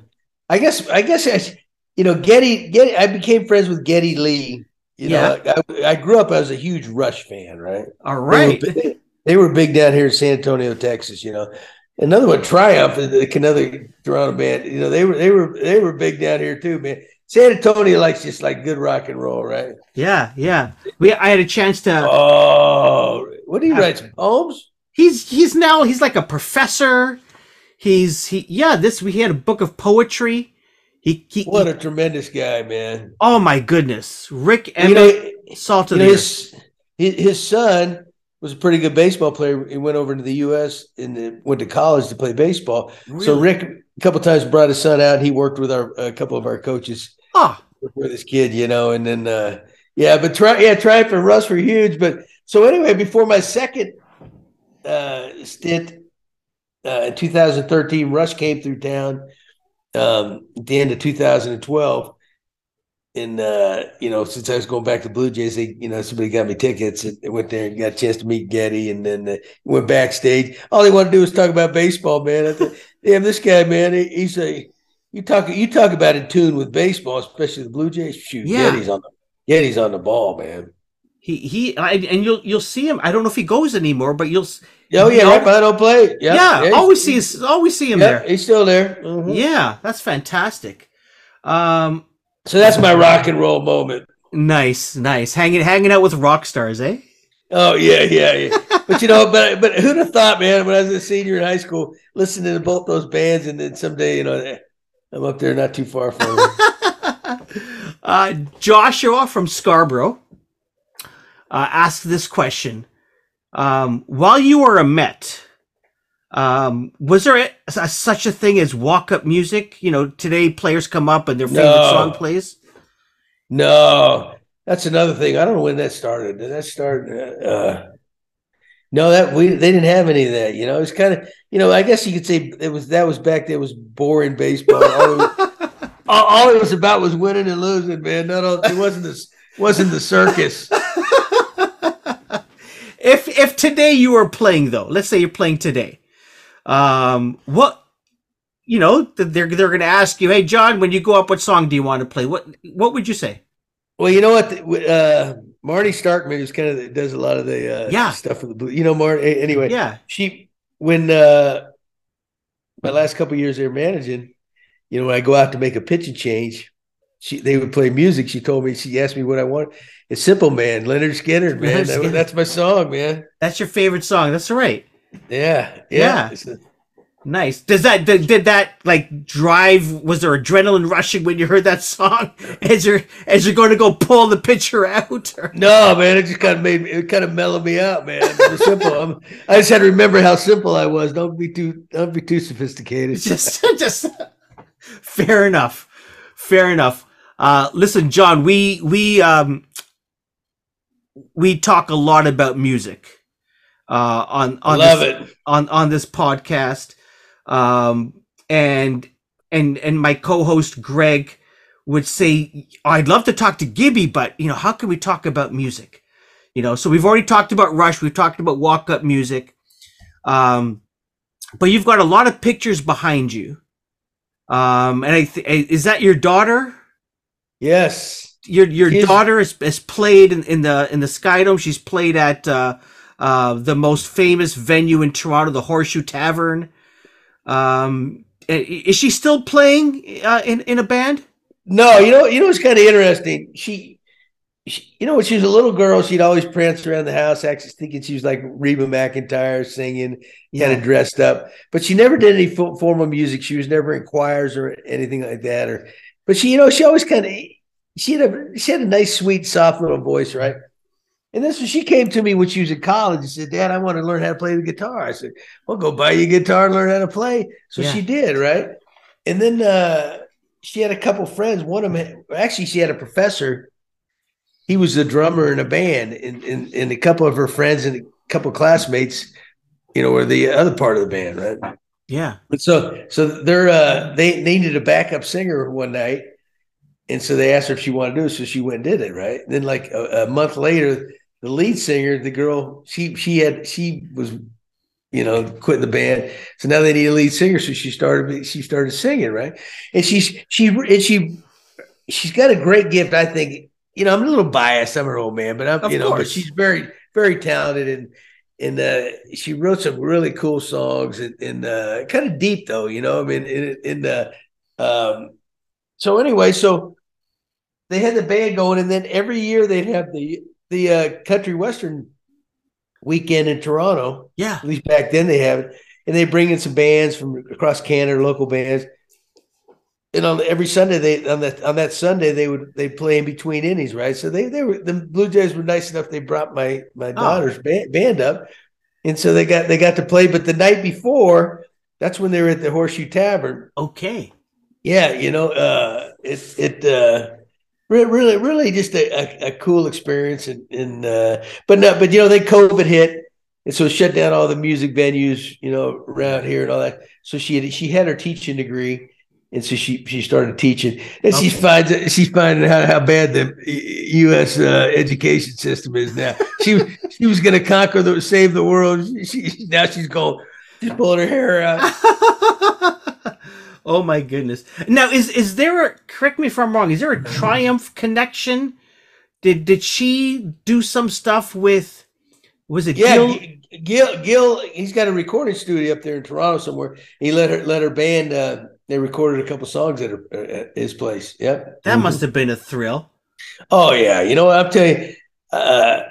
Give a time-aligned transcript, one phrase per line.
[0.48, 1.56] I guess I guess I,
[1.96, 2.96] you know Geddy Geddy.
[2.96, 4.64] I became friends with Geddy Lee.
[4.96, 5.40] You know,
[5.80, 7.86] I, I grew up as a huge Rush fan, right?
[8.04, 8.60] All right.
[8.60, 11.22] They were big- They were big down here in San Antonio, Texas.
[11.22, 11.52] You know,
[11.98, 14.64] another one, Triumph, another Toronto band.
[14.64, 17.02] You know, they were they were they were big down here too, man.
[17.30, 19.76] San Antonio likes just like good rock and roll, right?
[19.94, 20.72] Yeah, yeah.
[20.98, 22.04] We I had a chance to.
[22.10, 24.02] Oh, what do you write?
[24.16, 24.72] Poems?
[24.90, 27.20] He's he's now he's like a professor.
[27.78, 28.74] He's he yeah.
[28.74, 30.54] This we had a book of poetry.
[31.00, 31.44] He he.
[31.44, 33.14] What he- a tremendous guy, man.
[33.20, 36.52] oh my goodness, Rik You Emmett, know, salt of the his,
[36.98, 38.06] his his son
[38.40, 39.68] was a pretty good baseball player.
[39.68, 40.86] He went over to the U.S.
[40.98, 42.90] and went to college to play baseball.
[43.20, 45.22] So Rik a couple times brought his son out.
[45.22, 48.90] He worked with our a couple of our coaches Ah, with this kid, you know,
[48.90, 49.60] and then uh
[49.96, 51.98] yeah, but try yeah, Triumph and Rush were huge.
[51.98, 53.94] But so anyway, before my second
[54.84, 55.94] uh stint
[56.84, 59.28] uh in 2013, Rush came through town
[59.94, 62.14] um at the end of 2012.
[63.16, 66.00] And uh, you know, since I was going back to Blue Jays, they, you know,
[66.00, 69.04] somebody got me tickets and went there and got a chance to meet Geddy and
[69.04, 70.56] then uh, went backstage.
[70.70, 72.46] All they wanted to do was talk about baseball, man.
[72.46, 72.72] I thought,
[73.04, 74.70] damn, this guy, man, he, he's a
[75.12, 78.16] you talk you talk about in tune with baseball, especially the Blue Jays.
[78.16, 78.70] Shoot, Yeah.
[78.70, 79.10] Geddy's on the
[79.48, 80.72] Geddy's on the ball, man.
[81.18, 83.00] he he I, and you'll you'll see him.
[83.02, 84.46] I don't know if he goes anymore, but you'll
[84.92, 86.16] Oh yeah, right behind home plate.
[86.20, 88.28] Yeah, yeah, he's- always see always see him yeah, there.
[88.28, 89.00] He's still there.
[89.04, 89.34] Mhm.
[89.36, 90.88] Yeah, that's fantastic.
[91.44, 92.04] Um,
[92.46, 94.08] So that's my rock and roll moment.
[94.32, 95.34] nice, nice.
[95.34, 96.98] Hanging hanging out with rock stars, eh?
[97.52, 98.58] Oh yeah, yeah, yeah.
[98.88, 100.66] but you know, but but who'd have thought, man?
[100.66, 103.74] When I was a senior in high school, listening to both those bands, and then
[103.76, 104.56] someday, you know,
[105.12, 106.38] I'm up there, not too far from
[108.02, 110.18] uh, Joshua from Scarborough
[111.50, 112.86] uh, asked this question:
[113.52, 115.42] um, While you were a Met,
[116.30, 119.82] um, was there a, a- such a thing as walk-up music?
[119.82, 121.90] You know, today players come up and their favorite No.
[121.90, 122.56] song plays.
[123.48, 125.36] No, that's another thing.
[125.36, 126.38] I don't know when that started.
[126.38, 127.10] Did that start?
[127.42, 127.86] Uh,
[128.92, 130.54] no, that we they didn't have any of that.
[130.54, 131.70] You know, it's kind of you know.
[131.70, 134.82] I guess you could say it was that was back there was boring baseball.
[134.82, 135.50] All it was,
[136.08, 138.26] all, all it was about was winning and losing, man.
[138.26, 140.68] Not all, it wasn't this wasn't the circus.
[142.98, 146.00] if if today you were playing though, let's say you're playing today,
[146.66, 147.84] um, what
[148.64, 151.40] you know they're they're going to ask you, hey John, when you go up, what
[151.40, 152.26] song do you want to play?
[152.26, 153.42] What what would you say?
[153.98, 154.50] Well, you know what?
[154.82, 158.10] Uh, Marty Starkman is kind of does a lot of the uh, Yeah.
[158.12, 158.70] stuff for the blue.
[158.70, 159.40] You know, Marty.
[159.40, 161.66] Anyway, Yeah, she when uh
[162.82, 164.34] my last couple years there managing,
[164.88, 166.72] you know, when I go out to make a pitching change,
[167.18, 168.28] she they would play music.
[168.28, 169.74] She told me she asked me what I want.
[170.08, 170.86] It's simple, man.
[170.86, 171.84] Lynyrd Skynyrd, man.
[171.84, 173.26] Lynyrd That- that's my song, man.
[173.40, 174.32] that's your favorite song.
[174.32, 174.86] That's right.
[175.28, 176.30] Yeah, yeah.
[176.30, 176.54] Yeah.
[177.22, 177.60] Nice.
[177.60, 179.92] Does that did, did that like drive?
[179.92, 182.30] Was there adrenaline rushing when you heard that song?
[182.62, 185.34] As you're as you're going to go pull the picture out?
[185.36, 185.52] Or?
[185.54, 186.16] no, man.
[186.16, 186.90] It just kind of made me.
[186.90, 188.22] It kind of mellowed me out, man.
[188.22, 188.94] It was simple.
[188.94, 191.12] I'm, I just had to remember how simple I was.
[191.12, 191.84] Don't be too.
[191.90, 193.18] Don't be too sophisticated.
[193.20, 194.06] Just just
[194.78, 195.88] fair enough.
[196.36, 197.06] Fair enough.
[197.38, 199.66] Uh, listen, John, we we um
[201.34, 203.08] we talk a lot about music
[203.88, 205.36] uh, on on Love this, it.
[205.46, 206.94] on on this podcast,
[207.50, 208.14] um,
[208.48, 209.08] and
[209.52, 211.38] and and my co-host Greg
[211.86, 215.26] would say, "I'd love to talk to Gibby, but you know, how can we talk
[215.26, 216.02] about music?
[216.54, 219.56] You know, so we've already talked about Rush, we've talked about walk-up music,
[220.24, 220.82] um,
[221.58, 223.58] but you've got a lot of pictures behind you,
[224.48, 226.74] um, and I th- is that your daughter?"
[227.60, 228.36] Yes.
[228.46, 231.58] your your daughter has, has played in, in the in the Skydome.
[231.60, 232.78] She's played at uh,
[233.18, 236.70] uh, the most famous venue in Toronto, the Horseshoe Tavern.
[237.46, 241.24] Um, is she still playing uh, in in a band?
[241.64, 243.52] No, you know, you know, it's kind of interesting.
[243.54, 244.00] She,
[244.66, 247.44] she, you know, when she was a little girl, she'd always prance around the house,
[247.44, 250.22] actually thinking she was like Reba McEntire singing,
[250.56, 251.50] kind of dressed up.
[251.70, 253.42] But she never did any fo- formal music.
[253.42, 255.68] She was never in choirs or anything like that.
[255.68, 255.88] Or,
[256.26, 257.32] but she, you know, she always kind of
[257.96, 260.56] she had a she had a nice, sweet, soft little voice, right?
[261.32, 263.70] And this was, she came to me when she was in college and said, Dad,
[263.70, 265.02] I want to learn how to play the guitar.
[265.02, 265.30] I said,
[265.66, 267.48] Well, go buy you a guitar and learn how to play.
[267.68, 267.92] So Yeah.
[267.92, 268.70] she did, right?
[269.26, 270.18] And then uh
[270.62, 271.62] she had a couple friends.
[271.62, 273.68] One of them actually she had a professor.
[274.66, 277.84] He was the drummer in a band, and, and, and a couple of her friends
[277.86, 279.32] and a couple of classmates,
[279.94, 281.74] you know, were the other part of the band, right?
[282.08, 282.36] Yeah.
[282.48, 286.22] But so so they're uh they, they needed a backup singer one night.
[287.08, 288.30] And so they asked her if she wanted to do it.
[288.30, 289.40] So she went and did it, right?
[289.40, 291.10] And then like a, a month later,
[291.42, 294.32] the lead singer, the girl, she she had she was,
[295.12, 296.30] you know, quitting the band.
[296.58, 297.58] So now they need a lead singer.
[297.58, 299.58] So she started she started singing, right?
[299.94, 301.38] And she's she and she
[302.08, 303.70] she's got a great gift, I think.
[303.94, 304.96] You know, I'm a little biased.
[304.96, 308.14] I'm her old man, but I'm Of you know, but she's very, very talented and
[308.60, 312.86] and uh, she wrote some really cool songs and, and uh, kind of deep though,
[312.86, 313.22] you know.
[313.22, 314.32] I mean, in in uh,
[314.78, 315.30] um,
[315.96, 316.96] so anyway, so
[317.88, 321.54] they had the band going, and then every year they'd have the the uh, country
[321.54, 322.10] western
[323.02, 324.30] weekend in Toronto.
[324.36, 324.56] Yeah.
[324.56, 327.80] At least back then they have it, and they bring in some bands from across
[327.80, 328.86] Canada, local bands.
[330.12, 333.24] And on every Sunday, they on that on that Sunday they would they play in
[333.24, 334.16] between innings, right?
[334.16, 336.10] So they they were the Blue Jays were nice enough.
[336.10, 338.48] They brought my my daughter's band, band up,
[339.04, 340.26] and so they got they got to play.
[340.26, 341.64] But the night before,
[342.00, 343.70] that's when they were at the Horseshoe Tavern.
[343.78, 344.32] Okay.
[344.82, 347.36] Yeah, you know, uh, it it uh,
[347.90, 349.10] really really just a,
[349.44, 353.24] a, a cool experience, and, and uh, but no, but you know, then COVID hit,
[353.66, 357.00] and so shut down all the music venues, you know, around here and all that.
[357.22, 359.08] So she had, she had her teaching degree.
[359.52, 361.60] And so she she started teaching, and she Okay.
[361.60, 363.52] finds she's finding out how bad the
[364.12, 364.56] U.S.
[364.60, 366.36] Uh, education system is now.
[366.62, 366.78] She
[367.10, 369.04] she was going to conquer the save the world.
[369.26, 370.38] She, she now she's going
[370.80, 371.80] she's pulling her hair out.
[373.90, 374.64] oh my goodness.
[374.88, 378.74] Now is is there a correct me if I'm wrong, is there a triumph connection?
[379.42, 382.06] Did did she do some stuff with
[382.68, 383.38] was it Yeah, Gil?
[383.84, 386.96] Gil, Gil, he's got a recording studio up there in Toronto somewhere.
[387.20, 388.32] He let her let her band.
[388.32, 391.36] Uh, they recorded a couple songs at, her, at his place.
[391.40, 391.82] Yep.
[391.84, 393.10] That must have been a thrill.
[393.70, 395.14] Oh yeah, you know what I'm telling you.
[395.52, 396.02] Uh,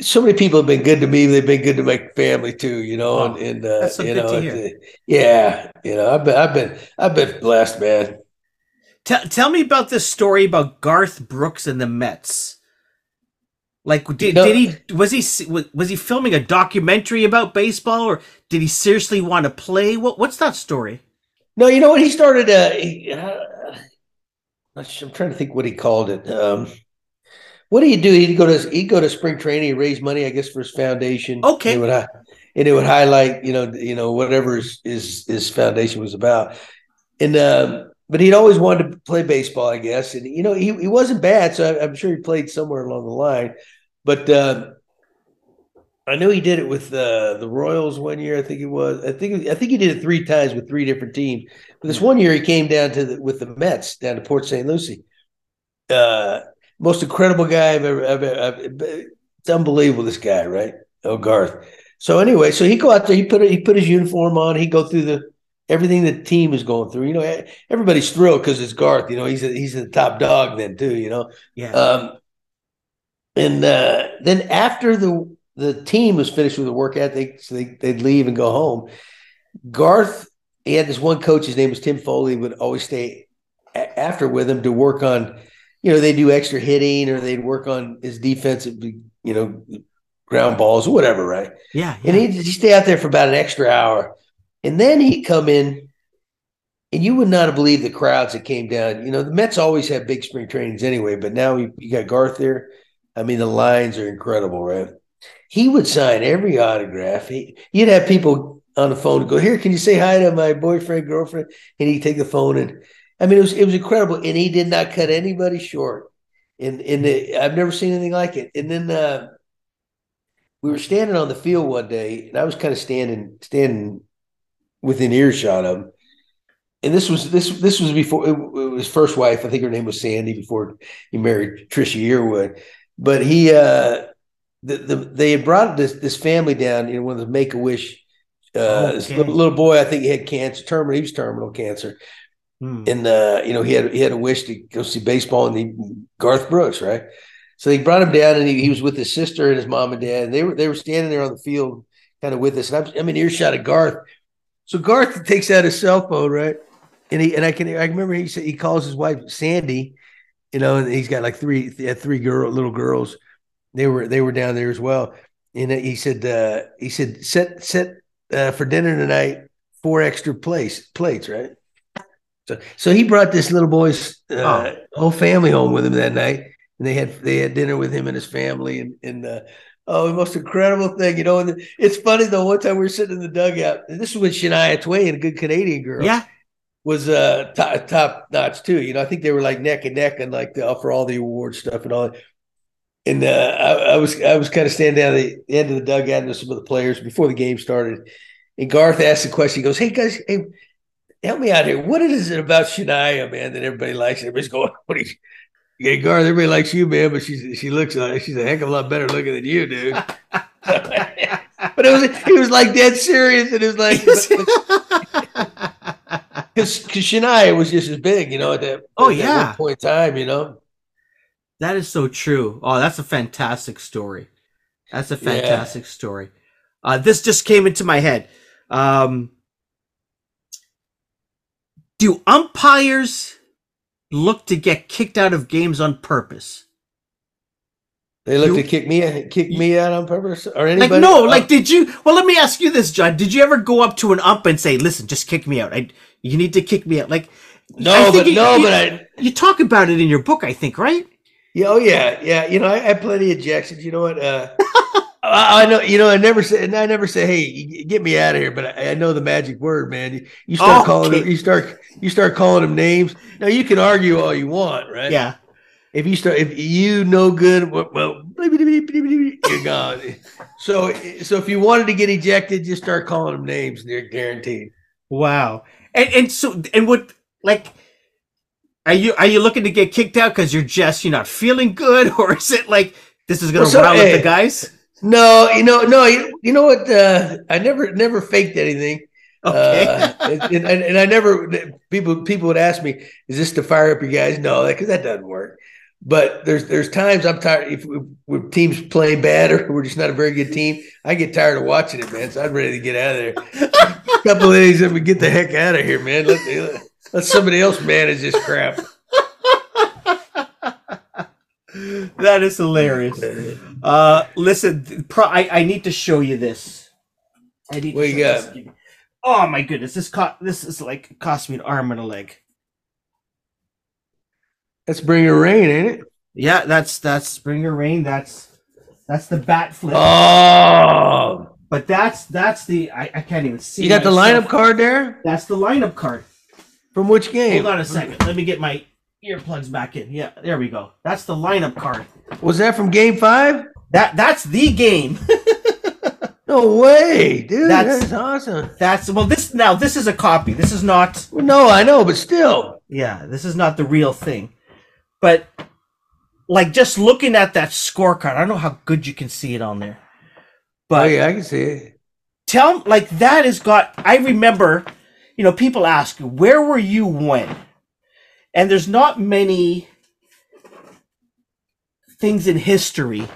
[0.00, 1.26] so many people have been good to me.
[1.26, 2.82] They've been good to my family too.
[2.82, 4.80] You know, Oh, and, and uh, that's so you good know, to hear.
[5.06, 8.18] yeah, you know, I've been, I've been, I've been blessed, man.
[9.04, 12.58] Tell tell me about this story about Garth Brooks and the Mets.
[13.84, 14.42] Like did, No.
[14.42, 15.18] did he was he
[15.48, 19.96] was was he filming a documentary about baseball or did he seriously want to play?
[19.96, 21.00] What what's that story?
[21.56, 22.00] No, you know what?
[22.00, 22.50] He started.
[22.50, 23.40] Uh, he, uh,
[24.76, 26.30] I'm trying to think what he called it.
[26.30, 26.66] Um,
[27.68, 28.12] what do you do?
[28.12, 30.70] He'd go to he'd go to spring training, he'd raise money, I guess, for his
[30.70, 31.44] foundation.
[31.44, 31.74] Okay.
[31.74, 32.06] and it would,
[32.54, 36.56] and it would highlight, you know, you know, whatever his his, his foundation was about.
[37.20, 40.14] And um, but he'd always wanted to play baseball, I guess.
[40.14, 43.04] And you know, he he wasn't bad, so I, I'm sure he played somewhere along
[43.04, 43.54] the line.
[44.04, 44.70] But uh,
[46.06, 48.38] I know he did it with uh, the Royals one year.
[48.38, 49.04] I think it was.
[49.04, 51.50] I think I think he did it three times with three different teams.
[51.80, 54.46] But this one year he came down to the, with the Mets down to Port
[54.46, 54.66] St.
[54.66, 55.02] Lucie.
[55.90, 56.40] Uh,
[56.78, 60.04] most incredible guy I've ever, I've, I've, it's unbelievable.
[60.04, 60.74] This guy, right?
[61.04, 61.66] Oh, Garth.
[61.98, 63.16] So anyway, so he go out there.
[63.16, 64.56] He put he put his uniform on.
[64.56, 65.30] He go through the
[65.68, 67.06] everything the team is going through.
[67.06, 69.10] You know, everybody's thrilled because it's Garth.
[69.10, 70.94] You know, he's a, he's the top dog then too.
[70.94, 71.72] You know, Yeah.
[71.72, 72.18] um,
[73.34, 77.64] and uh, then after the the team was finished with the workout, ethic, so they,
[77.64, 78.90] they'd leave and go home.
[79.70, 80.28] Garth,
[80.64, 81.46] he had this one coach.
[81.46, 82.36] His name was Tim Foley.
[82.36, 83.26] Would always stay
[83.74, 85.40] a- after with him to work on,
[85.86, 89.64] you know, they do extra hitting or they'd work on his defensive, you know,
[90.26, 91.52] ground balls or whatever, right?
[92.02, 92.10] yeah.
[92.10, 94.16] And he'd, he'd stay out there for about an extra hour.
[94.64, 95.88] And then he'd come in,
[96.90, 99.06] and you would not have believed the crowds that came down.
[99.06, 102.08] You know, the Mets always have big spring trainings anyway, but now you, you got
[102.08, 102.70] Garth there.
[103.14, 104.88] I mean, the lines are incredible, right?
[105.48, 107.28] He would sign every autograph.
[107.28, 110.52] He, you'd have people on the phone go, "Here, can you say hi to my
[110.52, 112.82] boyfriend, girlfriend?" And he'd take the phone, and
[113.18, 114.16] I mean, it was it was incredible.
[114.16, 116.12] And he did not cut anybody short.
[116.58, 118.50] And and the, I've never seen anything like it.
[118.54, 119.28] And then uh,
[120.62, 124.02] we were standing on the field one day, and I was kind of standing standing
[124.82, 125.92] within earshot of him.
[126.82, 129.44] And this was this this was before it, it was first wife.
[129.44, 130.76] I think her name was Sandy before
[131.10, 132.60] he married Trisha Yearwood.
[132.98, 134.06] But he uh
[134.62, 137.54] the, the they had brought this this family down, you know, one of the Make
[137.54, 138.02] a Wish
[138.54, 139.16] uh Okay.
[139.16, 141.98] little, little boy, I think he had cancer, terminal, he was terminal cancer.
[142.60, 142.84] Hmm.
[142.86, 145.56] And uh, you know, he had he had a wish to go see baseball and
[145.56, 145.74] he
[146.18, 147.04] Garth Brooks, right?
[147.58, 149.92] So they brought him down and he, he was with his sister and his mom
[149.92, 150.24] and dad.
[150.24, 151.84] And they were they were standing there on the field
[152.22, 152.70] kind of with us.
[152.70, 154.04] And I'm, I'm in earshot of Garth.
[154.64, 156.56] So Garth takes out his cell phone, right?
[157.10, 159.94] And he and I can I remember he said he calls his wife Sandy,
[160.52, 163.16] you know, and he's got like three three girl little girls.
[163.74, 165.14] They were they were down there as well.
[165.54, 167.96] And he said uh, he said set set
[168.32, 169.42] uh, for dinner tonight
[169.82, 171.50] four extra place plates, right?
[172.48, 176.40] So so he brought this little boy's uh, whole family home with him that night,
[176.78, 179.40] and they had they had dinner with him and his family, and and uh,
[179.86, 181.38] oh, the most incredible thing, you know.
[181.40, 182.44] And it's funny though.
[182.44, 185.18] One time we were sitting in the dugout, and this was with Shania Twain, a
[185.18, 186.24] good Canadian girl Yeah.
[186.84, 188.80] was uh top, top notch too.
[188.80, 191.04] You know, I think they were like neck and neck and like the, for all
[191.04, 192.10] the award stuff and all.
[192.10, 192.20] that.
[193.06, 193.26] And uh,
[193.60, 196.26] I, I was I was kind of standing down at the end of the dugout
[196.26, 198.08] with some of the players before the game started.
[198.58, 199.60] And Garth asked the question.
[199.60, 200.38] He goes, "Hey guys, hey,
[201.22, 201.80] help me out here.
[201.80, 204.20] What is it about Shania, man, that everybody likes?
[204.20, 205.10] Everybody's going, what are you?"
[205.78, 208.68] Yeah, Garth, everybody likes you, man, but she's she looks like she's a heck of
[208.68, 209.94] a lot better looking than you, dude.
[210.32, 214.00] but it was he was like dead serious, and it was like
[216.54, 219.46] because Shania was just as big, you know, at that Oh, at that yeah.
[219.48, 220.58] one point in time, you know.
[221.60, 222.60] That is so true.
[222.62, 224.28] Oh, that's a fantastic story.
[224.92, 225.88] That's a fantastic yeah.
[225.88, 226.30] story.
[226.82, 228.28] Uh, this just came into my head.
[228.70, 229.30] Um,
[231.98, 233.38] do umpires
[234.10, 236.64] look to get kicked out of games on purpose?
[238.24, 240.90] They look you, to kick me kick me out on purpose or anybody?
[240.90, 241.94] Like no, like did you?
[242.04, 243.16] Well, let me ask you this, John.
[243.16, 245.72] Did you ever go up to an ump and say, "Listen, just kick me out.
[245.72, 245.88] I,
[246.22, 247.30] you need to kick me out." Like
[247.76, 250.52] no, but you, no, you, but I, you talk about it in your book, I
[250.52, 251.06] think, right?
[251.54, 252.46] Yeah, oh yeah, yeah.
[252.46, 253.84] You know, I, I have plenty of objections.
[253.84, 254.18] You know what?
[254.18, 254.50] Uh,
[255.26, 255.80] I, I, know.
[255.80, 258.50] You know, I never say, and I never say, "Hey, get me out of here."
[258.50, 260.14] But I, I know the magic word, man.
[260.14, 261.20] You, you start oh, calling okay.
[261.20, 261.30] them.
[261.30, 261.80] You start.
[262.00, 263.14] You start calling them names.
[263.40, 265.10] Now you can argue all you want, right?
[265.10, 265.36] Yeah.
[265.92, 270.00] If you start, if you know good, well, you're gone.
[270.58, 273.80] So, so if you wanted to get ejected, just start calling them names.
[273.80, 274.72] and They're guaranteed.
[275.08, 275.64] Wow.
[275.94, 277.68] And and so and what like
[278.84, 281.74] are you are you looking to get kicked out because you're just you're not feeling
[281.74, 282.94] good, or is it like
[283.26, 284.75] this is gonna well, so, rile hey, up the guys?
[285.02, 286.88] No, you know, no, you, you know what?
[286.90, 289.06] Uh, I never never faked anything.
[289.44, 290.12] Okay.
[290.26, 291.48] Uh, and, and, and, I never
[291.88, 295.04] people people would ask me, "Is this to fire up your guys?" No, because that
[295.04, 295.60] doesn't work.
[296.02, 297.86] But there's there's times I'm tired if,
[298.28, 300.82] if teams playing bad or we're just not a very good team.
[301.04, 302.30] I get tired of watching it, man.
[302.30, 303.68] So I'm ready to get out of there.
[303.68, 306.26] a couple of days, let me get the heck out of here, man.
[306.26, 306.82] Let,
[307.12, 308.80] let somebody else manage this crap.
[312.18, 313.20] that is hilarious.
[313.86, 316.90] Uh, listen, pro- I, I need to show you this.
[317.72, 317.94] I need.
[317.94, 318.52] What you got?
[318.52, 318.66] This.
[319.24, 319.94] Oh my goodness!
[319.94, 322.36] This co- this is like cost me an arm and a leg.
[324.88, 326.00] That's Bring Your Rain, ain't it?
[326.34, 328.02] Yeah, that's that's Bring Your Rain.
[328.02, 328.58] That's
[329.06, 329.94] that's the bat flip.
[329.96, 331.50] Oh.
[331.70, 333.84] But that's that's the I, I can't even see.
[333.84, 334.14] You got myself.
[334.14, 335.20] the lineup card there.
[335.24, 336.24] That's the lineup card.
[336.92, 337.62] From which game?
[337.62, 338.24] Hold on a second.
[338.26, 338.84] Let me get my
[339.24, 340.10] earplugs back in.
[340.10, 340.90] Yeah, there we go.
[341.04, 342.04] That's the lineup card.
[342.40, 343.66] Was that from Game Five?
[343.90, 345.18] That that's the game.
[346.48, 347.70] no way, dude.
[347.70, 348.70] That's, that's, awesome.
[348.78, 349.26] That's well.
[349.26, 350.52] This now this is a copy.
[350.52, 351.28] This is not.
[351.32, 352.82] no, I know, but still.
[352.88, 354.52] Yeah, this is not the real thing.
[355.20, 355.46] But
[356.48, 359.62] like just looking at that scorecard, I don't know how good you can see it
[359.62, 359.98] on there.
[360.88, 362.00] But oh, yeah, I can see it.
[362.46, 364.84] Tell like that has got I remember,
[365.36, 367.56] you know, people ask, you, where were you when?
[368.54, 369.88] And there's not many
[372.18, 373.28] things in history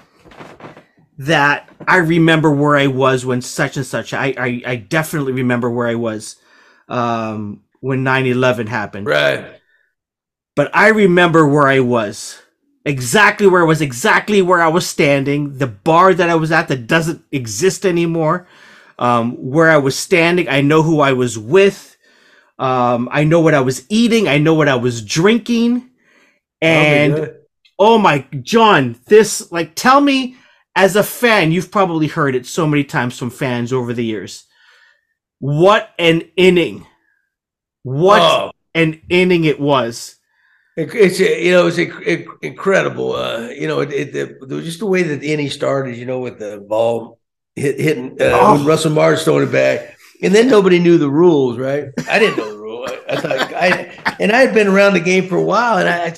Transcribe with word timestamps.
that 1.25 1.69
I 1.87 1.97
remember 1.97 2.51
where 2.51 2.75
I 2.75 2.87
was 2.87 3.25
when 3.25 3.41
such 3.41 3.77
and 3.77 3.85
such. 3.85 4.13
I 4.13 4.33
I, 4.37 4.61
I 4.65 4.75
definitely 4.75 5.33
remember 5.33 5.69
where 5.69 5.87
I 5.87 5.95
was 5.95 6.35
um, 6.87 7.63
when 7.79 8.03
9-11 8.03 8.67
happened. 8.67 9.07
Right 9.07 9.61
but 10.55 10.69
I 10.73 10.89
remember 10.89 11.47
where 11.47 11.67
I 11.67 11.79
was. 11.79 12.41
Exactly 12.83 13.47
where 13.47 13.61
I 13.61 13.65
was, 13.65 13.81
exactly 13.81 14.41
where 14.41 14.61
I 14.61 14.67
was 14.67 14.87
standing, 14.87 15.57
the 15.57 15.67
bar 15.67 16.13
that 16.13 16.29
I 16.29 16.35
was 16.35 16.51
at 16.51 16.67
that 16.67 16.87
doesn't 16.87 17.23
exist 17.31 17.85
anymore. 17.85 18.47
Um, 18.97 19.33
where 19.33 19.69
I 19.69 19.77
was 19.77 19.97
standing, 19.97 20.47
I 20.49 20.61
know 20.61 20.83
who 20.83 20.99
I 20.99 21.13
was 21.13 21.37
with. 21.37 21.97
Um, 22.59 23.09
I 23.11 23.23
know 23.23 23.39
what 23.39 23.53
I 23.53 23.61
was 23.61 23.85
eating. 23.89 24.27
I 24.27 24.37
know 24.37 24.53
what 24.53 24.67
I 24.67 24.75
was 24.75 25.03
drinking. 25.03 25.89
And 26.61 27.13
oh 27.13 27.17
my, 27.19 27.31
oh 27.79 27.97
my, 27.97 28.39
John, 28.41 28.99
this, 29.05 29.51
like, 29.51 29.73
tell 29.73 30.01
me 30.01 30.37
as 30.75 30.95
a 30.95 31.03
fan, 31.03 31.51
you've 31.51 31.71
probably 31.71 32.07
heard 32.07 32.35
it 32.35 32.45
so 32.45 32.65
many 32.65 32.83
times 32.83 33.17
from 33.17 33.29
fans 33.29 33.73
over 33.73 33.93
the 33.93 34.05
years. 34.05 34.45
What 35.39 35.89
an 35.97 36.23
inning. 36.37 36.85
What 37.83 38.21
oh. 38.21 38.51
an 38.73 39.01
inning 39.09 39.43
it 39.45 39.59
was. 39.59 40.17
It's 40.77 41.19
you 41.19 41.51
know 41.51 41.67
it's 41.67 42.27
incredible. 42.41 43.13
Uh, 43.13 43.49
you 43.49 43.67
know 43.67 43.81
it, 43.81 44.39
was 44.39 44.63
just 44.63 44.79
the 44.79 44.85
way 44.85 45.03
that 45.03 45.19
the 45.19 45.33
inning 45.33 45.49
started. 45.49 45.97
You 45.97 46.05
know 46.05 46.19
with 46.19 46.39
the 46.39 46.65
ball 46.65 47.19
hit, 47.55 47.79
hitting 47.79 48.13
uh, 48.21 48.31
oh. 48.31 48.63
Russell 48.63 48.91
Martin 48.91 49.23
throwing 49.23 49.47
it 49.47 49.51
back, 49.51 49.97
and 50.21 50.33
then 50.33 50.47
nobody 50.47 50.79
knew 50.79 50.97
the 50.97 51.09
rules. 51.09 51.57
Right? 51.57 51.89
I 52.09 52.19
didn't 52.19 52.37
know 52.37 52.51
the 52.51 52.57
rule. 52.57 52.87
I, 52.87 53.13
I 53.13 53.15
thought 53.17 53.53
I 53.53 54.15
and 54.19 54.31
I 54.31 54.37
had 54.37 54.53
been 54.53 54.67
around 54.67 54.93
the 54.93 55.01
game 55.01 55.27
for 55.27 55.35
a 55.35 55.43
while, 55.43 55.77
and 55.77 55.89
I 55.89 56.15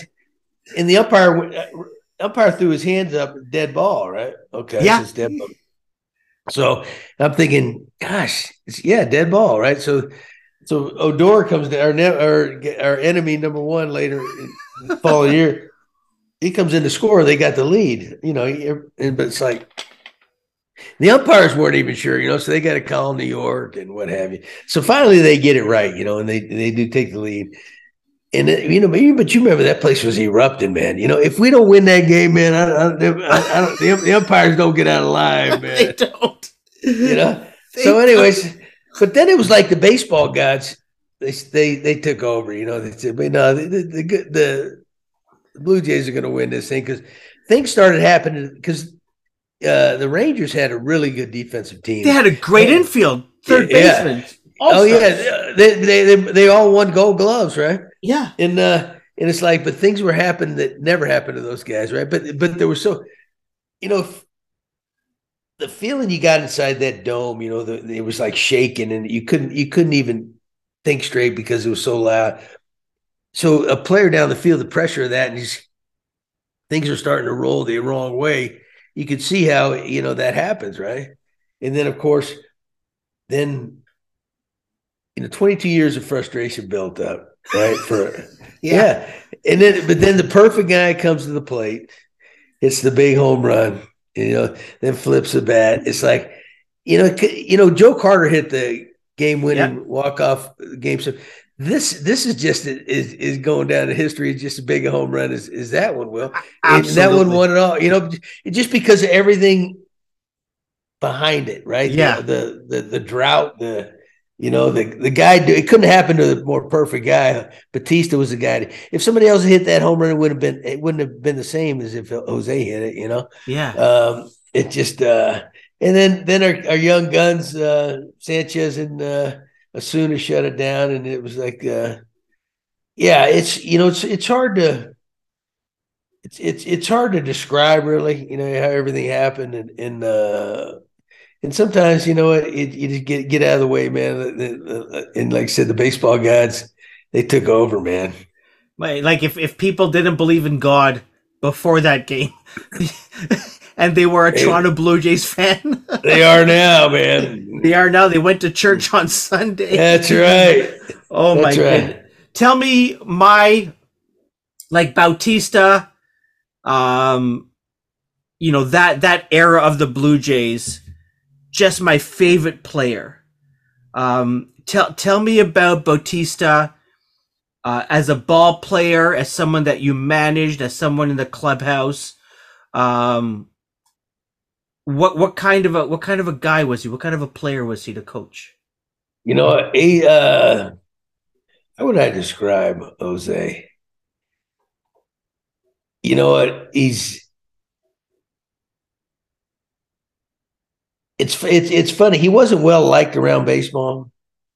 and 0.78 0.88
the 0.88 0.97
umpire 0.97 1.51
uh, 1.51 1.66
umpire 2.20 2.51
threw 2.51 2.70
his 2.70 2.84
hands 2.84 3.14
up, 3.14 3.36
dead 3.49 3.74
ball. 3.74 4.09
Right? 4.09 4.34
Okay, 4.53 4.84
yeah. 4.84 5.05
dead 5.14 5.32
ball. 5.38 5.47
So 6.49 6.84
I'm 7.20 7.34
thinking, 7.34 7.89
gosh, 7.99 8.51
yeah, 8.84 9.05
dead 9.05 9.32
ball, 9.32 9.59
right? 9.59 9.82
So 9.82 10.09
so 10.66 10.95
Odor 10.97 11.43
comes 11.45 11.70
to 11.70 11.82
our 11.82 11.93
ne- 11.93 12.05
our 12.05 12.61
our 12.82 12.97
enemy 12.97 13.38
number 13.38 13.61
one 13.61 13.89
later 13.89 14.20
in 14.20 14.88
the 14.88 14.97
following 14.97 15.34
year. 15.34 15.72
He 16.41 16.51
comes 16.51 16.74
in 16.74 16.84
to 16.84 16.89
score. 16.89 17.24
They 17.24 17.38
got 17.38 17.55
the 17.55 17.64
lead, 17.64 18.20
you 18.22 18.34
know. 18.34 18.45
But 18.97 19.28
it's 19.28 19.41
like 19.41 19.70
the 20.99 21.11
umpires 21.11 21.55
weren't 21.55 21.76
even 21.76 21.95
sure, 21.95 22.20
you 22.20 22.30
know, 22.30 22.38
so 22.38 22.51
they 22.51 22.59
got 22.59 22.74
to 22.74 22.82
call 22.82 23.14
New 23.14 23.24
York 23.24 23.76
and 23.78 23.93
what 23.93 24.09
have 24.09 24.34
you. 24.34 24.43
So 24.68 24.82
finally, 24.82 25.20
they 25.20 25.38
get 25.38 25.55
it 25.55 25.64
right, 25.64 25.95
you 25.95 26.03
know, 26.03 26.20
and 26.20 26.28
they 26.28 26.41
they 26.41 26.72
do 26.72 26.89
take 26.89 27.11
the 27.11 27.20
lead. 27.20 27.55
And 28.34 28.49
you 28.49 28.79
know, 28.79 28.88
but 28.88 29.36
you 29.36 29.43
remember 29.43 29.63
that 29.63 29.79
place 29.79 30.03
was 30.03 30.17
erupting, 30.17 30.73
man. 30.73 30.97
You 30.97 31.07
know, 31.07 31.19
if 31.19 31.38
we 31.38 31.51
don't 31.51 31.67
win 31.67 31.86
that 31.86 32.07
game, 32.07 32.34
man, 32.34 32.53
I, 32.55 32.63
I, 32.63 32.86
I, 32.88 32.88
I 32.88 33.75
the, 33.79 34.01
the, 34.03 34.13
umpires 34.13 34.57
don't 34.57 34.75
get 34.75 34.88
out 34.88 35.03
alive, 35.03 35.61
man. 35.61 35.75
they 35.75 35.93
don't. 35.93 36.51
You 36.81 37.15
know. 37.15 37.47
They 37.75 37.86
so, 37.86 37.97
anyways, 37.97 38.55
but 38.99 39.15
then 39.15 39.29
it 39.29 39.36
was 39.36 39.49
like 39.49 39.67
the 39.67 39.75
baseball 39.75 40.27
gods. 40.31 40.77
They 41.19 41.31
they 41.31 41.75
they 41.77 41.99
took 41.99 42.21
over. 42.21 42.53
You 42.53 42.67
know, 42.67 42.79
they 42.79 42.91
said, 42.91 43.17
"But 43.17 43.31
no, 43.31 43.55
the 43.55 43.65
the, 43.65 43.93
the, 43.93 44.84
the 45.55 45.59
Blue 45.59 45.81
Jays 45.81 46.07
are 46.07 46.11
going 46.11 46.23
to 46.23 46.29
win 46.29 46.51
this 46.51 46.69
thing 46.69 46.84
because 46.84 47.01
things 47.47 47.71
started 47.71 48.01
happening 48.01 48.53
because 48.53 48.93
uh, 49.65 49.97
the 49.97 50.07
Rangers 50.07 50.53
had 50.53 50.71
a 50.71 50.77
really 50.77 51.09
good 51.09 51.31
defensive 51.31 51.81
team. 51.81 52.03
They 52.03 52.11
had 52.11 52.27
a 52.27 52.36
great 52.36 52.69
and, 52.69 52.81
infield, 52.81 53.23
third 53.43 53.71
yeah. 53.71 54.03
baseman. 54.03 54.23
Oh 54.61 54.84
yeah, 54.84 55.53
they, 55.57 55.73
they 55.73 56.03
they 56.03 56.15
they 56.15 56.47
all 56.47 56.71
won 56.71 56.91
Gold 56.91 57.17
Gloves, 57.17 57.57
right? 57.57 57.81
Yeah, 58.04 58.34
and 58.38 58.60
uh, 58.60 58.95
and 59.18 59.30
it's 59.30 59.41
like, 59.41 59.64
but 59.64 59.76
things 59.76 60.01
were 60.01 60.14
happening 60.14 60.58
that 60.58 60.82
never 60.82 61.06
happened 61.06 61.38
to 61.38 61.41
those 61.41 61.64
guys, 61.64 61.93
right? 61.93 62.10
But 62.10 62.38
but 62.38 62.58
there 62.58 62.68
were 62.68 62.76
so, 62.76 63.04
you 63.82 63.89
know, 63.89 64.08
the 65.60 65.68
feeling 65.70 66.10
you 66.10 66.20
got 66.20 66.41
inside 66.41 66.76
that 66.76 67.04
dome, 67.06 67.41
you 67.41 67.49
know, 67.49 67.64
the, 67.64 67.84
it 67.93 68.01
was 68.01 68.20
like 68.20 68.36
shaking, 68.36 68.91
and 68.91 69.10
you 69.10 69.24
couldn't 69.24 69.51
you 69.51 69.68
couldn't 69.70 69.93
even 69.93 70.36
think 70.84 71.04
straight 71.04 71.36
because 71.36 71.66
it 71.66 71.70
was 71.70 71.84
so 71.84 71.99
loud. 72.01 72.41
So 73.34 73.66
a 73.70 73.78
player 73.78 74.10
down 74.10 74.30
the 74.30 74.36
field, 74.38 74.62
the 74.62 74.66
pressure 74.66 75.06
of 75.06 75.12
that, 75.12 75.30
and 75.30 75.39
he's 75.39 75.68
things 76.70 76.89
are 76.89 76.97
starting 76.97 77.26
to 77.26 77.34
roll 77.34 77.64
the 77.64 77.80
wrong 77.80 78.18
way. 78.18 78.62
You 78.95 79.06
could 79.06 79.22
see 79.22 79.45
how 79.45 79.74
you 79.74 80.01
know 80.01 80.14
that 80.14 80.36
happens, 80.36 80.80
right? 80.80 81.10
And 81.62 81.76
then 81.76 81.88
of 81.88 81.97
course, 81.97 82.34
then 83.30 83.84
you 85.16 85.24
know, 85.24 85.30
22 85.30 85.70
years 85.70 85.97
of 85.97 86.06
frustration 86.06 86.68
built 86.68 86.99
up. 86.99 87.32
Right? 87.54 87.78
For 87.78 88.26
yeah. 88.62 89.12
And 89.46 89.62
then 89.62 89.88
but 89.88 90.00
then 90.00 90.18
the 90.18 90.24
perfect 90.24 90.70
guy 90.70 90.94
comes 90.94 91.26
to 91.26 91.32
the 91.32 91.41
plate, 91.41 91.91
hits 92.62 92.82
the 92.82 92.91
big 92.91 93.18
home 93.18 93.41
run, 93.41 93.82
you 94.16 94.34
know, 94.34 94.56
then 94.82 94.94
flips 94.94 95.34
the 95.34 95.41
bat. 95.41 95.88
It's 95.88 96.04
like, 96.04 96.32
you 96.86 96.98
know, 96.98 97.16
you 97.22 97.58
know, 97.58 97.70
Joe 97.70 97.96
Carter 97.96 98.30
hit 98.30 98.50
the 98.50 98.88
game 99.18 99.41
winning 99.41 99.88
walk 99.88 100.20
off 100.20 100.50
game. 100.80 101.00
So 101.00 101.14
this 101.58 102.02
this 102.02 102.26
is 102.26 102.36
just 102.36 102.66
is 102.66 103.14
is 103.14 103.38
going 103.38 103.68
down 103.68 103.89
in 103.89 103.96
history. 103.96 104.32
It's 104.32 104.41
just 104.41 104.60
as 104.60 104.66
big 104.66 104.86
a 104.86 104.91
home 104.91 105.12
run 105.12 105.32
as, 105.32 105.50
as 105.50 105.72
that 105.72 105.96
one 105.96 106.12
will. 106.12 106.34
And 106.64 106.86
that 106.86 107.12
one 107.12 107.32
won 107.32 107.52
it 107.52 107.58
all. 107.58 107.80
You 107.80 107.89
know, 107.89 108.10
just 108.50 108.72
because 108.72 109.04
of 109.04 109.10
everything 109.10 109.78
behind 111.00 111.50
it, 111.50 111.66
right? 111.68 111.91
Yeah. 111.91 112.22
The 112.22 112.24
the 112.24 112.66
the, 112.68 112.82
the 112.82 113.00
drought, 113.00 113.60
the 113.60 113.94
you 114.44 114.52
know, 114.52 114.72
the 114.72 114.84
the 114.84 115.10
guy 115.10 115.36
it 115.36 115.70
couldn't 115.70 115.89
happen 115.89 116.18
to 116.18 116.36
the 116.36 116.44
more 116.44 116.68
perfect 116.68 117.06
guy. 117.06 117.50
Bautista 117.72 118.18
was 118.18 118.32
the 118.32 118.36
guy. 118.36 118.74
If 118.91 119.02
somebody 119.02 119.26
else 119.26 119.44
hit 119.44 119.64
that 119.68 119.82
home 119.82 120.00
run, 120.00 120.12
it 120.12 120.18
would 120.18 120.32
have 120.32 120.39
been 120.41 120.62
it 120.66 120.82
wouldn't 120.82 121.00
have 121.00 121.22
been 121.22 121.38
the 121.38 121.46
same 121.46 121.80
as 121.80 121.96
if 121.96 122.10
Jose 122.10 122.64
hit 122.64 122.84
it, 122.84 122.96
you 122.96 123.08
know? 123.08 123.30
Yeah. 123.48 123.72
Um, 123.72 124.30
it 124.54 124.70
just 124.70 125.02
uh 125.02 125.44
and 125.80 125.96
then 125.96 126.26
then 126.26 126.44
our, 126.44 126.72
our 126.72 126.76
young 126.76 127.10
guns, 127.10 127.56
uh 127.56 128.02
Sanchez 128.20 128.78
and 128.78 129.02
uh 129.02 129.38
Osuna 129.74 130.18
shut 130.18 130.44
it 130.44 130.58
down, 130.58 130.91
and 130.91 131.08
it 131.08 131.24
was 131.24 131.38
like, 131.38 131.66
uh, 131.66 132.00
yeah, 132.98 133.28
it's 133.28 133.64
you 133.64 133.78
know, 133.78 133.88
it's 133.88 134.04
it's 134.04 134.28
hard 134.28 134.56
to 134.56 134.94
it's 136.24 136.39
it's 136.41 136.66
it's 136.66 136.88
hard 136.89 137.14
to 137.14 137.22
describe 137.22 137.86
really, 137.86 138.30
you 138.30 138.36
know, 138.36 138.44
how 138.44 138.70
everything 138.70 139.06
happened, 139.06 139.56
and 139.56 139.80
and 139.80 140.04
uh, 140.04 140.80
and 141.44 141.54
sometimes 141.54 142.08
you 142.08 142.14
know 142.14 142.32
it, 142.32 142.74
you 142.74 142.88
just 142.88 143.06
get 143.06 143.30
get 143.30 143.44
out 143.44 143.56
of 143.56 143.60
the 143.60 143.68
way, 143.68 143.89
man. 143.89 144.39
And 145.16 145.34
like 145.34 145.44
I 145.44 145.48
said, 145.48 145.68
the 145.68 145.74
baseball 145.74 146.18
gods 146.18 146.74
they 147.12 147.24
took 147.24 147.48
over, 147.48 147.80
man. 147.80 148.14
Like 148.78 149.22
if 149.24 149.38
if 149.38 149.58
people 149.58 149.89
didn't 149.89 150.16
believe 150.16 150.46
in 150.46 150.60
God 150.60 151.02
before 151.41 151.82
that 151.82 152.08
game. 152.08 152.34
and 153.78 153.96
they 153.96 154.06
were 154.06 154.28
a 154.28 154.32
hey, 154.32 154.46
Toronto 154.46 154.72
Blue 154.72 155.00
Jays 155.00 155.26
fan. 155.26 155.86
they 156.04 156.24
are 156.24 156.46
now, 156.46 156.89
man. 156.89 157.60
They 157.62 157.74
are 157.74 157.89
now. 157.89 158.08
They 158.08 158.18
went 158.18 158.41
to 158.41 158.50
church 158.50 158.94
on 158.94 159.08
Sunday. 159.08 159.76
That's 159.76 160.10
right. 160.10 160.74
oh 161.12 161.36
That's 161.36 161.58
my 161.58 161.64
right. 161.64 161.88
god! 161.88 162.06
Tell 162.34 162.56
me 162.56 162.98
my 163.06 163.74
like 164.72 164.96
Bautista, 164.96 165.91
um, 166.64 167.52
you 168.39 168.52
know 168.52 168.64
that 168.66 169.02
that 169.02 169.28
era 169.32 169.62
of 169.62 169.80
the 169.80 169.88
Blue 169.88 170.18
Jays. 170.18 170.82
Just 171.54 171.80
my 171.82 171.99
favorite 171.99 172.64
player. 172.64 173.24
Um, 173.93 174.54
tell 174.66 174.93
tell 174.93 175.22
me 175.22 175.39
about 175.39 175.86
Bautista. 175.86 176.74
Uh, 177.64 177.86
as 177.89 178.10
a 178.10 178.16
ball 178.16 178.58
player, 178.60 179.16
as 179.16 179.32
someone 179.32 179.64
that 179.64 179.80
you 179.80 179.93
managed, 179.93 180.62
as 180.62 180.76
someone 180.76 181.10
in 181.10 181.16
the 181.16 181.26
clubhouse, 181.26 182.16
um, 182.74 183.47
what 184.86 185.18
what 185.18 185.36
kind 185.36 185.66
of 185.66 185.76
a 185.76 185.88
what 185.88 186.01
kind 186.01 186.20
of 186.20 186.28
a 186.28 186.34
guy 186.34 186.64
was 186.64 186.84
he? 186.84 186.89
What 186.89 186.99
kind 186.99 187.16
of 187.16 187.22
a 187.22 187.28
player 187.28 187.64
was 187.64 187.86
he 187.86 187.93
to 187.93 188.01
coach? 188.01 188.56
You 189.24 189.36
know, 189.36 189.70
he 189.74 190.06
uh 190.06 190.72
how 191.78 191.86
would 191.86 191.97
I 191.97 192.10
describe 192.10 192.82
Jose? 192.99 193.70
You 196.01 196.16
know 196.16 196.32
what? 196.32 196.70
He's 196.74 197.22
it's 201.18 201.43
it's 201.43 201.72
it's 201.72 201.91
funny. 201.91 202.18
He 202.18 202.30
wasn't 202.30 202.61
well 202.61 202.86
liked 202.86 203.16
around 203.16 203.45
baseball 203.45 204.11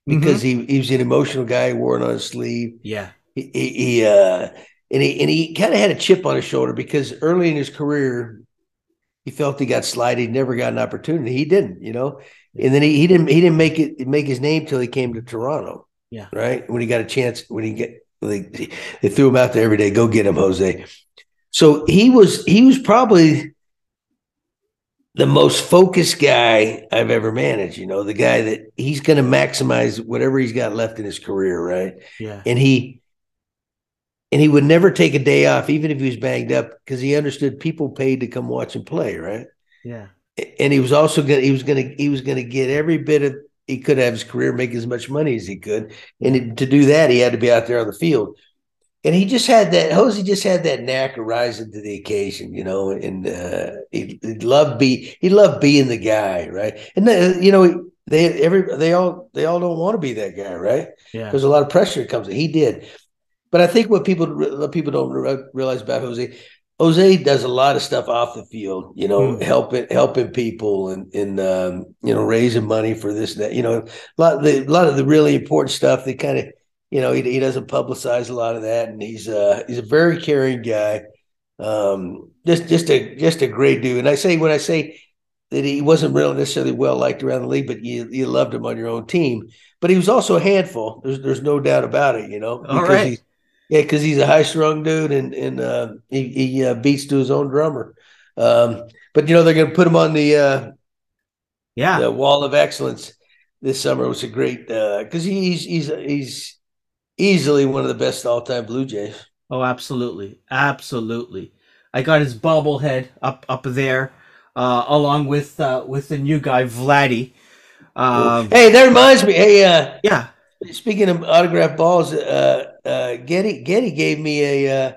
because 0.06 0.44
mm-hmm. 0.44 0.62
he 0.62 0.74
he 0.74 0.78
was 0.80 0.92
an 0.92 1.02
emotional 1.02 1.46
guy. 1.46 1.74
Wore 1.74 1.98
it 1.98 2.04
on 2.04 2.12
his 2.12 2.26
sleeve. 2.26 2.80
Yeah. 2.84 3.12
He, 3.36 3.52
he, 3.54 3.70
he 3.70 4.06
uh 4.06 4.50
and 4.90 5.04
he 5.04 5.20
and 5.22 5.30
he 5.30 5.54
kind 5.54 5.74
of 5.74 5.80
had 5.80 5.92
a 5.92 5.96
chip 5.96 6.26
on 6.26 6.36
his 6.36 6.46
shoulder 6.46 6.74
because 6.74 7.14
early 7.22 7.50
in 7.50 7.56
his 7.56 7.70
career 7.70 8.42
he 9.26 9.32
felt 9.32 9.60
he 9.60 9.66
got 9.66 9.84
slighted, 9.84 10.32
never 10.32 10.56
got 10.56 10.72
an 10.72 10.80
opportunity. 10.80 11.34
He 11.34 11.44
didn't, 11.44 11.84
you 11.84 11.92
know. 11.92 12.22
And 12.58 12.74
then 12.74 12.82
he, 12.82 12.96
he 12.96 13.08
didn't 13.08 13.28
he 13.28 13.42
didn't 13.42 13.58
make 13.58 13.78
it 13.78 14.08
make 14.08 14.26
his 14.26 14.40
name 14.40 14.66
till 14.66 14.80
he 14.80 14.88
came 14.88 15.14
to 15.14 15.22
Toronto. 15.22 15.88
Yeah. 16.10 16.28
Right. 16.32 16.68
When 16.70 16.82
he 16.82 16.88
got 16.88 17.02
a 17.02 17.06
chance, 17.06 17.44
when 17.50 17.64
he 17.64 17.74
get 17.74 18.08
like 18.22 18.72
they 19.02 19.10
threw 19.10 19.28
him 19.28 19.36
out 19.36 19.54
there 19.54 19.64
every 19.64 19.78
day, 19.78 19.92
go 19.92 20.08
get 20.08 20.26
him, 20.26 20.36
Jose. 20.36 20.86
So 21.52 21.86
he 21.86 22.10
was 22.10 22.44
he 22.46 22.66
was 22.66 22.80
probably 22.80 23.54
the 25.18 25.26
most 25.26 25.68
focused 25.68 26.20
guy 26.20 26.86
I've 26.92 27.10
ever 27.10 27.32
managed. 27.32 27.78
You 27.78 27.88
know, 27.88 28.04
the 28.04 28.14
guy 28.14 28.42
that 28.44 28.72
he's 28.78 29.02
going 29.02 29.18
to 29.18 29.24
maximize 29.24 30.04
whatever 30.04 30.38
he's 30.38 30.54
got 30.54 30.76
left 30.76 31.00
in 31.00 31.06
his 31.06 31.20
career, 31.20 31.60
right? 31.60 31.96
Yeah. 32.20 32.42
And 32.46 32.58
he 32.58 33.02
and 34.32 34.42
he 34.42 34.48
would 34.48 34.64
never 34.64 34.92
take 34.92 35.16
a 35.16 35.20
day 35.20 35.48
off, 35.48 35.70
even 35.70 35.90
if 35.90 36.00
he 36.00 36.06
was 36.06 36.18
banged 36.18 36.52
up, 36.52 36.72
because 36.86 37.02
he 37.02 37.16
understood 37.16 37.60
people 37.60 37.90
paid 37.90 38.20
to 38.20 38.28
come 38.28 38.48
watch 38.48 38.76
him 38.76 38.84
play, 38.84 39.18
right? 39.18 39.48
Yeah. 39.84 40.08
And 40.60 40.72
he 40.72 40.80
was 40.80 40.92
also 40.92 41.22
gonna 41.22 41.42
he 41.42 41.52
was 41.52 41.64
gonna 41.64 41.94
he 41.98 42.10
was 42.10 42.22
gonna 42.22 42.44
get 42.44 42.70
every 42.70 43.00
bit 43.00 43.24
of 43.24 43.36
he 43.66 43.80
could 43.80 43.98
have 43.98 44.14
his 44.14 44.24
career, 44.24 44.54
make 44.54 44.74
as 44.74 44.88
much 44.88 45.10
money 45.10 45.36
as 45.36 45.48
he 45.48 45.58
could, 45.58 45.94
and 46.22 46.58
to 46.58 46.66
do 46.66 46.86
that, 46.86 47.10
he 47.10 47.20
had 47.20 47.32
to 47.32 47.38
be 47.38 47.52
out 47.52 47.68
there 47.68 47.80
on 47.80 47.88
the 47.88 47.94
field. 47.94 48.38
And 49.08 49.16
he 49.16 49.24
just 49.24 49.48
had 49.48 49.72
that. 49.72 49.94
Jose 49.94 50.22
just 50.22 50.44
had 50.44 50.66
that 50.66 50.84
knack 50.84 51.16
of 51.16 51.26
rising 51.26 51.72
to 51.72 51.80
the 51.80 51.98
occasion, 51.98 52.54
you 52.54 52.62
know. 52.62 52.90
And 52.90 53.26
uh, 53.26 53.72
he, 53.90 54.20
he 54.22 54.34
loved 54.40 54.80
be 54.80 55.16
he 55.22 55.30
loved 55.30 55.62
being 55.62 55.88
the 55.88 55.98
guy, 55.98 56.50
right? 56.50 56.78
And 56.94 57.08
the, 57.08 57.40
you 57.42 57.54
know, 57.54 57.90
they 58.08 58.42
every 58.42 58.76
they 58.76 58.92
all 58.92 59.30
they 59.34 59.46
all 59.46 59.62
don't 59.62 59.80
want 59.80 59.94
to 59.94 59.98
be 59.98 60.12
that 60.16 60.36
guy, 60.36 60.54
right? 60.56 60.90
Yeah. 61.14 61.24
Because 61.24 61.46
a 61.46 61.48
lot 61.48 61.64
of 61.64 61.70
pressure 61.70 62.04
comes. 62.04 62.28
In. 62.28 62.36
He 62.36 62.50
did, 62.50 62.86
but 63.50 63.62
I 63.62 63.68
think 63.68 63.90
what 63.90 64.04
people 64.04 64.28
what 64.28 64.74
people 64.74 64.92
don't 64.92 65.48
realize 65.54 65.82
about 65.82 66.02
Jose, 66.02 66.38
Jose 66.78 67.24
does 67.24 67.46
a 67.46 67.48
lot 67.48 67.78
of 67.78 67.82
stuff 67.84 68.10
off 68.10 68.36
the 68.36 68.44
field. 68.44 68.92
You 68.98 69.08
know, 69.08 69.22
mm. 69.22 69.42
helping 69.42 69.88
helping 69.90 70.32
people 70.32 70.90
and 70.90 71.14
and 71.16 71.40
um, 71.40 71.96
you 72.04 72.14
know 72.14 72.24
raising 72.24 72.68
money 72.68 72.94
for 72.94 73.14
this 73.14 73.36
and 73.36 73.46
that. 73.46 73.54
You 73.54 73.64
know, 73.64 73.86
a 74.18 74.22
lot 74.22 74.34
of 74.34 74.44
the 74.44 74.66
a 74.66 74.70
lot 74.70 74.90
of 74.90 74.98
the 74.98 75.06
really 75.06 75.34
important 75.34 75.72
stuff. 75.72 76.04
They 76.04 76.14
kind 76.14 76.40
of 76.40 76.48
you 76.90 77.02
know 77.02 77.12
he, 77.12 77.22
he 77.22 77.40
doesn't 77.40 77.68
publicize 77.68 78.30
a 78.30 78.34
lot 78.34 78.56
of 78.56 78.64
that, 78.64 78.90
and 78.90 79.02
he's 79.02 79.28
uh 79.28 79.64
he's 79.68 79.78
a 79.78 79.84
very 79.84 80.22
caring 80.22 80.62
guy. 80.62 81.04
Um, 81.60 82.32
just 82.46 82.68
just 82.68 82.90
a 82.90 83.16
just 83.16 83.42
a 83.42 83.48
great 83.48 83.82
dude. 83.82 84.00
And 84.00 84.10
I 84.10 84.16
say 84.16 84.38
when 84.38 84.52
I 84.52 84.58
say 84.58 85.00
that 85.52 85.64
he 85.64 85.82
wasn't 85.82 86.14
really 86.14 86.36
necessarily 86.36 86.74
well 86.74 86.98
liked 86.98 87.24
around 87.24 87.42
the 87.42 87.48
league, 87.48 87.68
but 87.68 87.84
you 87.84 88.08
you 88.12 88.28
loved 88.28 88.54
him 88.54 88.66
on 88.66 88.78
your 88.78 88.88
own 88.88 89.08
team. 89.08 89.50
But 89.80 89.90
he 89.90 89.96
was 89.96 90.10
also 90.10 90.36
a 90.36 90.42
handful. 90.42 91.02
There's 91.04 91.22
there's 91.22 91.42
no 91.42 91.60
doubt 91.60 91.84
about 91.84 92.16
it. 92.16 92.30
You 92.30 92.40
know, 92.40 92.66
all 92.66 92.84
right. 92.84 93.20
Yeah, 93.70 93.82
because 93.82 94.02
he's 94.02 94.18
a 94.18 94.26
high 94.26 94.44
strung 94.44 94.84
dude 94.84 95.12
and 95.12 95.34
and 95.34 95.60
uh, 95.60 95.94
he, 96.10 96.30
he 96.30 96.64
uh, 96.64 96.76
beats 96.76 97.08
to 97.08 97.18
his 97.18 97.32
own 97.32 97.50
drummer. 97.50 97.96
Um, 98.38 98.84
but 99.14 99.28
you 99.28 99.36
know 99.36 99.44
they're 99.44 99.54
going 99.54 99.70
to 99.70 99.76
put 99.76 99.88
him 99.88 99.96
on 99.96 100.14
the 100.14 100.36
uh, 100.38 100.72
yeah 101.76 102.00
the 102.00 102.12
wall 102.12 102.44
of 102.44 102.54
excellence 102.54 103.14
this 103.62 103.82
summer. 103.82 104.06
It 104.06 104.10
was 104.10 104.24
a 104.24 104.28
great 104.28 104.68
because 104.68 105.26
uh, 105.26 105.30
he's 105.30 105.66
he's 105.66 105.88
he's 105.88 106.57
easily 107.18 107.66
one 107.66 107.82
of 107.82 107.88
the 107.88 107.94
best 107.94 108.26
all 108.26 108.42
time 108.42 108.66
Blue 108.66 108.86
Jays. 108.86 109.26
Oh, 109.50 109.64
absolutely, 109.64 110.40
absolutely. 110.52 111.54
I 111.94 112.02
got 112.02 112.22
his 112.22 112.36
bobblehead 112.36 113.08
up 113.22 113.46
up 113.50 113.64
there, 113.64 114.12
uh, 114.56 114.86
along 114.88 115.28
with 115.28 115.60
uh, 115.60 115.84
with 115.88 116.10
the 116.10 116.18
new 116.18 116.40
guy 116.40 116.64
Vladdy. 116.64 117.34
Um, 117.96 118.50
hey, 118.50 118.72
that 118.72 118.86
reminds 118.86 119.24
me. 119.24 119.34
Hey, 119.34 119.64
uh, 119.64 120.00
yeah. 120.04 120.28
Speaking 120.72 121.10
of 121.10 121.24
autograph 121.24 121.78
balls, 121.78 122.14
uh, 122.14 122.74
uh, 122.84 123.16
Geddy 123.18 123.64
Geddy 123.64 123.92
gave 123.92 124.20
me 124.20 124.66
a, 124.66 124.88
uh, 124.88 124.94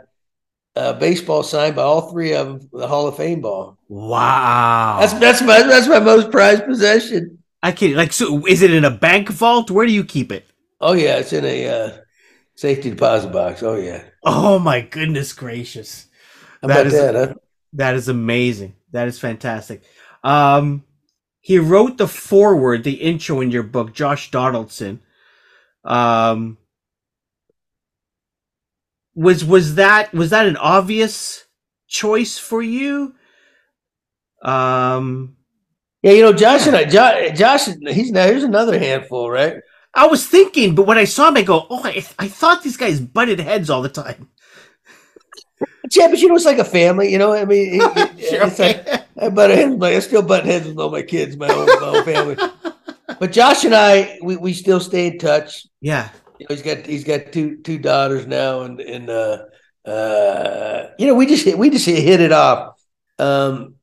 a 0.76 0.94
baseball 0.94 1.42
signed 1.42 1.76
by 1.76 1.82
all 1.82 2.10
three 2.10 2.34
of 2.34 2.46
them, 2.46 2.68
the 2.72 2.88
Hall 2.88 3.06
of 3.06 3.16
Fame 3.16 3.40
ball. 3.40 3.78
Wow, 3.88 4.98
that's 5.00 5.12
that's 5.14 5.42
my 5.42 5.62
that's 5.62 5.86
my 5.86 6.00
most 6.00 6.30
prized 6.30 6.64
possession. 6.64 7.38
I 7.62 7.72
can't 7.72 7.94
like. 7.94 8.12
So, 8.12 8.46
is 8.46 8.62
it 8.62 8.72
in 8.72 8.84
a 8.84 8.90
bank 8.90 9.28
vault? 9.28 9.70
Where 9.70 9.86
do 9.86 9.92
you 9.92 10.04
keep 10.04 10.32
it? 10.32 10.46
Oh 10.80 10.94
yeah, 10.94 11.16
it's 11.16 11.32
in 11.32 11.44
a 11.44 11.68
uh, 11.68 11.98
safety 12.61 12.90
deposit 12.90 13.32
box. 13.32 13.62
Oh 13.62 13.76
yeah. 13.76 14.02
Oh 14.22 14.58
my 14.58 14.82
goodness 14.82 15.32
gracious, 15.32 16.06
How 16.61 16.68
that 16.68 16.86
is 16.86 16.92
that, 16.92 17.14
huh? 17.14 17.34
that 17.72 17.94
is 17.94 18.08
amazing. 18.08 18.74
That 18.92 19.08
is 19.08 19.18
fantastic. 19.18 19.82
Um, 20.22 20.84
he 21.40 21.58
wrote 21.58 21.96
the 21.96 22.06
foreword, 22.06 22.84
the 22.84 23.00
intro 23.00 23.40
in 23.40 23.50
your 23.50 23.62
book, 23.62 23.94
Josh 23.94 24.30
Donaldson. 24.30 25.00
Um, 25.84 26.58
was 29.14 29.42
was 29.42 29.76
that 29.76 30.12
was 30.12 30.28
that 30.28 30.46
an 30.46 30.58
obvious 30.58 31.46
choice 31.88 32.36
for 32.36 32.61
you? 32.61 33.14
Um, 34.42 35.36
yeah, 36.02 36.12
you 36.12 36.22
know, 36.22 36.34
Josh 36.34 36.66
and 36.66 36.76
I, 36.76 36.84
Josh, 36.84 37.38
Josh 37.38 37.66
he's 37.88 38.11
now 38.12 38.26
here's 38.26 38.44
another 38.44 38.78
handful, 38.78 39.30
right? 39.30 39.56
I 39.93 40.07
was 40.07 40.26
thinking, 40.26 40.74
but 40.74 40.86
when 40.86 40.99
I 40.99 41.05
saw 41.05 41.28
him, 41.28 41.36
I 41.36 41.43
go, 41.43 41.66
"Oh, 41.68 41.82
I, 41.84 42.05
I 42.18 42.28
thought 42.28 42.62
these 42.62 42.76
guys 42.76 43.01
butted 43.01 43.41
heads 43.41 43.70
all 43.70 43.82
the 43.82 43.88
time." 43.88 44.28
Yeah, 45.93 46.09
but 46.09 46.20
you 46.20 46.28
know, 46.28 46.36
it's 46.36 46.45
like 46.45 46.59
a 46.59 46.64
family. 46.64 47.11
You 47.11 47.18
know, 47.18 47.32
I 47.32 47.45
mean, 47.45 47.80
it, 47.80 47.80
sure. 48.30 48.47
it's 48.47 48.59
like 48.59 48.86
I 49.18 49.28
butt 49.28 49.51
heads. 49.51 49.82
I 49.82 49.99
still 49.99 50.22
butt 50.22 50.45
heads 50.45 50.68
with 50.68 50.78
all 50.78 50.91
my 50.91 51.03
kids, 51.03 51.36
my 51.36 51.49
whole, 51.49 51.66
my 51.66 51.99
own 51.99 52.05
family. 52.05 52.36
But 53.18 53.32
Josh 53.32 53.64
and 53.64 53.74
I, 53.74 54.18
we, 54.22 54.36
we 54.36 54.53
still 54.53 54.80
stay 54.80 55.09
in 55.09 55.18
touch. 55.18 55.66
Yeah. 55.80 56.11
You 56.38 56.47
know, 56.49 56.55
he's 56.55 56.62
got 56.62 56.86
he's 56.86 57.05
got 57.05 57.32
two 57.32 57.57
two 57.59 57.78
daughters 57.78 58.26
now, 58.26 58.62
and 58.62 58.80
and 58.80 59.11
uh, 59.11 59.45
uh, 59.84 60.91
you 60.99 61.07
know 61.07 61.14
we 61.14 61.26
just 61.26 61.45
hit, 61.45 61.59
we 61.59 61.68
just 61.68 61.86
hit 61.86 62.20
it 62.20 62.32
off. 62.32 62.80
Um, 63.18 63.74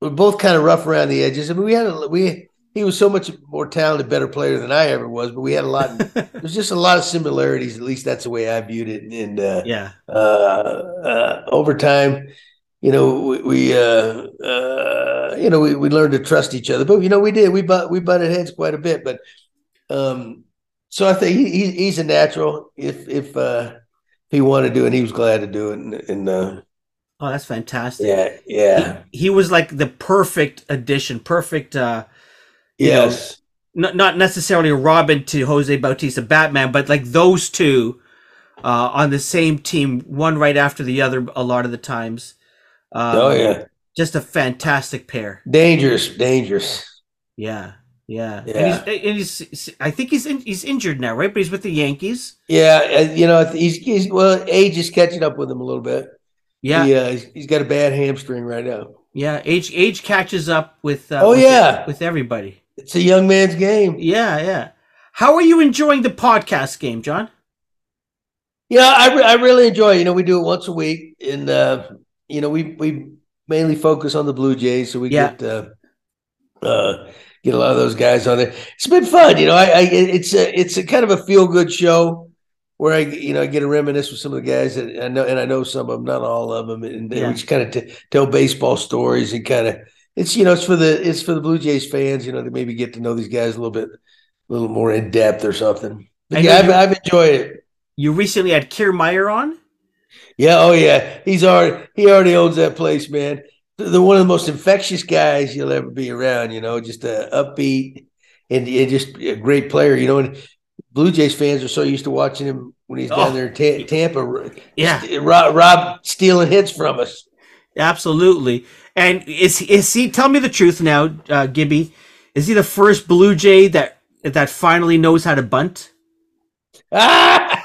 we're 0.00 0.10
both 0.10 0.38
kind 0.38 0.56
of 0.56 0.62
rough 0.62 0.86
around 0.86 1.08
the 1.08 1.22
edges. 1.22 1.50
I 1.50 1.54
mean, 1.54 1.64
we 1.64 1.72
had 1.72 1.86
a, 1.86 2.08
we 2.08 2.48
he 2.74 2.84
was 2.84 2.98
so 2.98 3.08
much 3.08 3.30
more 3.48 3.66
talented, 3.66 4.08
better 4.08 4.28
player 4.28 4.58
than 4.58 4.72
I 4.72 4.86
ever 4.86 5.06
was, 5.06 5.30
but 5.30 5.42
we 5.42 5.52
had 5.52 5.64
a 5.64 5.68
lot. 5.68 5.98
there's 6.14 6.54
just 6.54 6.70
a 6.70 6.76
lot 6.76 6.96
of 6.98 7.04
similarities. 7.04 7.76
At 7.76 7.82
least 7.82 8.04
that's 8.04 8.24
the 8.24 8.30
way 8.30 8.50
I 8.50 8.60
viewed 8.62 8.88
it. 8.88 9.12
And 9.12 9.38
uh, 9.38 9.62
yeah, 9.66 9.92
uh, 10.08 10.12
uh, 10.12 11.44
over 11.48 11.76
time, 11.76 12.28
you 12.80 12.90
know, 12.90 13.20
we, 13.20 13.42
we 13.42 13.76
uh, 13.76 14.26
uh, 14.42 15.36
you 15.38 15.50
know 15.50 15.60
we, 15.60 15.74
we 15.74 15.90
learned 15.90 16.12
to 16.12 16.18
trust 16.18 16.54
each 16.54 16.70
other. 16.70 16.84
But 16.84 17.00
you 17.00 17.10
know, 17.10 17.20
we 17.20 17.30
did 17.30 17.52
we 17.52 17.60
but 17.62 17.90
we 17.90 18.00
butted 18.00 18.30
heads 18.30 18.50
quite 18.50 18.74
a 18.74 18.78
bit. 18.78 19.04
But 19.04 19.20
um, 19.90 20.44
so 20.88 21.06
I 21.06 21.12
think 21.12 21.36
he, 21.36 21.70
he's 21.70 21.98
a 21.98 22.04
natural. 22.04 22.72
If 22.76 23.06
if 23.06 23.36
uh, 23.36 23.74
he 24.30 24.40
wanted 24.40 24.68
to 24.68 24.74
do 24.74 24.86
it, 24.86 24.94
he 24.94 25.02
was 25.02 25.12
glad 25.12 25.42
to 25.42 25.46
do 25.46 25.72
it. 25.72 25.78
And, 25.78 25.94
and 25.94 26.28
uh, 26.28 26.60
oh, 27.20 27.28
that's 27.28 27.44
fantastic. 27.44 28.06
Yeah, 28.06 28.36
yeah. 28.46 29.02
He, 29.12 29.18
he 29.18 29.30
was 29.30 29.50
like 29.50 29.76
the 29.76 29.88
perfect 29.88 30.64
addition, 30.70 31.20
perfect. 31.20 31.76
uh 31.76 32.06
Yes. 32.86 33.30
Know, 33.30 33.42
not 33.74 33.96
not 33.96 34.18
necessarily 34.18 34.68
a 34.68 34.74
Robin 34.74 35.24
to 35.24 35.46
Jose 35.46 35.74
Bautista 35.76 36.22
Batman, 36.22 36.72
but 36.72 36.88
like 36.88 37.04
those 37.04 37.48
two 37.48 38.00
uh, 38.58 38.90
on 38.92 39.10
the 39.10 39.18
same 39.18 39.58
team, 39.58 40.00
one 40.00 40.38
right 40.38 40.56
after 40.56 40.82
the 40.82 41.00
other, 41.00 41.26
a 41.34 41.42
lot 41.42 41.64
of 41.64 41.70
the 41.70 41.78
times. 41.78 42.34
Um, 42.92 43.16
oh 43.16 43.30
yeah, 43.30 43.64
just 43.96 44.14
a 44.14 44.20
fantastic 44.20 45.08
pair. 45.08 45.42
Dangerous, 45.48 46.08
dangerous. 46.08 47.00
Yeah, 47.36 47.72
yeah. 48.06 48.42
yeah. 48.46 48.84
And 48.86 49.16
he's, 49.16 49.38
and 49.38 49.48
he's 49.48 49.70
I 49.80 49.90
think 49.90 50.10
he's 50.10 50.26
in, 50.26 50.40
he's 50.40 50.64
injured 50.64 51.00
now, 51.00 51.14
right? 51.14 51.32
But 51.32 51.40
he's 51.40 51.50
with 51.50 51.62
the 51.62 51.72
Yankees. 51.72 52.36
Yeah, 52.48 53.00
you 53.00 53.26
know 53.26 53.44
he's, 53.46 53.76
he's 53.76 54.10
well, 54.10 54.44
age 54.46 54.76
is 54.76 54.90
catching 54.90 55.22
up 55.22 55.38
with 55.38 55.50
him 55.50 55.60
a 55.60 55.64
little 55.64 55.82
bit. 55.82 56.10
Yeah, 56.60 56.84
he, 56.84 56.94
uh, 56.94 57.18
he's 57.32 57.46
got 57.46 57.62
a 57.62 57.64
bad 57.64 57.94
hamstring 57.94 58.44
right 58.44 58.64
now. 58.64 58.96
Yeah, 59.14 59.40
age 59.44 59.72
age 59.74 60.02
catches 60.02 60.50
up 60.50 60.78
with. 60.82 61.10
Uh, 61.10 61.20
oh 61.22 61.30
with 61.30 61.40
yeah, 61.40 61.86
with 61.86 62.02
everybody. 62.02 62.61
It's 62.76 62.94
a 62.94 63.00
young 63.02 63.28
man's 63.28 63.54
game. 63.54 63.96
Yeah, 63.98 64.38
yeah. 64.38 64.70
How 65.12 65.34
are 65.34 65.42
you 65.42 65.60
enjoying 65.60 66.02
the 66.02 66.10
podcast 66.10 66.78
game, 66.78 67.02
John? 67.02 67.28
Yeah, 68.68 68.92
I, 68.96 69.14
re- 69.14 69.22
I 69.22 69.34
really 69.34 69.68
enjoy. 69.68 69.94
It. 69.94 69.98
You 69.98 70.04
know, 70.04 70.14
we 70.14 70.22
do 70.22 70.40
it 70.40 70.44
once 70.44 70.66
a 70.68 70.72
week, 70.72 71.16
and 71.20 71.48
uh, 71.50 71.88
you 72.28 72.40
know, 72.40 72.48
we 72.48 72.62
we 72.78 73.10
mainly 73.46 73.74
focus 73.76 74.14
on 74.14 74.24
the 74.24 74.32
Blue 74.32 74.56
Jays, 74.56 74.90
so 74.90 75.00
we 75.00 75.10
Yeah. 75.10 75.32
get 75.34 75.42
uh, 75.42 75.66
uh, 76.66 77.10
get 77.44 77.54
a 77.54 77.58
lot 77.58 77.72
of 77.72 77.76
those 77.76 77.94
guys 77.94 78.26
on 78.26 78.38
there. 78.38 78.54
It's 78.76 78.86
been 78.86 79.04
fun. 79.04 79.36
You 79.36 79.46
know, 79.46 79.54
I, 79.54 79.64
I 79.66 79.80
it's 79.92 80.32
a 80.32 80.58
it's 80.58 80.78
a 80.78 80.86
kind 80.86 81.04
of 81.04 81.10
a 81.10 81.22
feel 81.24 81.46
good 81.46 81.70
show 81.70 82.30
where 82.78 82.94
I 82.94 83.00
you 83.00 83.34
know 83.34 83.42
I 83.42 83.46
get 83.46 83.60
to 83.60 83.68
reminisce 83.68 84.10
with 84.10 84.20
some 84.20 84.32
of 84.32 84.42
the 84.42 84.50
guys 84.50 84.76
that 84.76 85.04
I 85.04 85.08
know, 85.08 85.26
and 85.26 85.38
I 85.38 85.44
know 85.44 85.62
some 85.64 85.90
of 85.90 85.98
them, 85.98 86.04
not 86.04 86.22
all 86.22 86.50
of 86.54 86.66
them, 86.68 86.82
and 86.84 87.12
Yeah. 87.12 87.28
we 87.28 87.34
just 87.34 87.46
kind 87.46 87.62
of 87.62 87.70
t- 87.70 87.92
tell 88.10 88.26
baseball 88.26 88.78
stories 88.78 89.34
and 89.34 89.44
kind 89.44 89.66
of 89.66 89.76
it's 90.16 90.36
you 90.36 90.44
know 90.44 90.52
it's 90.52 90.64
for 90.64 90.76
the 90.76 91.08
it's 91.08 91.22
for 91.22 91.34
the 91.34 91.40
Blue 91.40 91.58
Jays 91.58 91.88
fans. 91.90 92.26
You 92.26 92.32
know, 92.32 92.42
to 92.42 92.50
maybe 92.50 92.74
get 92.74 92.94
to 92.94 93.00
know 93.00 93.14
these 93.14 93.28
guys 93.28 93.54
a 93.56 93.58
little 93.58 93.70
bit, 93.70 93.88
a 93.88 94.52
little 94.52 94.68
more 94.68 94.92
in 94.92 95.10
depth 95.10 95.44
or 95.44 95.52
something. 95.52 96.08
But 96.30 96.42
yeah, 96.42 96.56
I've, 96.56 96.70
I've 96.70 96.96
enjoyed 97.04 97.34
it. 97.40 97.66
You 97.96 98.12
recently 98.12 98.50
had 98.52 98.70
Kiermaier 98.70 99.32
on. 99.32 99.58
Yeah, 100.36 100.58
oh 100.60 100.72
yeah, 100.72 101.18
he's 101.24 101.44
already 101.44 101.86
he 101.94 102.06
already 102.10 102.34
owns 102.36 102.56
that 102.56 102.76
place, 102.76 103.08
man. 103.10 103.42
The, 103.78 103.84
the 103.84 104.02
one 104.02 104.16
of 104.16 104.22
the 104.22 104.28
most 104.28 104.48
infectious 104.48 105.02
guys 105.02 105.54
you'll 105.56 105.72
ever 105.72 105.90
be 105.90 106.10
around. 106.10 106.52
You 106.52 106.60
know, 106.60 106.80
just 106.80 107.04
a 107.04 107.28
upbeat 107.32 108.06
and, 108.50 108.66
and 108.68 108.90
just 108.90 109.16
a 109.18 109.36
great 109.36 109.70
player. 109.70 109.94
You 109.94 110.06
know, 110.06 110.18
and 110.18 110.36
Blue 110.92 111.10
Jays 111.10 111.34
fans 111.34 111.62
are 111.62 111.68
so 111.68 111.82
used 111.82 112.04
to 112.04 112.10
watching 112.10 112.46
him 112.46 112.74
when 112.86 113.00
he's 113.00 113.10
Oh. 113.10 113.16
down 113.16 113.34
there 113.34 113.46
in 113.46 113.54
Ta- 113.54 113.86
Tampa. 113.86 114.50
Yeah. 114.76 115.02
Rob, 115.20 115.54
Rob 115.54 116.04
stealing 116.04 116.50
hits 116.50 116.70
from 116.70 117.00
us. 117.00 117.26
Absolutely. 117.76 118.66
And 118.94 119.26
is 119.28 119.62
is 119.62 119.92
he? 119.92 120.10
Tell 120.10 120.28
me 120.28 120.38
the 120.38 120.48
truth 120.50 120.80
now, 120.80 121.14
uh, 121.28 121.46
Gibby. 121.46 121.94
Is 122.34 122.46
he 122.46 122.54
the 122.54 122.62
first 122.62 123.08
Blue 123.08 123.34
Jay 123.34 123.66
that 123.68 123.98
that 124.22 124.50
finally 124.50 124.98
knows 124.98 125.24
how 125.24 125.34
to 125.34 125.42
bunt? 125.42 125.90
Ah! 126.94 127.62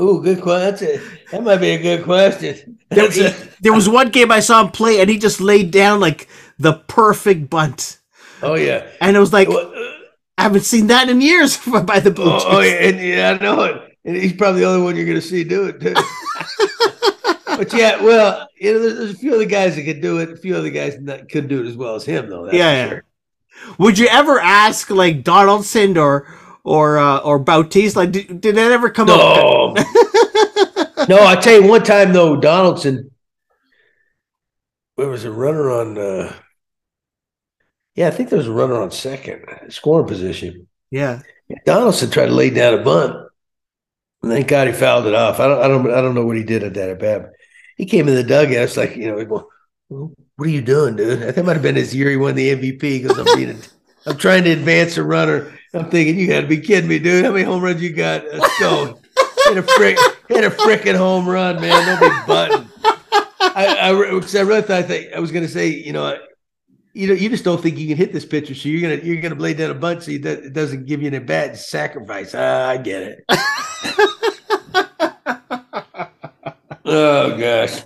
Ooh, 0.00 0.22
good 0.22 0.42
question. 0.42 1.00
That 1.30 1.42
might 1.42 1.58
be 1.58 1.70
a 1.70 1.82
good 1.82 2.04
question. 2.04 2.78
There, 2.90 3.10
he- 3.10 3.32
there 3.60 3.72
was 3.72 3.88
one 3.88 4.10
game 4.10 4.30
I 4.30 4.40
saw 4.40 4.62
him 4.64 4.70
play, 4.70 5.00
and 5.00 5.08
he 5.08 5.18
just 5.18 5.40
laid 5.40 5.70
down 5.70 6.00
like 6.00 6.28
the 6.58 6.74
perfect 6.74 7.48
bunt, 7.48 7.98
oh 8.42 8.54
yeah. 8.54 8.86
and 9.00 9.16
it 9.16 9.20
was 9.20 9.32
like 9.32 9.48
Well, 9.48 9.72
uh, 9.74 9.90
I 10.38 10.42
haven't 10.42 10.62
seen 10.64 10.88
that 10.88 11.08
in 11.08 11.20
years 11.20 11.56
by 11.84 12.00
the 12.00 12.10
Blue 12.10 12.30
Jays. 12.30 12.42
Oh, 12.44 12.58
oh 12.58 12.60
yeah, 12.60 12.72
and, 12.72 13.00
yeah, 13.00 13.38
I 13.40 13.42
know 13.42 13.62
it. 13.64 13.96
And 14.04 14.16
he's 14.16 14.34
probably 14.34 14.60
the 14.60 14.66
only 14.66 14.82
one 14.82 14.96
you're 14.96 15.06
going 15.06 15.20
to 15.20 15.26
see 15.26 15.44
do 15.44 15.66
it 15.68 15.80
too. 15.80 15.94
But 17.56 17.72
yeah, 17.72 18.02
well, 18.02 18.48
you 18.58 18.72
know, 18.72 18.78
there's, 18.80 18.94
there's 18.98 19.10
a 19.12 19.18
few 19.18 19.34
other 19.34 19.44
guys 19.44 19.76
that 19.76 19.84
could 19.84 20.00
do 20.00 20.18
it. 20.18 20.30
A 20.30 20.36
few 20.36 20.56
other 20.56 20.70
guys 20.70 20.96
that 21.02 21.28
could 21.28 21.48
do 21.48 21.62
it 21.64 21.66
as 21.68 21.76
well 21.76 21.94
as 21.94 22.04
him, 22.04 22.28
though. 22.28 22.44
that's 22.44 22.56
Yeah, 22.56 22.70
for 22.72 22.76
yeah. 22.76 22.88
sure. 22.88 23.04
Would 23.78 23.98
you 23.98 24.06
ever 24.08 24.38
ask 24.40 24.90
like 24.90 25.22
Donaldson 25.24 25.96
or 25.96 26.26
or 26.64 26.98
uh, 26.98 27.18
or 27.18 27.38
Bautista? 27.38 28.00
Like, 28.00 28.12
did, 28.12 28.40
did 28.40 28.56
that 28.56 28.72
ever 28.72 28.90
come 28.90 29.08
up? 29.10 29.18
No, 29.18 29.74
no. 31.08 31.24
I 31.24 31.36
tell 31.40 31.60
you, 31.62 31.68
one 31.68 31.82
time 31.84 32.12
though, 32.12 32.36
Donaldson, 32.36 33.10
there 34.96 35.08
was 35.08 35.24
a 35.24 35.30
runner 35.32 35.70
on. 35.70 35.98
uh 35.98 36.32
Yeah, 37.94 38.08
I 38.08 38.10
think 38.10 38.28
there 38.30 38.38
was 38.38 38.48
a 38.48 38.52
runner 38.52 38.80
on 38.80 38.90
second 38.90 39.44
scoring 39.70 40.08
position. 40.08 40.66
Yeah, 40.90 41.22
Donaldson 41.64 42.10
tried 42.10 42.26
to 42.26 42.32
lay 42.32 42.50
down 42.50 42.74
a 42.74 42.82
bunt. 42.82 43.28
Thank 44.22 44.48
God 44.48 44.68
he 44.68 44.72
fouled 44.72 45.06
it 45.06 45.14
off. 45.14 45.38
I 45.38 45.46
don't, 45.48 45.62
I 45.62 45.68
don't, 45.68 45.90
I 45.92 46.00
don't 46.00 46.14
know 46.14 46.24
what 46.24 46.36
he 46.36 46.44
did 46.44 46.62
at 46.62 46.74
that 46.74 46.88
at 46.88 46.98
bat. 46.98 47.33
He 47.76 47.86
came 47.86 48.08
in 48.08 48.14
the 48.14 48.22
dugout. 48.22 48.52
It's 48.52 48.76
like 48.76 48.96
you 48.96 49.08
know, 49.08 49.18
he 49.18 49.24
go, 49.24 49.48
"What 49.88 50.46
are 50.46 50.50
you 50.50 50.62
doing, 50.62 50.96
dude?" 50.96 51.22
It 51.22 51.44
might 51.44 51.54
have 51.54 51.62
been 51.62 51.76
his 51.76 51.94
year 51.94 52.10
he 52.10 52.16
won 52.16 52.34
the 52.34 52.54
MVP 52.54 52.80
because 52.80 53.18
I'm 53.18 53.36
being, 53.36 53.58
I'm 54.06 54.16
trying 54.16 54.44
to 54.44 54.50
advance 54.50 54.96
a 54.96 55.02
runner. 55.02 55.52
I'm 55.72 55.90
thinking, 55.90 56.18
you 56.18 56.28
got 56.28 56.42
to 56.42 56.46
be 56.46 56.60
kidding 56.60 56.88
me, 56.88 56.98
dude. 56.98 57.24
How 57.24 57.32
many 57.32 57.44
home 57.44 57.62
runs 57.62 57.82
you 57.82 57.92
got? 57.92 58.24
Let's 58.32 58.58
go. 58.60 59.00
hit 59.46 59.58
a 59.58 59.62
frick, 59.62 59.98
hit 60.28 60.44
a 60.44 60.50
frickin' 60.50 60.96
home 60.96 61.28
run, 61.28 61.60
man. 61.60 62.00
Don't 62.00 62.10
be 62.10 62.26
button. 62.26 62.68
I, 63.56 63.76
I, 63.82 63.90
really 63.90 64.20
thought 64.62 64.88
that 64.88 65.16
I 65.16 65.20
was 65.20 65.30
going 65.30 65.44
to 65.44 65.50
say, 65.50 65.68
you 65.68 65.92
know, 65.92 66.18
you 66.94 67.08
know, 67.08 67.14
you 67.14 67.28
just 67.28 67.44
don't 67.44 67.60
think 67.60 67.76
you 67.76 67.88
can 67.88 67.96
hit 67.96 68.12
this 68.12 68.24
pitcher, 68.24 68.54
so 68.54 68.68
you're 68.68 68.80
gonna 68.80 69.02
you're 69.02 69.20
gonna 69.20 69.34
lay 69.34 69.52
down 69.52 69.70
a 69.70 69.74
bunch 69.74 70.04
so 70.04 70.12
it 70.12 70.52
doesn't 70.52 70.86
give 70.86 71.02
you 71.02 71.08
an 71.08 71.14
at 71.14 71.26
bat. 71.26 71.50
It's 71.50 71.68
sacrifice. 71.68 72.34
Ah, 72.36 72.68
I 72.68 72.76
get 72.76 73.02
it. 73.02 73.24
oh 76.84 77.36
gosh, 77.38 77.82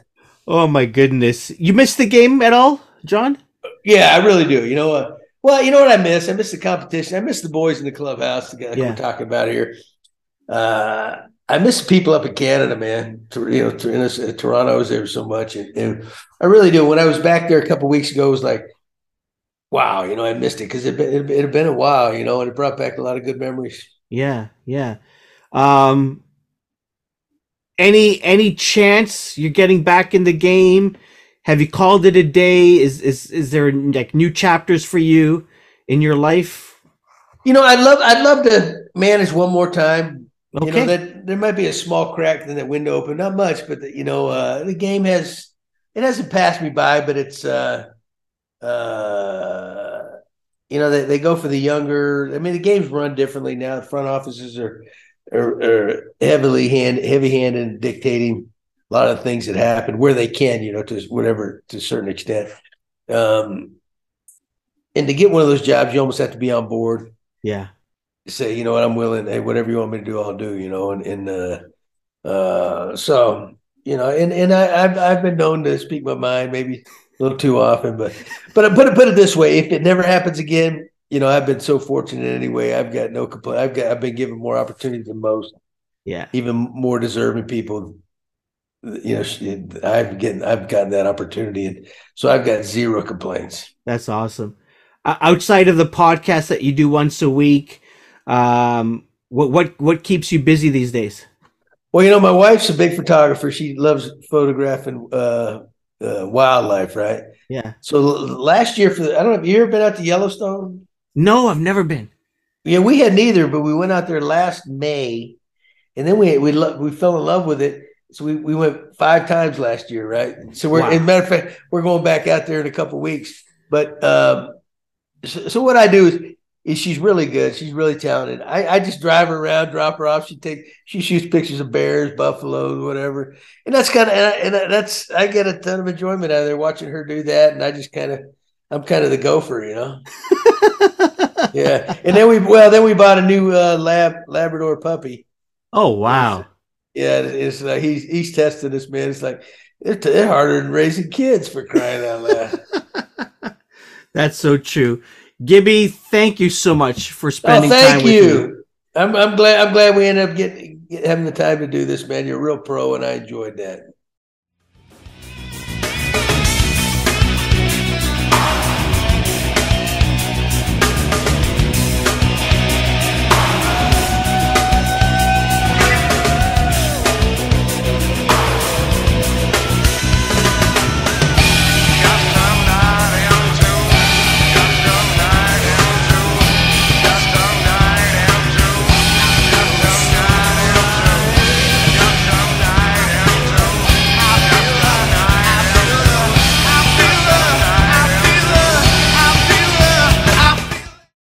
Oh 0.46 0.66
my 0.66 0.86
goodness! 0.86 1.50
You 1.58 1.72
missed 1.74 1.98
the 1.98 2.06
game 2.06 2.40
at 2.42 2.52
all, 2.52 2.80
John? 3.04 3.38
yeah, 3.84 4.10
I 4.14 4.24
really 4.24 4.44
do. 4.44 4.66
You 4.66 4.76
know 4.76 4.88
what? 4.88 5.18
Well, 5.42 5.62
you 5.62 5.70
know 5.70 5.80
what 5.80 5.90
I 5.98 6.02
miss? 6.02 6.28
I 6.28 6.32
miss 6.32 6.50
the 6.50 6.58
competition. 6.58 7.16
I 7.16 7.20
miss 7.20 7.42
the 7.42 7.48
boys 7.48 7.78
in 7.78 7.84
the 7.84 7.92
clubhouse. 7.92 8.50
The 8.50 8.56
guys 8.56 8.76
Yeah. 8.76 8.90
we're 8.90 8.96
talking 8.96 9.26
about 9.26 9.48
here. 9.48 9.76
Uh, 10.48 11.16
I 11.48 11.58
miss 11.58 11.80
people 11.82 12.12
up 12.14 12.26
in 12.26 12.34
Canada, 12.34 12.76
man. 12.76 13.26
You 13.34 13.64
know, 13.64 13.70
to- 13.70 13.92
in 13.92 14.00
this- 14.00 14.18
uh, 14.18 14.32
Toronto 14.36 14.76
was 14.78 14.88
there 14.88 15.06
so 15.06 15.24
much, 15.26 15.56
and, 15.56 15.76
and 15.76 16.04
I 16.40 16.46
really 16.46 16.70
do. 16.70 16.84
When 16.86 16.98
I 16.98 17.04
was 17.04 17.18
back 17.18 17.48
there 17.48 17.58
a 17.60 17.66
couple 17.66 17.88
weeks 17.88 18.10
ago, 18.10 18.28
it 18.28 18.30
was 18.32 18.42
like, 18.42 18.64
wow, 19.70 20.02
you 20.04 20.16
know, 20.16 20.24
I 20.24 20.34
missed 20.34 20.60
it 20.60 20.64
because 20.64 20.84
it, 20.86 20.98
it, 21.00 21.30
it 21.30 21.40
had 21.42 21.52
been 21.52 21.66
a 21.66 21.72
while, 21.72 22.14
you 22.14 22.24
know, 22.24 22.40
and 22.40 22.50
it 22.50 22.56
brought 22.56 22.76
back 22.78 22.98
a 22.98 23.02
lot 23.02 23.16
of 23.16 23.24
good 23.24 23.38
memories. 23.38 23.86
Yeah, 24.10 24.48
yeah. 24.64 24.96
Um, 25.52 26.22
any 27.78 28.22
any 28.22 28.54
chance 28.54 29.38
you're 29.38 29.50
getting 29.50 29.82
back 29.82 30.14
in 30.14 30.24
the 30.24 30.32
game? 30.32 30.96
Have 31.42 31.60
you 31.60 31.68
called 31.68 32.04
it 32.04 32.16
a 32.16 32.22
day? 32.22 32.78
Is 32.78 33.00
is 33.00 33.30
is 33.30 33.50
there 33.50 33.72
like 33.72 34.14
new 34.14 34.30
chapters 34.30 34.84
for 34.84 34.98
you 34.98 35.46
in 35.86 36.02
your 36.02 36.16
life? 36.16 36.80
You 37.44 37.52
know, 37.54 37.62
I'd 37.62 37.80
love, 37.80 37.98
I'd 38.02 38.22
love 38.22 38.44
to 38.44 38.82
manage 38.94 39.32
one 39.32 39.50
more 39.50 39.70
time. 39.70 40.30
Okay. 40.54 40.66
You 40.66 40.72
know 40.72 40.86
that 40.86 41.26
there 41.26 41.36
might 41.36 41.52
be 41.52 41.66
a 41.66 41.72
small 41.72 42.14
crack 42.14 42.46
in 42.46 42.56
that 42.56 42.68
window 42.68 42.92
open, 42.92 43.16
not 43.16 43.36
much, 43.36 43.66
but 43.68 43.80
the, 43.80 43.96
you 43.96 44.04
know, 44.04 44.28
uh, 44.28 44.64
the 44.64 44.74
game 44.74 45.04
has 45.04 45.48
it 45.94 46.02
hasn't 46.02 46.30
passed 46.30 46.60
me 46.62 46.70
by, 46.70 47.00
but 47.00 47.16
it's 47.16 47.44
uh, 47.44 47.86
uh, 48.62 50.02
you 50.68 50.78
know 50.78 50.90
they, 50.90 51.04
they 51.04 51.18
go 51.18 51.36
for 51.36 51.48
the 51.48 51.58
younger. 51.58 52.30
I 52.34 52.38
mean, 52.38 52.54
the 52.54 52.58
game's 52.58 52.88
run 52.88 53.14
differently 53.14 53.56
now. 53.56 53.76
The 53.76 53.82
front 53.86 54.08
offices 54.08 54.58
are 54.58 54.84
are, 55.32 55.62
are 55.62 56.12
heavily 56.20 56.68
hand 56.68 56.98
heavy 56.98 57.30
handed 57.30 57.80
dictating 57.80 58.50
a 58.90 58.94
lot 58.94 59.08
of 59.08 59.22
things 59.22 59.46
that 59.46 59.56
happen 59.56 59.98
where 59.98 60.14
they 60.14 60.28
can, 60.28 60.62
you 60.62 60.72
know, 60.72 60.82
to 60.82 61.00
whatever 61.08 61.62
to 61.68 61.76
a 61.76 61.80
certain 61.80 62.08
extent. 62.08 62.50
Um, 63.08 63.76
and 64.94 65.06
to 65.06 65.14
get 65.14 65.30
one 65.30 65.42
of 65.42 65.48
those 65.48 65.62
jobs, 65.62 65.92
you 65.92 66.00
almost 66.00 66.18
have 66.18 66.32
to 66.32 66.38
be 66.38 66.50
on 66.50 66.68
board 66.68 67.14
yeah. 67.42 67.68
say, 68.26 68.56
you 68.56 68.64
know 68.64 68.72
what, 68.72 68.84
I'm 68.84 68.96
willing, 68.96 69.26
hey, 69.26 69.40
whatever 69.40 69.70
you 69.70 69.78
want 69.78 69.92
me 69.92 69.98
to 69.98 70.04
do, 70.04 70.20
I'll 70.20 70.36
do, 70.36 70.56
you 70.56 70.68
know, 70.68 70.92
and, 70.92 71.06
and, 71.06 71.28
uh, 71.28 71.60
uh, 72.24 72.96
so, 72.96 73.54
you 73.84 73.96
know, 73.96 74.10
and, 74.10 74.32
and 74.32 74.52
I, 74.52 74.84
I've, 74.84 74.98
I've 74.98 75.22
been 75.22 75.36
known 75.36 75.64
to 75.64 75.78
speak 75.78 76.04
my 76.04 76.14
mind, 76.14 76.52
maybe 76.52 76.84
a 77.18 77.22
little 77.22 77.38
too 77.38 77.58
often, 77.60 77.96
but, 77.96 78.12
but, 78.54 78.64
I 78.64 78.74
put 78.74 78.86
it, 78.86 78.94
put 78.94 79.08
it 79.08 79.16
this 79.16 79.36
way, 79.36 79.58
if 79.58 79.72
it 79.72 79.82
never 79.82 80.02
happens 80.02 80.38
again, 80.38 80.88
you 81.10 81.20
know, 81.20 81.28
I've 81.28 81.46
been 81.46 81.60
so 81.60 81.78
fortunate 81.78 82.26
anyway. 82.26 82.74
I've 82.74 82.92
got 82.92 83.12
no 83.12 83.26
complaint. 83.26 83.60
I've 83.60 83.74
got 83.74 83.86
I've 83.86 84.00
been 84.00 84.14
given 84.14 84.38
more 84.38 84.58
opportunities 84.58 85.06
than 85.06 85.20
most. 85.20 85.54
Yeah. 86.04 86.26
Even 86.32 86.56
more 86.56 86.98
deserving 86.98 87.44
people. 87.44 87.96
You 88.82 89.16
know, 89.16 89.80
I've 89.82 90.18
getting 90.18 90.44
I've 90.44 90.68
gotten 90.68 90.90
that 90.90 91.06
opportunity, 91.06 91.66
and 91.66 91.88
so 92.14 92.30
I've 92.30 92.46
got 92.46 92.64
zero 92.64 93.02
complaints. 93.02 93.74
That's 93.84 94.08
awesome. 94.08 94.56
Uh, 95.04 95.16
outside 95.20 95.68
of 95.68 95.76
the 95.76 95.86
podcast 95.86 96.48
that 96.48 96.62
you 96.62 96.72
do 96.72 96.88
once 96.88 97.20
a 97.20 97.28
week, 97.28 97.82
um, 98.26 99.06
what 99.30 99.50
what 99.50 99.80
what 99.80 100.04
keeps 100.04 100.30
you 100.30 100.38
busy 100.38 100.68
these 100.68 100.92
days? 100.92 101.26
Well, 101.92 102.04
you 102.04 102.10
know, 102.10 102.20
my 102.20 102.30
wife's 102.30 102.68
a 102.68 102.74
big 102.74 102.94
photographer. 102.94 103.50
She 103.50 103.74
loves 103.74 104.10
photographing 104.30 105.08
uh, 105.12 105.64
uh, 106.00 106.28
wildlife, 106.28 106.94
right? 106.96 107.22
Yeah. 107.48 107.74
So 107.80 107.98
l- 107.98 108.42
last 108.42 108.78
year, 108.78 108.90
for 108.90 109.02
the, 109.02 109.18
I 109.18 109.22
don't 109.22 109.32
know, 109.32 109.38
have 109.38 109.46
you 109.46 109.62
ever 109.62 109.70
been 109.70 109.82
out 109.82 109.96
to 109.96 110.02
Yellowstone? 110.02 110.86
No, 111.14 111.48
I've 111.48 111.60
never 111.60 111.84
been. 111.84 112.10
Yeah, 112.64 112.80
we 112.80 112.98
had 113.00 113.14
neither, 113.14 113.48
but 113.48 113.62
we 113.62 113.74
went 113.74 113.92
out 113.92 114.06
there 114.08 114.20
last 114.20 114.66
May, 114.66 115.36
and 115.96 116.06
then 116.06 116.18
we 116.18 116.38
we 116.38 116.52
lo- 116.52 116.78
we 116.78 116.90
fell 116.90 117.16
in 117.18 117.24
love 117.24 117.46
with 117.46 117.62
it. 117.62 117.84
So 118.12 118.24
we, 118.24 118.36
we 118.36 118.54
went 118.54 118.96
five 118.96 119.28
times 119.28 119.58
last 119.58 119.90
year, 119.90 120.08
right? 120.08 120.34
So 120.56 120.68
we're, 120.70 120.80
Wow. 120.80 120.90
as 120.90 120.96
a 121.00 121.04
matter 121.04 121.22
of 121.22 121.28
fact, 121.28 121.60
we're 121.70 121.82
going 121.82 122.02
back 122.04 122.26
out 122.26 122.46
there 122.46 122.60
in 122.60 122.66
a 122.66 122.70
couple 122.70 123.00
weeks. 123.00 123.44
But 123.70 124.02
um, 124.02 124.54
so, 125.24 125.48
so 125.48 125.62
what 125.62 125.76
I 125.76 125.88
do 125.88 126.06
is, 126.06 126.20
is 126.64 126.78
she's 126.78 126.98
really 126.98 127.26
good. 127.26 127.54
She's 127.54 127.72
really 127.72 127.96
talented. 127.96 128.40
I, 128.42 128.66
I 128.66 128.78
just 128.80 129.00
drive 129.00 129.28
her 129.28 129.36
around, 129.36 129.70
drop 129.72 129.98
her 129.98 130.06
off. 130.06 130.26
She 130.28 130.36
take 130.38 130.66
she 130.84 131.00
shoots 131.00 131.26
pictures 131.26 131.60
of 131.60 131.70
bears, 131.72 132.16
buffaloes, 132.16 132.82
whatever, 132.82 133.36
and 133.66 133.74
that's 133.74 133.90
kind 133.90 134.08
of 134.08 134.14
and, 134.16 134.26
I, 134.26 134.30
and 134.38 134.56
I- 134.56 134.68
that's 134.68 135.10
I 135.10 135.26
get 135.26 135.46
a 135.46 135.58
ton 135.58 135.80
of 135.80 135.86
enjoyment 135.88 136.32
out 136.32 136.40
of 136.42 136.46
there 136.46 136.56
watching 136.56 136.88
her 136.88 137.04
do 137.04 137.22
that, 137.24 137.52
and 137.54 137.62
I 137.62 137.72
just 137.72 137.92
kind 137.92 138.12
of 138.12 138.20
I'm 138.70 138.82
kind 138.82 139.04
of 139.04 139.10
the 139.10 139.16
gopher, 139.16 139.64
you 139.64 139.74
know. 139.74 140.00
Yeah, 141.54 141.96
and 142.04 142.16
then 142.16 142.28
we 142.28 142.38
well 142.38 142.70
then 142.70 142.84
we 142.84 142.94
bought 142.94 143.18
a 143.18 143.22
new 143.22 143.52
uh, 143.52 143.76
lab 143.78 144.16
Labrador 144.26 144.76
puppy. 144.78 145.26
oh 145.72 145.90
wow. 145.90 146.46
Yeah, 146.94 147.20
it's 147.20 147.62
like 147.62 147.82
he's 147.82 148.04
he's 148.04 148.34
testing 148.34 148.70
this 148.70 148.88
man. 148.88 149.08
It's 149.08 149.22
like 149.22 149.44
they're, 149.80 149.94
they're 149.94 150.26
harder 150.26 150.60
than 150.60 150.72
raising 150.72 151.10
kids 151.10 151.48
for 151.48 151.64
crying 151.64 152.04
out 152.04 152.22
loud. 152.22 153.56
That's 154.14 154.36
so 154.36 154.56
true. 154.56 155.02
Gibby, 155.44 155.88
thank 155.88 156.40
you 156.40 156.50
so 156.50 156.74
much 156.74 157.12
for 157.12 157.28
oh, 157.28 157.30
spending 157.30 157.70
time 157.70 157.80
thank 157.80 158.04
with 158.04 158.12
you. 158.12 158.48
me. 158.48 158.54
I'm 158.96 159.14
I'm 159.14 159.36
glad 159.36 159.66
I'm 159.66 159.72
glad 159.72 159.96
we 159.96 160.06
ended 160.06 160.30
up 160.30 160.36
getting 160.36 160.86
get, 160.90 161.06
having 161.06 161.24
the 161.24 161.32
time 161.32 161.60
to 161.60 161.66
do 161.66 161.84
this, 161.84 162.06
man. 162.06 162.26
You're 162.26 162.38
a 162.38 162.42
real 162.42 162.58
pro, 162.58 162.94
and 162.94 163.04
I 163.04 163.12
enjoyed 163.12 163.56
that. 163.58 163.87